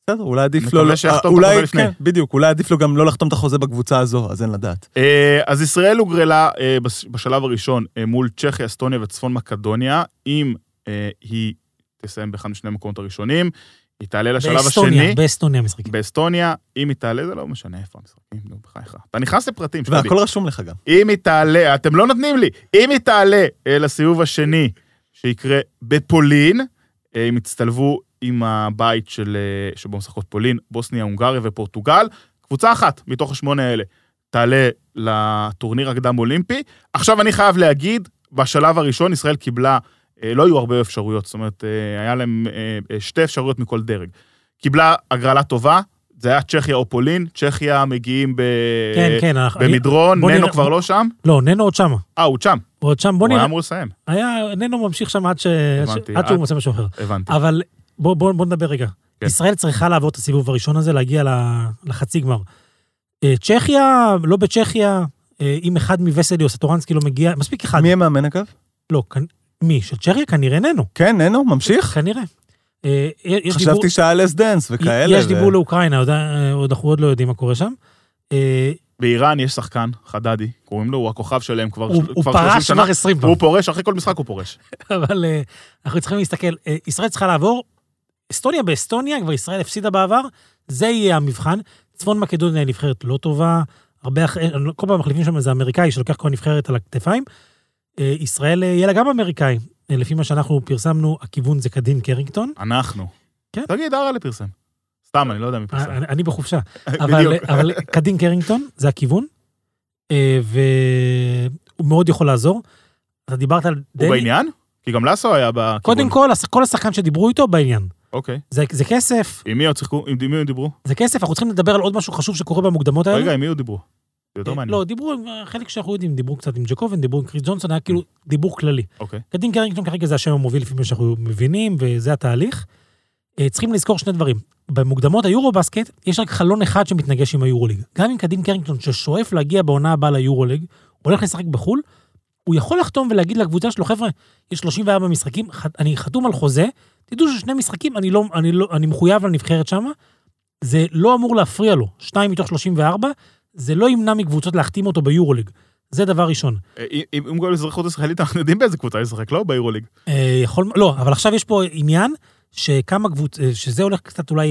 בסדר, 0.10 0.24
אולי 0.24 0.44
עדיף 0.44 0.64
מקווה 0.68 0.84
לו... 0.84 0.98
שיחתום 0.98 1.20
את 1.32 1.36
אולי, 1.38 1.48
החוזה 1.48 1.62
לפני. 1.62 1.82
כן, 1.84 1.92
בדיוק, 2.02 2.34
אולי 2.34 2.48
עדיף 2.48 2.72
לו 2.72 2.78
גם 2.78 2.98
לא 2.98 3.06
לחתום 3.06 3.28
את 3.28 3.34
החוזה 3.34 3.58
בקבוצה 3.58 4.00
הזו, 4.00 4.32
אז 4.32 4.42
אין 4.42 4.52
לדעת. 4.52 4.88
אה, 4.98 5.40
אז 5.48 5.62
ישראל 5.62 5.98
הוגרלה 5.98 6.50
אה, 6.60 6.78
בש- 6.84 7.06
בשלב 7.12 7.44
הראשון 7.44 7.86
אה, 7.98 8.06
מול 8.06 8.30
צ'כיה, 8.38 8.66
אסטוניה 8.66 9.00
וצפון 9.02 9.34
מקדוניה. 9.34 10.04
אם 10.28 10.54
אה, 10.88 11.10
היא 11.22 11.54
תסיים 11.98 12.32
באחד 12.32 12.50
משני 12.50 12.68
המקומות 12.68 12.98
הראשונים, 12.98 13.50
היא 14.00 14.08
תעלה 14.10 14.32
לשלב 14.32 14.54
באסטוניה, 14.54 15.04
השני. 15.04 15.16
באסטוניה 15.16 15.62
משחקים. 15.62 15.92
באסטוניה, 15.92 16.54
אם 16.78 16.90
היא 16.90 16.96
תעלה, 17.00 17.26
זה 17.28 17.36
לא 17.36 17.48
משנה 17.48 17.80
איפה 17.80 18.00
המשחקים, 18.02 18.40
נו, 18.50 18.56
בחייך. 18.64 18.96
אתה 19.10 19.20
נכנס 19.20 19.48
לפרטים, 19.48 19.84
שתבין. 19.86 20.00
והכל 20.04 20.18
רשום 20.18 20.48
לך 20.48 20.60
גם. 20.62 20.76
אם 20.88 21.10
היא 21.10 21.18
תעלה, 21.18 21.76
אתם 21.76 21.96
לא 21.96 22.08
נותנים 22.08 22.38
לי, 22.38 22.50
אם 22.76 22.90
היא 22.90 23.00
תעלה 23.00 23.46
אה, 23.68 23.80
לסיבוב 23.80 24.22
השני, 24.22 24.72
שיקרה 25.14 25.60
בפולין, 25.82 26.62
אה, 27.16 27.28
הם 27.28 27.38
יצטלבו 27.38 28.00
עם 28.22 28.44
הבית 28.44 29.10
של, 29.10 29.38
אה, 29.40 29.78
שבו 29.78 29.98
משחקות 29.98 30.26
פולין, 30.30 30.58
בוסניה, 30.72 31.04
הונגריה 31.04 31.40
ופורטוגל. 31.44 32.08
קבוצה 32.42 32.72
אחת 32.72 33.02
מתוך 33.08 33.32
השמונה 33.32 33.64
האלה 33.64 33.84
תעלה 34.30 34.70
לטורניר 34.96 35.90
הקדם-אולימפי. 35.90 36.64
עכשיו 36.94 37.22
אני 37.22 37.32
חייב 37.32 37.58
להגיד, 37.58 38.10
בשלב 38.32 38.78
הראשון 38.78 39.14
ישראל 39.14 39.36
קיבלה, 39.36 39.78
אה, 40.24 40.34
לא 40.34 40.46
היו 40.46 40.58
הרבה 40.58 40.82
אפשרויות, 40.82 41.26
זאת 41.26 41.34
אומרת, 41.34 41.64
אה, 41.64 42.02
היה 42.02 42.16
להם 42.16 42.46
שתי 43.00 43.24
אפשרויות 43.24 43.60
מכל 43.60 43.82
דרג. 43.82 44.10
קיבלה 44.62 44.96
הגרלה 45.12 45.44
טובה, 45.44 45.82
זה 46.20 46.30
היה 46.30 46.42
צ'כיה 46.42 46.76
או 46.76 46.90
פולין, 46.90 47.26
צ'כיה 47.36 47.86
מגיעים 47.86 48.36
ב... 48.36 48.42
כן, 48.96 49.18
כן. 49.22 49.36
במדרון, 49.60 50.18
ננו 50.18 50.28
נראה- 50.30 50.50
כבר 50.52 50.70
לא 50.70 50.82
שם? 50.82 51.08
לא, 51.26 51.42
ננו 51.42 51.64
עוד 51.64 51.76
שמה. 51.76 51.96
אה, 52.18 52.24
הוא 52.24 52.38
שם. 52.44 52.58
הוא 52.80 52.90
עוד 52.90 53.00
שם, 53.00 53.18
בוא 53.18 53.28
הוא 53.28 53.34
היה 53.34 53.38
נראה. 53.38 53.46
אמור 53.46 53.60
לסיים. 53.60 53.88
היה, 54.08 54.28
ננו 54.58 54.78
ממשיך 54.88 55.10
שם 55.10 55.26
עד 55.26 55.40
ש- 55.40 55.48
הבנתי. 55.84 56.16
עד 56.16 56.26
שהוא 56.28 56.34
עד- 56.36 56.40
מוצא 56.40 56.56
משהו 56.56 56.72
אחר. 56.72 56.86
הבנתי. 57.04 57.34
אבל 57.34 57.62
בוא, 58.00 58.14
בוא, 58.14 58.32
בוא 58.32 58.46
נדבר 58.46 58.66
רגע. 58.66 58.88
כן. 59.20 59.26
ישראל 59.28 59.56
צריכה 59.56 59.90
לעבור 59.90 60.10
את 60.10 60.16
הסיבוב 60.16 60.50
הראשון 60.50 60.78
הזה, 60.78 60.94
להגיע 60.94 61.24
לחצי 61.86 62.20
גמר. 62.20 62.38
אה, 63.24 63.34
צ'כיה, 63.42 64.16
לא 64.24 64.38
בצ'כיה, 64.38 65.04
אה, 65.42 65.58
אם 65.64 65.78
אחד 65.78 66.02
מווסלי 66.02 66.44
או 66.44 66.50
סטורנסקי 66.50 66.94
לא 66.94 67.02
מגיע, 67.04 67.34
מספיק 67.38 67.64
אחד. 67.64 67.82
מי 67.82 67.94
המאמן 67.94 68.26
אגב? 68.26 68.46
לא, 68.92 69.04
כנ- 69.14 69.20
מי? 69.64 69.82
של 69.82 69.98
צ'כיה? 69.98 70.26
כנראה 70.26 70.60
ננו. 70.60 70.86
כן, 70.96 71.22
ננו, 71.22 71.44
ממשיך? 71.46 71.86
כנראה. 71.86 72.22
אה, 72.86 73.10
דיבור- 73.26 73.52
חשבתי 73.54 73.90
שהיה 73.90 74.14
לס 74.14 74.34
דנס 74.34 74.68
וכאלה. 74.72 75.18
יש 75.18 75.26
ו- 75.26 75.28
דיבור 75.28 75.52
לאוקראינה, 75.52 75.98
עוד- 75.98 76.10
עוד 76.54 76.72
אנחנו 76.72 76.90
עוד 76.90 77.00
לא 77.00 77.08
יודעים 77.08 77.28
מה 77.28 77.34
קורה 77.34 77.56
שם. 77.56 77.72
באיראן 79.00 79.40
יש 79.40 79.52
שחקן, 79.52 79.90
חדדי, 80.06 80.48
קוראים 80.66 80.92
לו, 80.92 80.98
הוא 80.98 81.10
הכוכב 81.10 81.40
שלהם 81.42 81.70
כבר 81.70 81.86
הוא 81.86 82.04
הוא 82.16 82.24
כבר 82.24 82.32
30 82.32 82.50
פרש 82.54 82.68
שנה. 82.68 82.82
כבר 82.84 82.92
20 82.92 83.20
פעם. 83.20 83.30
הוא 83.30 83.38
פורש, 83.40 83.70
אחרי 83.70 83.84
כל 83.84 83.94
משחק 83.94 84.18
הוא 84.18 84.26
פורש. 84.26 84.58
אבל 84.92 85.26
אנחנו 85.86 86.00
צריכים 86.02 86.18
להסתכל, 86.18 86.54
ישראל 86.88 87.10
צריכה 87.10 87.28
לעבור, 87.28 87.64
אסטוניה 88.32 88.64
באסטוניה, 88.64 89.22
כבר 89.22 89.34
ישראל 89.34 89.62
הפסידה 89.62 89.90
בעבר, 89.90 90.22
זה 90.68 90.88
יהיה 90.88 91.16
המבחן. 91.16 91.60
צפון 91.94 92.20
מקדוניה 92.20 92.60
היא 92.60 92.68
נבחרת 92.68 93.04
לא 93.04 93.18
טובה, 93.18 93.62
הרבה 94.04 94.26
אחרי, 94.26 94.44
אה, 94.44 94.74
כל 94.76 94.88
פעם 94.88 95.00
מחליפים 95.00 95.24
שם 95.24 95.38
איזה 95.38 95.52
אמריקאי 95.52 95.92
שלוקח 95.92 96.16
כל 96.16 96.30
נבחרת 96.30 96.70
על 96.70 96.76
הכתפיים. 96.76 97.24
אה, 98.00 98.16
ישראל 98.20 98.64
אה, 98.64 98.68
יהיה 98.70 98.88
לה 98.88 98.94
גם 98.94 99.08
אמריקאי. 99.08 99.60
לפי 99.90 100.14
מה 100.14 100.24
שאנחנו 100.24 100.62
פרסמנו, 100.66 101.18
הכיוון 101.22 101.60
זה 101.60 101.70
קדין 101.70 102.02
קרינגטון. 102.02 102.54
אנחנו. 102.60 103.08
כן. 103.54 103.64
תגיד, 103.68 103.94
ארלה 103.94 104.20
פרסם. 104.20 104.46
סתם, 105.08 105.32
אני 105.32 105.40
לא 105.40 105.46
יודע 105.46 105.60
מי 105.60 105.68
פרסם. 105.68 105.92
אני 105.92 106.06
אני 106.10 106.24
בחופשה. 106.24 106.60
אבל. 107.04 107.34
אבל 107.50 107.72
קדין 107.74 108.18
קרינגטון, 108.18 108.68
זה 108.76 108.88
הכיוון, 108.88 109.26
והוא 110.44 111.88
מאוד 111.88 112.10
יכול 112.10 112.28
לעזור. 112.28 112.64
אתה 113.26 113.36
דיברת 113.36 113.66
על 113.66 113.74
הוא 113.74 113.82
דני, 113.96 114.10
בעניין? 114.10 114.50
כי 114.84 114.92
גם 114.92 115.06
לסו 115.06 115.36
היה 115.36 115.52
בכיוון. 115.52 115.80
קודם 115.80 116.10
כל, 116.10 116.30
כל 116.50 116.64
השחקן 116.64 116.94
שדיברו 116.94 117.30
איתו 117.30 117.48
בעניין. 117.48 117.88
אוקיי. 118.18 118.40
זה, 118.50 118.64
זה 118.72 118.84
כסף, 118.86 119.44
עם 119.48 119.58
מי 119.58 119.66
עוד 119.66 119.78
שיחקו? 119.78 120.04
עם 120.08 120.32
מי 120.32 120.38
עוד 120.38 120.48
דיברו? 120.48 120.70
זה 120.84 120.96
כסף, 120.96 121.22
אנחנו 121.22 121.36
צריכים 121.36 121.50
לדבר 121.52 121.76
על 121.76 121.82
עוד 121.82 121.96
משהו 121.98 122.14
חשוב 122.14 122.36
שקורה 122.36 122.62
במוקדמות 122.62 123.08
האלה. 123.08 123.18
רגע, 123.20 123.34
עם 123.34 123.40
מי 123.40 123.48
עוד 123.48 123.58
דיברו? 123.58 123.78
זה 124.36 124.42
יותר 124.42 124.52
אה, 124.52 124.56
מעניין. 124.56 124.78
לא, 124.78 124.84
דיברו, 124.84 125.12
עם- 125.12 125.26
חלק 125.46 125.70
שאנחנו 125.70 125.94
יודעים, 125.94 126.16
דיברו 126.16 126.36
קצת 126.36 126.58
עם 126.58 126.64
ג'קובן, 126.64 127.02
דיברו 127.02 127.20
עם 127.20 127.26
קריס 127.26 127.44
ג'ונסון, 127.46 127.72
היה 127.72 127.80
כאילו 127.80 128.02
דיבור 128.28 128.58
כללי. 128.58 128.84
אוקיי. 129.00 129.20
קדין 129.30 129.52
קרינגטון 129.52 129.86
כרגע 129.86 130.08
זה 130.08 130.16
השם 130.16 130.32
המוביל 130.32 130.62
לפי 130.62 130.74
מה 130.74 130.84
שאנחנו 130.84 131.16
מבינים, 131.20 131.76
וזה 131.80 132.14
התהליך. 132.14 132.66
אה, 133.40 133.50
צריכים 133.50 133.74
לזכור 133.74 133.98
שני 134.00 134.14
דברים. 134.14 134.36
במוקדמות 134.72 135.26
היורו-בסקט, 135.26 135.92
יש 136.06 136.20
רק 136.20 136.30
חלון 136.30 136.62
אחד 136.62 136.88
שמתנגש 136.88 137.36
עם 137.36 137.44
היורוליג. 137.44 137.82
גם 137.98 138.12
אם 138.12 138.18
קדין 138.18 138.42
קרינגטון, 138.44 138.80
ששואף 138.80 139.34
להגיע 139.34 139.62
בעונה 139.62 139.92
הבאה 139.94 140.12
ליורוליג, 140.12 140.66
הולך 141.04 141.24
לשחק 141.24 141.46
בחו"ל, 141.46 141.82
הוא 142.44 142.56
יכול 142.56 142.80
לחתום 142.80 143.08
ולהגיד 143.12 143.38
לקבוצה 143.38 143.72
שלו, 143.72 143.86
חבר'ה, 143.86 144.10
יש 144.52 144.60
34 144.60 145.08
משחקים, 145.08 145.48
אני 145.80 145.98
חתום 145.98 146.26
על 146.26 146.32
חוזה, 146.34 146.66
תדעו 147.10 147.28
ששני 147.28 147.54
משחקים, 147.54 147.98
אני, 147.98 148.12
לא, 148.12 148.24
אני, 148.34 148.52
לא, 148.52 148.68
אני 148.72 148.86
מחויב 148.86 149.26
לנבחרת 149.26 149.68
שמה, 149.68 149.92
זה 150.64 150.86
לא 150.92 151.16
אמור 151.16 151.36
להפריע 151.36 151.76
לו. 151.76 151.88
שתיים 152.00 152.32
מתוך 152.32 152.48
34, 152.48 153.08
זה 153.54 153.76
לא 153.76 153.90
ימנע 153.90 154.14
מקבוצות 154.14 154.56
להחתים 154.56 154.86
אותו 154.86 155.02
ביורוליג. 155.02 155.50
זה 155.92 156.06
דבר 156.06 156.28
ראשון. 156.28 156.58
אה, 156.80 156.86
אם 157.14 157.38
גול 157.38 157.54
אזרחות 157.54 157.86
ישראלית, 157.86 158.20
אנחנו 158.20 158.40
יודעים 158.40 158.60
באיזה 158.60 158.78
קבוצה 158.78 159.02
ישחק, 159.02 159.32
לא 159.32 159.44
ביורוליג. 159.44 159.86
אה, 160.08 160.40
יכול, 160.44 160.72
לא, 160.76 160.96
אבל 160.98 161.12
עכשיו 161.12 161.36
יש 161.36 161.44
פה 161.44 161.64
עניין 161.72 162.14
שכמה 162.52 163.10
קבוצ... 163.10 163.40
אה, 163.40 163.56
שזה 163.56 163.84
הולך 163.84 164.00
קצת 164.00 164.32
אולי 164.32 164.50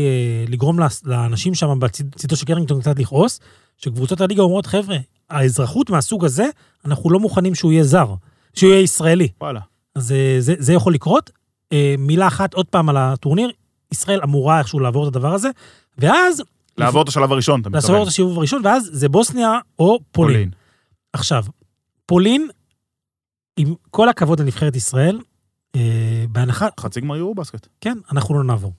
לגרום 0.48 0.78
לאנשים 1.04 1.54
שם 1.54 1.78
בצידו 1.78 2.36
של 2.36 2.46
קרינגטון 2.46 2.80
קצת 2.80 2.98
לכעוס, 2.98 3.40
שקבוצות 3.76 4.20
הליגה 4.20 4.42
אומרות, 4.42 4.66
חבר'ה, 4.66 4.96
האזרחות 5.30 5.90
מהסוג 5.90 6.24
הזה, 6.24 6.46
אנחנו 6.84 7.10
לא 7.10 7.20
מוכנים 7.20 7.54
שהוא 7.54 7.72
יהיה 7.72 7.84
זר, 7.84 8.14
שהוא 8.54 8.70
יהיה 8.70 8.82
ישראלי. 8.82 9.28
וואלה. 9.40 9.60
אז 9.94 10.12
אה, 10.12 10.36
זה, 10.38 10.54
זה 10.58 10.72
יכול 10.72 10.94
לקרות. 10.94 11.30
אה, 11.72 11.94
מילה 11.98 12.26
אחת 12.26 12.54
עוד 12.54 12.66
פעם 12.66 12.88
על 12.88 12.96
הטורניר, 12.96 13.50
ישראל 13.92 14.20
אמורה 14.24 14.58
איכשהו 14.58 14.80
לעבור 14.80 15.08
את 15.08 15.16
הדבר 15.16 15.34
הזה, 15.34 15.48
ואז 15.98 16.42
לעבור 16.78 17.02
את 17.02 17.08
השלב 17.08 17.32
הראשון, 17.32 17.60
אתה 17.60 17.70
מתכוון. 17.70 18.02
את 18.02 18.06
הסיבוב 18.06 18.38
הראשון, 18.38 18.62
ואז 18.66 18.88
זה 18.92 19.08
בוסניה 19.08 19.58
או 19.78 19.98
פולין. 20.12 20.50
עכשיו, 21.12 21.44
פולין, 22.06 22.48
עם 23.56 23.74
כל 23.90 24.08
הכבוד 24.08 24.40
לנבחרת 24.40 24.76
ישראל, 24.76 25.18
אה, 25.76 25.80
בהנחה, 26.28 26.66
חצי 26.80 27.00
גמר 27.00 27.16
יורו 27.16 27.34
בסקט. 27.34 27.66
כן, 27.80 27.98
אנחנו 28.12 28.34
לא 28.34 28.44
נעבור. 28.44 28.72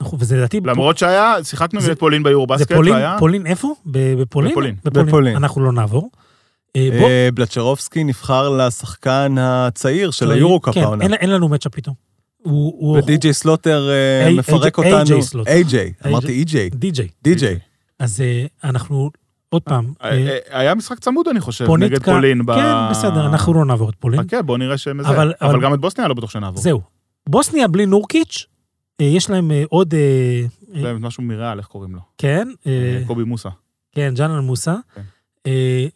אנחנו, 0.00 0.18
וזה 0.20 0.36
לדעתי... 0.36 0.60
למרות 0.64 0.98
שהיה, 0.98 1.34
שיחקנו 1.44 1.80
זה- 1.80 1.88
נגד 1.90 1.98
פולין 1.98 2.22
ביורובאסקט, 2.22 2.72
פולין, 2.76 2.94
והיה... 2.94 3.16
פולין 3.18 3.46
איפה? 3.46 3.74
בפולין? 3.86 4.26
בפולין. 4.84 5.06
בפולין. 5.06 5.36
אנחנו 5.36 5.62
לא 5.64 5.72
נעבור. 5.72 6.10
אה, 6.76 6.88
אה, 6.92 7.28
בלצ'רובסקי 7.34 8.04
נבחר 8.04 8.48
לשחקן 8.48 9.34
הצעיר 9.38 10.10
של 10.10 10.30
היורו-קאפ 10.30 10.74
כן, 10.74 10.82
העונה. 10.82 11.04
אין- 11.04 11.14
אין 11.14 11.30
לנו 11.30 11.48
matchup 11.48 11.76
איתו. 11.76 11.92
הוא... 12.50 12.98
ודי.ג'יי 12.98 13.32
סלוטר 13.32 13.88
אה, 13.90 14.30
מפרק 14.32 14.78
אותנו. 14.78 14.96
איי-ג'יי 14.96 15.22
סלוטר. 15.22 15.50
איי-ג'יי, 15.50 15.92
אמרתי 16.06 16.32
אי-ג'יי. 16.32 16.70
די.ג'יי. 16.70 17.08
די.ג'יי. 17.22 17.58
אז 17.98 18.20
אה, 18.20 18.46
אנחנו, 18.64 19.10
עוד 19.48 19.62
פעם, 19.62 19.92
אה, 20.02 20.38
היה 20.50 20.74
משחק 20.74 20.98
צמוד, 20.98 21.28
אני 21.28 21.40
חושב, 21.40 21.70
נגד 21.78 22.02
פולין. 22.02 22.42
כן, 22.46 22.74
בסדר, 22.90 23.26
אנחנו 23.26 23.54
לא 23.54 23.64
נעבור 23.64 23.90
את 23.90 23.94
פולין. 23.94 24.22
חכה, 24.22 24.42
בוא 24.42 24.58
נראה 24.58 24.78
שהם 24.78 25.02
זה. 25.02 25.08
אבל- 25.08 25.60
גם 25.62 25.74
את 25.74 25.80
בוסניה 25.80 26.08
לא 26.08 26.14
בטוח 26.14 26.30
שנעבור. 26.30 26.62
זהו. 26.62 26.80
בוסניה 27.28 27.68
בלי 27.68 27.86
נורקיץ', 27.86 28.46
יש 29.02 29.30
להם 29.30 29.50
עוד, 29.68 29.94
יש 30.72 30.82
להם 30.82 31.02
משהו 31.02 31.22
מריאל, 31.22 31.58
איך 31.58 31.66
קוראים 31.66 31.94
לו? 31.94 32.00
כן, 32.18 32.48
קובי 33.06 33.24
מוסה. 33.24 33.48
כן, 33.92 34.12
ג'אנל 34.16 34.40
מוסה. 34.40 34.74
כן. 34.94 35.02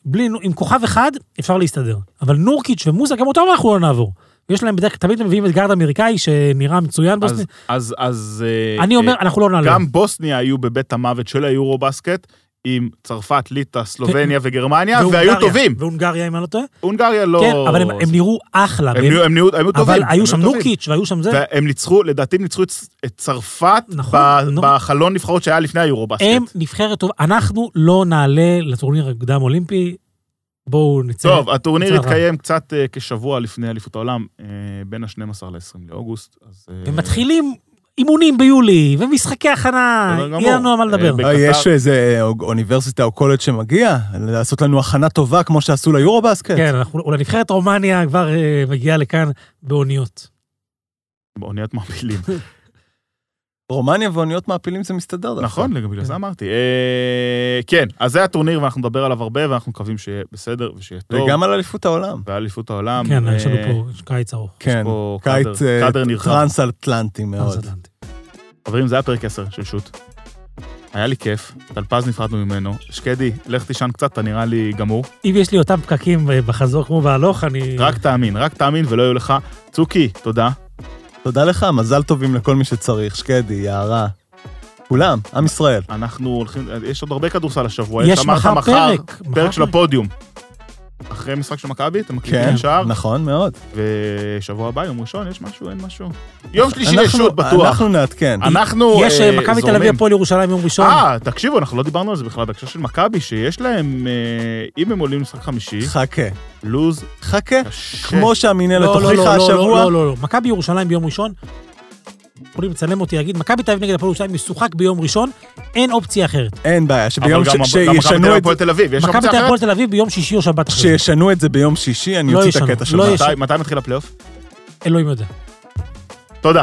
בלי, 0.04 0.28
עם 0.42 0.52
כוכב 0.52 0.80
אחד 0.84 1.12
אפשר 1.40 1.56
להסתדר. 1.56 1.98
אבל 2.22 2.36
נורקיץ' 2.36 2.86
ומוסה, 2.86 3.16
גם 3.16 3.26
אותם 3.26 3.40
אנחנו 3.52 3.74
לא 3.74 3.80
נעבור. 3.80 4.12
יש 4.52 4.62
להם 4.62 4.76
בדרך 4.76 4.92
כלל, 4.92 4.98
תמיד 4.98 5.22
מביאים 5.26 5.46
את 5.46 5.50
גארד 5.50 5.70
אמריקאי 5.70 6.18
שנראה 6.18 6.80
מצוין 6.80 7.20
בוסניה. 7.20 7.44
אז, 7.68 7.94
אז... 7.98 8.44
אה, 8.46 8.84
אני 8.84 8.96
אומר, 8.96 9.12
אה, 9.12 9.20
אנחנו 9.20 9.40
לא 9.40 9.50
נעלה. 9.50 9.66
גם 9.66 9.92
בוסניה 9.92 10.38
היו 10.38 10.58
בבית 10.58 10.92
המוות 10.92 11.28
של 11.28 11.44
היורו 11.44 11.78
בסקט, 11.78 12.26
עם 12.64 12.88
צרפת, 13.04 13.44
ליטא, 13.50 13.84
סלובניה 13.84 14.38
וגרמניה, 14.42 14.96
והיו 14.98 15.10
והונגריה, 15.10 15.40
טובים. 15.40 15.74
והונגריה, 15.78 16.26
אם 16.26 16.34
אני 16.34 16.42
לא 16.42 16.46
טועה. 16.46 16.64
הונגריה 16.80 17.26
לא... 17.26 17.40
כן, 17.40 17.56
אבל 17.68 17.82
הם 17.82 17.90
הם 17.90 18.12
נראו 18.12 18.38
אחלה. 18.52 18.90
הם 18.90 19.04
הם 19.04 19.14
הם 19.24 19.36
היו 19.36 19.72
טובים. 19.72 19.94
אבל 19.94 20.02
היו 20.08 20.26
שם. 20.26 20.40
נורקיץ' 20.40 20.88
והיו 20.88 21.06
שם 21.06 21.22
זה. 21.22 21.30
והם 21.32 21.66
ניצחו, 21.66 22.02
לדעתי 22.02 22.36
הם 22.36 22.42
ניצחו 22.42 22.62
את 22.62 22.72
את 23.04 23.12
צרפת 23.16 23.82
נכון, 23.88 24.20
ב- 24.20 24.48
נו. 24.48 24.60
בחלון 24.60 25.14
נבחרות 25.14 25.42
שהיה 25.42 25.60
לפני 25.60 25.80
היורו 25.80 26.06
בסקט. 26.06 26.22
הם 26.26 26.44
נבחרת 26.54 26.98
טובה. 26.98 27.12
אנחנו 27.20 27.70
לא 27.74 28.04
נעלה 28.06 28.58
לטורניר 28.62 29.08
הקדם 29.08 29.42
אולימפי. 29.42 29.96
בואו 30.66 31.02
נצא. 31.02 31.28
טוב, 31.28 31.51
הטורניר. 31.51 32.01
התקיים 32.01 32.36
קצת 32.36 32.72
אה, 32.72 32.84
כשבוע 32.93 33.40
לפני 33.40 33.70
אליפות 33.70 33.94
העולם, 33.94 34.26
אה, 34.40 34.47
בין 34.86 35.05
ה-12 35.05 35.47
ל-20 35.51 35.78
לאוגוסט. 35.89 36.36
אז, 36.48 36.66
אה, 36.70 36.74
ומתחילים 36.86 37.55
אימונים 37.98 38.39
ביולי, 38.39 38.97
ומשחקי 38.98 39.48
הכנה. 39.48 40.18
יהיה 40.40 40.56
לנו 40.56 40.70
על 40.70 40.78
מה 40.78 40.84
לדבר. 40.84 41.24
אה, 41.24 41.30
אה, 41.30 41.40
יש 41.40 41.66
איזה 41.66 42.18
אוניברסיטה 42.40 43.05
או 43.05 43.12
קולג' 43.12 43.40
שמגיע 43.40 43.98
לעשות 44.20 44.62
לנו 44.62 44.80
הכנה 44.80 45.09
טובה 45.09 45.43
כמו 45.43 45.60
שעשו 45.60 45.93
ליורו 45.93 46.22
בסקט? 46.22 46.56
כן, 46.56 46.74
אולי 46.94 47.18
נבחרת 47.18 47.51
רומניה 47.51 48.06
כבר 48.06 48.28
אה, 48.28 48.64
מגיעה 48.68 48.97
לכאן 48.97 49.30
באוניות. 49.62 50.28
באוניית 51.39 51.74
מעפילים. 51.74 52.20
רומניה 53.72 54.10
ואוניות 54.12 54.48
מעפילים 54.48 54.84
זה 54.84 54.94
מסתדר. 54.94 55.40
נכון, 55.40 55.74
בגלל 55.74 56.04
זה 56.04 56.14
אמרתי. 56.14 56.48
אה, 56.48 57.60
כן, 57.66 57.86
אז 57.98 58.12
זה 58.12 58.24
הטורניר 58.24 58.62
ואנחנו 58.62 58.78
נדבר 58.78 59.04
עליו 59.04 59.22
הרבה, 59.22 59.50
ואנחנו 59.50 59.70
מקווים 59.70 59.98
שיהיה 59.98 60.22
בסדר 60.32 60.70
ושיהיה 60.76 61.00
טוב. 61.00 61.20
וגם 61.20 61.42
על 61.42 61.50
אליפות 61.50 61.84
העולם. 61.84 62.22
ואליפות 62.26 62.70
העולם. 62.70 63.06
כן, 63.08 63.28
אה, 63.28 63.36
יש 63.36 63.46
לנו 63.46 63.56
פה 63.66 63.84
קיץ 64.04 64.34
ארוך. 64.34 64.50
כן, 64.58 64.84
קיץ 65.22 65.62
אה. 65.62 65.88
טרנס-אטלנטי 66.24 67.24
מאוד. 67.24 67.66
חברים, 68.68 68.86
זה 68.86 68.94
היה 68.94 69.02
פרק 69.02 69.24
10 69.24 69.44
של 69.50 69.64
שוט. 69.64 69.98
היה 70.94 71.06
לי 71.06 71.16
כיף, 71.16 71.52
טלפז 71.74 72.08
נפרדנו 72.08 72.36
ממנו. 72.46 72.74
שקדי, 72.80 73.32
לך 73.46 73.64
תישן 73.64 73.90
קצת, 73.92 74.12
אתה 74.12 74.22
נראה 74.22 74.44
לי 74.44 74.72
גמור. 74.76 75.04
אם 75.24 75.34
יש 75.36 75.52
לי 75.52 75.58
אותם 75.58 75.80
פקקים 75.80 76.30
אה, 76.30 76.42
בחזור 76.42 76.84
כמו 76.84 77.00
בהלוך, 77.00 77.44
אני... 77.44 77.76
רק 77.76 77.98
תאמין, 77.98 78.36
רק 78.36 78.54
תאמין 78.54 78.84
ולא 78.88 79.02
יהיו 79.02 79.14
לך. 79.14 79.34
צוקי, 79.70 80.08
תודה. 80.22 80.50
תודה 81.22 81.44
לך, 81.44 81.66
מזל 81.72 82.02
טובים 82.02 82.34
לכל 82.34 82.56
מי 82.56 82.64
שצריך, 82.64 83.16
שקדי, 83.16 83.54
יערה. 83.54 84.06
כולם, 84.88 85.18
עם 85.34 85.46
ישראל. 85.46 85.82
אנחנו 85.90 86.30
הולכים, 86.30 86.68
יש 86.86 87.02
עוד 87.02 87.12
הרבה 87.12 87.30
כדורסל 87.30 87.66
השבוע. 87.66 88.06
יש 88.06 88.26
מחר 88.26 88.60
פרק. 88.60 89.22
פרק 89.34 89.50
של 89.50 89.62
הפודיום. 89.62 90.06
אחרי 91.12 91.34
משחק 91.34 91.58
של 91.58 91.68
מכבי, 91.68 92.00
אתם 92.00 92.16
מקליטים 92.16 92.44
כן, 92.50 92.56
שער, 92.56 92.84
נכון 92.84 93.24
מאוד. 93.24 93.52
ושבוע 93.74 94.68
הבא, 94.68 94.84
יום 94.84 95.00
ראשון, 95.00 95.28
יש 95.28 95.42
משהו, 95.42 95.70
אין 95.70 95.78
משהו. 95.86 96.08
יום 96.52 96.70
שלישי 96.70 96.90
יש 96.92 96.98
אנחנו- 96.98 97.18
שוט, 97.18 97.32
בטוח. 97.34 97.66
אנחנו 97.66 97.88
נעדכן. 97.88 98.40
אנחנו 98.42 99.00
יש 99.04 99.20
אה, 99.20 99.26
אה, 99.30 99.36
מכבי 99.40 99.44
תל 99.44 99.68
אביב, 99.68 99.72
זורמים. 99.72 99.94
הפועל 99.94 100.12
ירושלים 100.12 100.50
יום 100.50 100.60
ראשון. 100.64 100.86
אה, 100.86 101.16
תקשיבו, 101.24 101.58
אנחנו 101.58 101.76
לא 101.76 101.82
דיברנו 101.82 102.10
על 102.10 102.16
זה 102.16 102.24
בכלל, 102.24 102.44
בהקשר 102.44 102.66
של 102.66 102.78
מכבי, 102.78 103.20
שיש 103.20 103.60
להם, 103.60 104.06
אה, 104.06 104.12
אם 104.82 104.92
הם 104.92 104.98
עולים 104.98 105.18
למשחק 105.18 105.42
חמישי, 105.42 105.82
חכה, 105.88 106.22
לוז 106.62 107.04
חכה. 107.22 107.64
קשה. 107.64 108.08
כמו 108.08 108.34
שהמינהלת 108.34 108.86
לא, 108.86 109.00
לא, 109.02 109.10
הוכיחה 109.10 109.22
לא, 109.24 109.36
לא, 109.36 109.44
השבוע. 109.44 109.80
לא, 109.84 109.92
לא, 109.92 110.06
לא. 110.06 110.14
מכבי 110.22 110.48
ירושלים 110.48 110.88
ביום 110.88 111.04
ראשון. 111.04 111.32
יכולים 112.51 112.70
לצלם 112.70 113.01
אותי, 113.01 113.16
להגיד, 113.16 113.39
מכבי 113.39 113.62
תל 113.62 113.73
אביב 113.73 113.85
נגד 113.85 113.94
הפועל 113.94 114.09
ירושלים 114.09 114.32
משוחק 114.35 114.74
ביום 114.74 115.01
ראשון, 115.01 115.31
אין 115.74 115.93
אופציה 115.93 116.24
אחרת. 116.24 116.51
אין 116.64 116.89
בעיה, 116.89 117.10
שביום 117.10 117.44
גם 117.44 117.64
ש- 117.64 117.77
מכבי 117.77 117.97
תל 117.97 118.01
שישנו 118.02 118.36
את 118.36 118.40
הפועל 118.40 118.56
תל 118.56 118.70
אביב, 118.70 118.94
יש 118.94 119.05
מכבי 119.05 119.16
אופציה 119.16 119.31
תל 119.31 119.36
אביב 119.36 119.36
אחרת? 119.36 119.44
הפועל 119.44 119.59
תל 119.59 119.70
אביב 119.70 119.90
ביום 119.90 120.10
שישי 120.10 120.36
או 120.36 120.43
שבת 120.43 120.69
אחרי. 120.69 120.82
זה. 120.82 120.98
שישנו 120.98 121.32
את 121.32 121.40
זה 121.40 121.48
ביום 121.48 121.77
שישי, 121.77 122.20
אני 122.20 122.32
לא 122.32 122.39
אוציא 122.44 122.51
את 122.51 122.69
הקטע 122.69 122.85
לא 122.97 123.16
שלך. 123.16 123.28
מתי 123.36 123.55
מתחיל 123.60 123.78
הפלייאוף? 123.78 124.12
אלוהים 124.86 125.09
יודע. 125.09 125.24
תודה. 126.40 126.62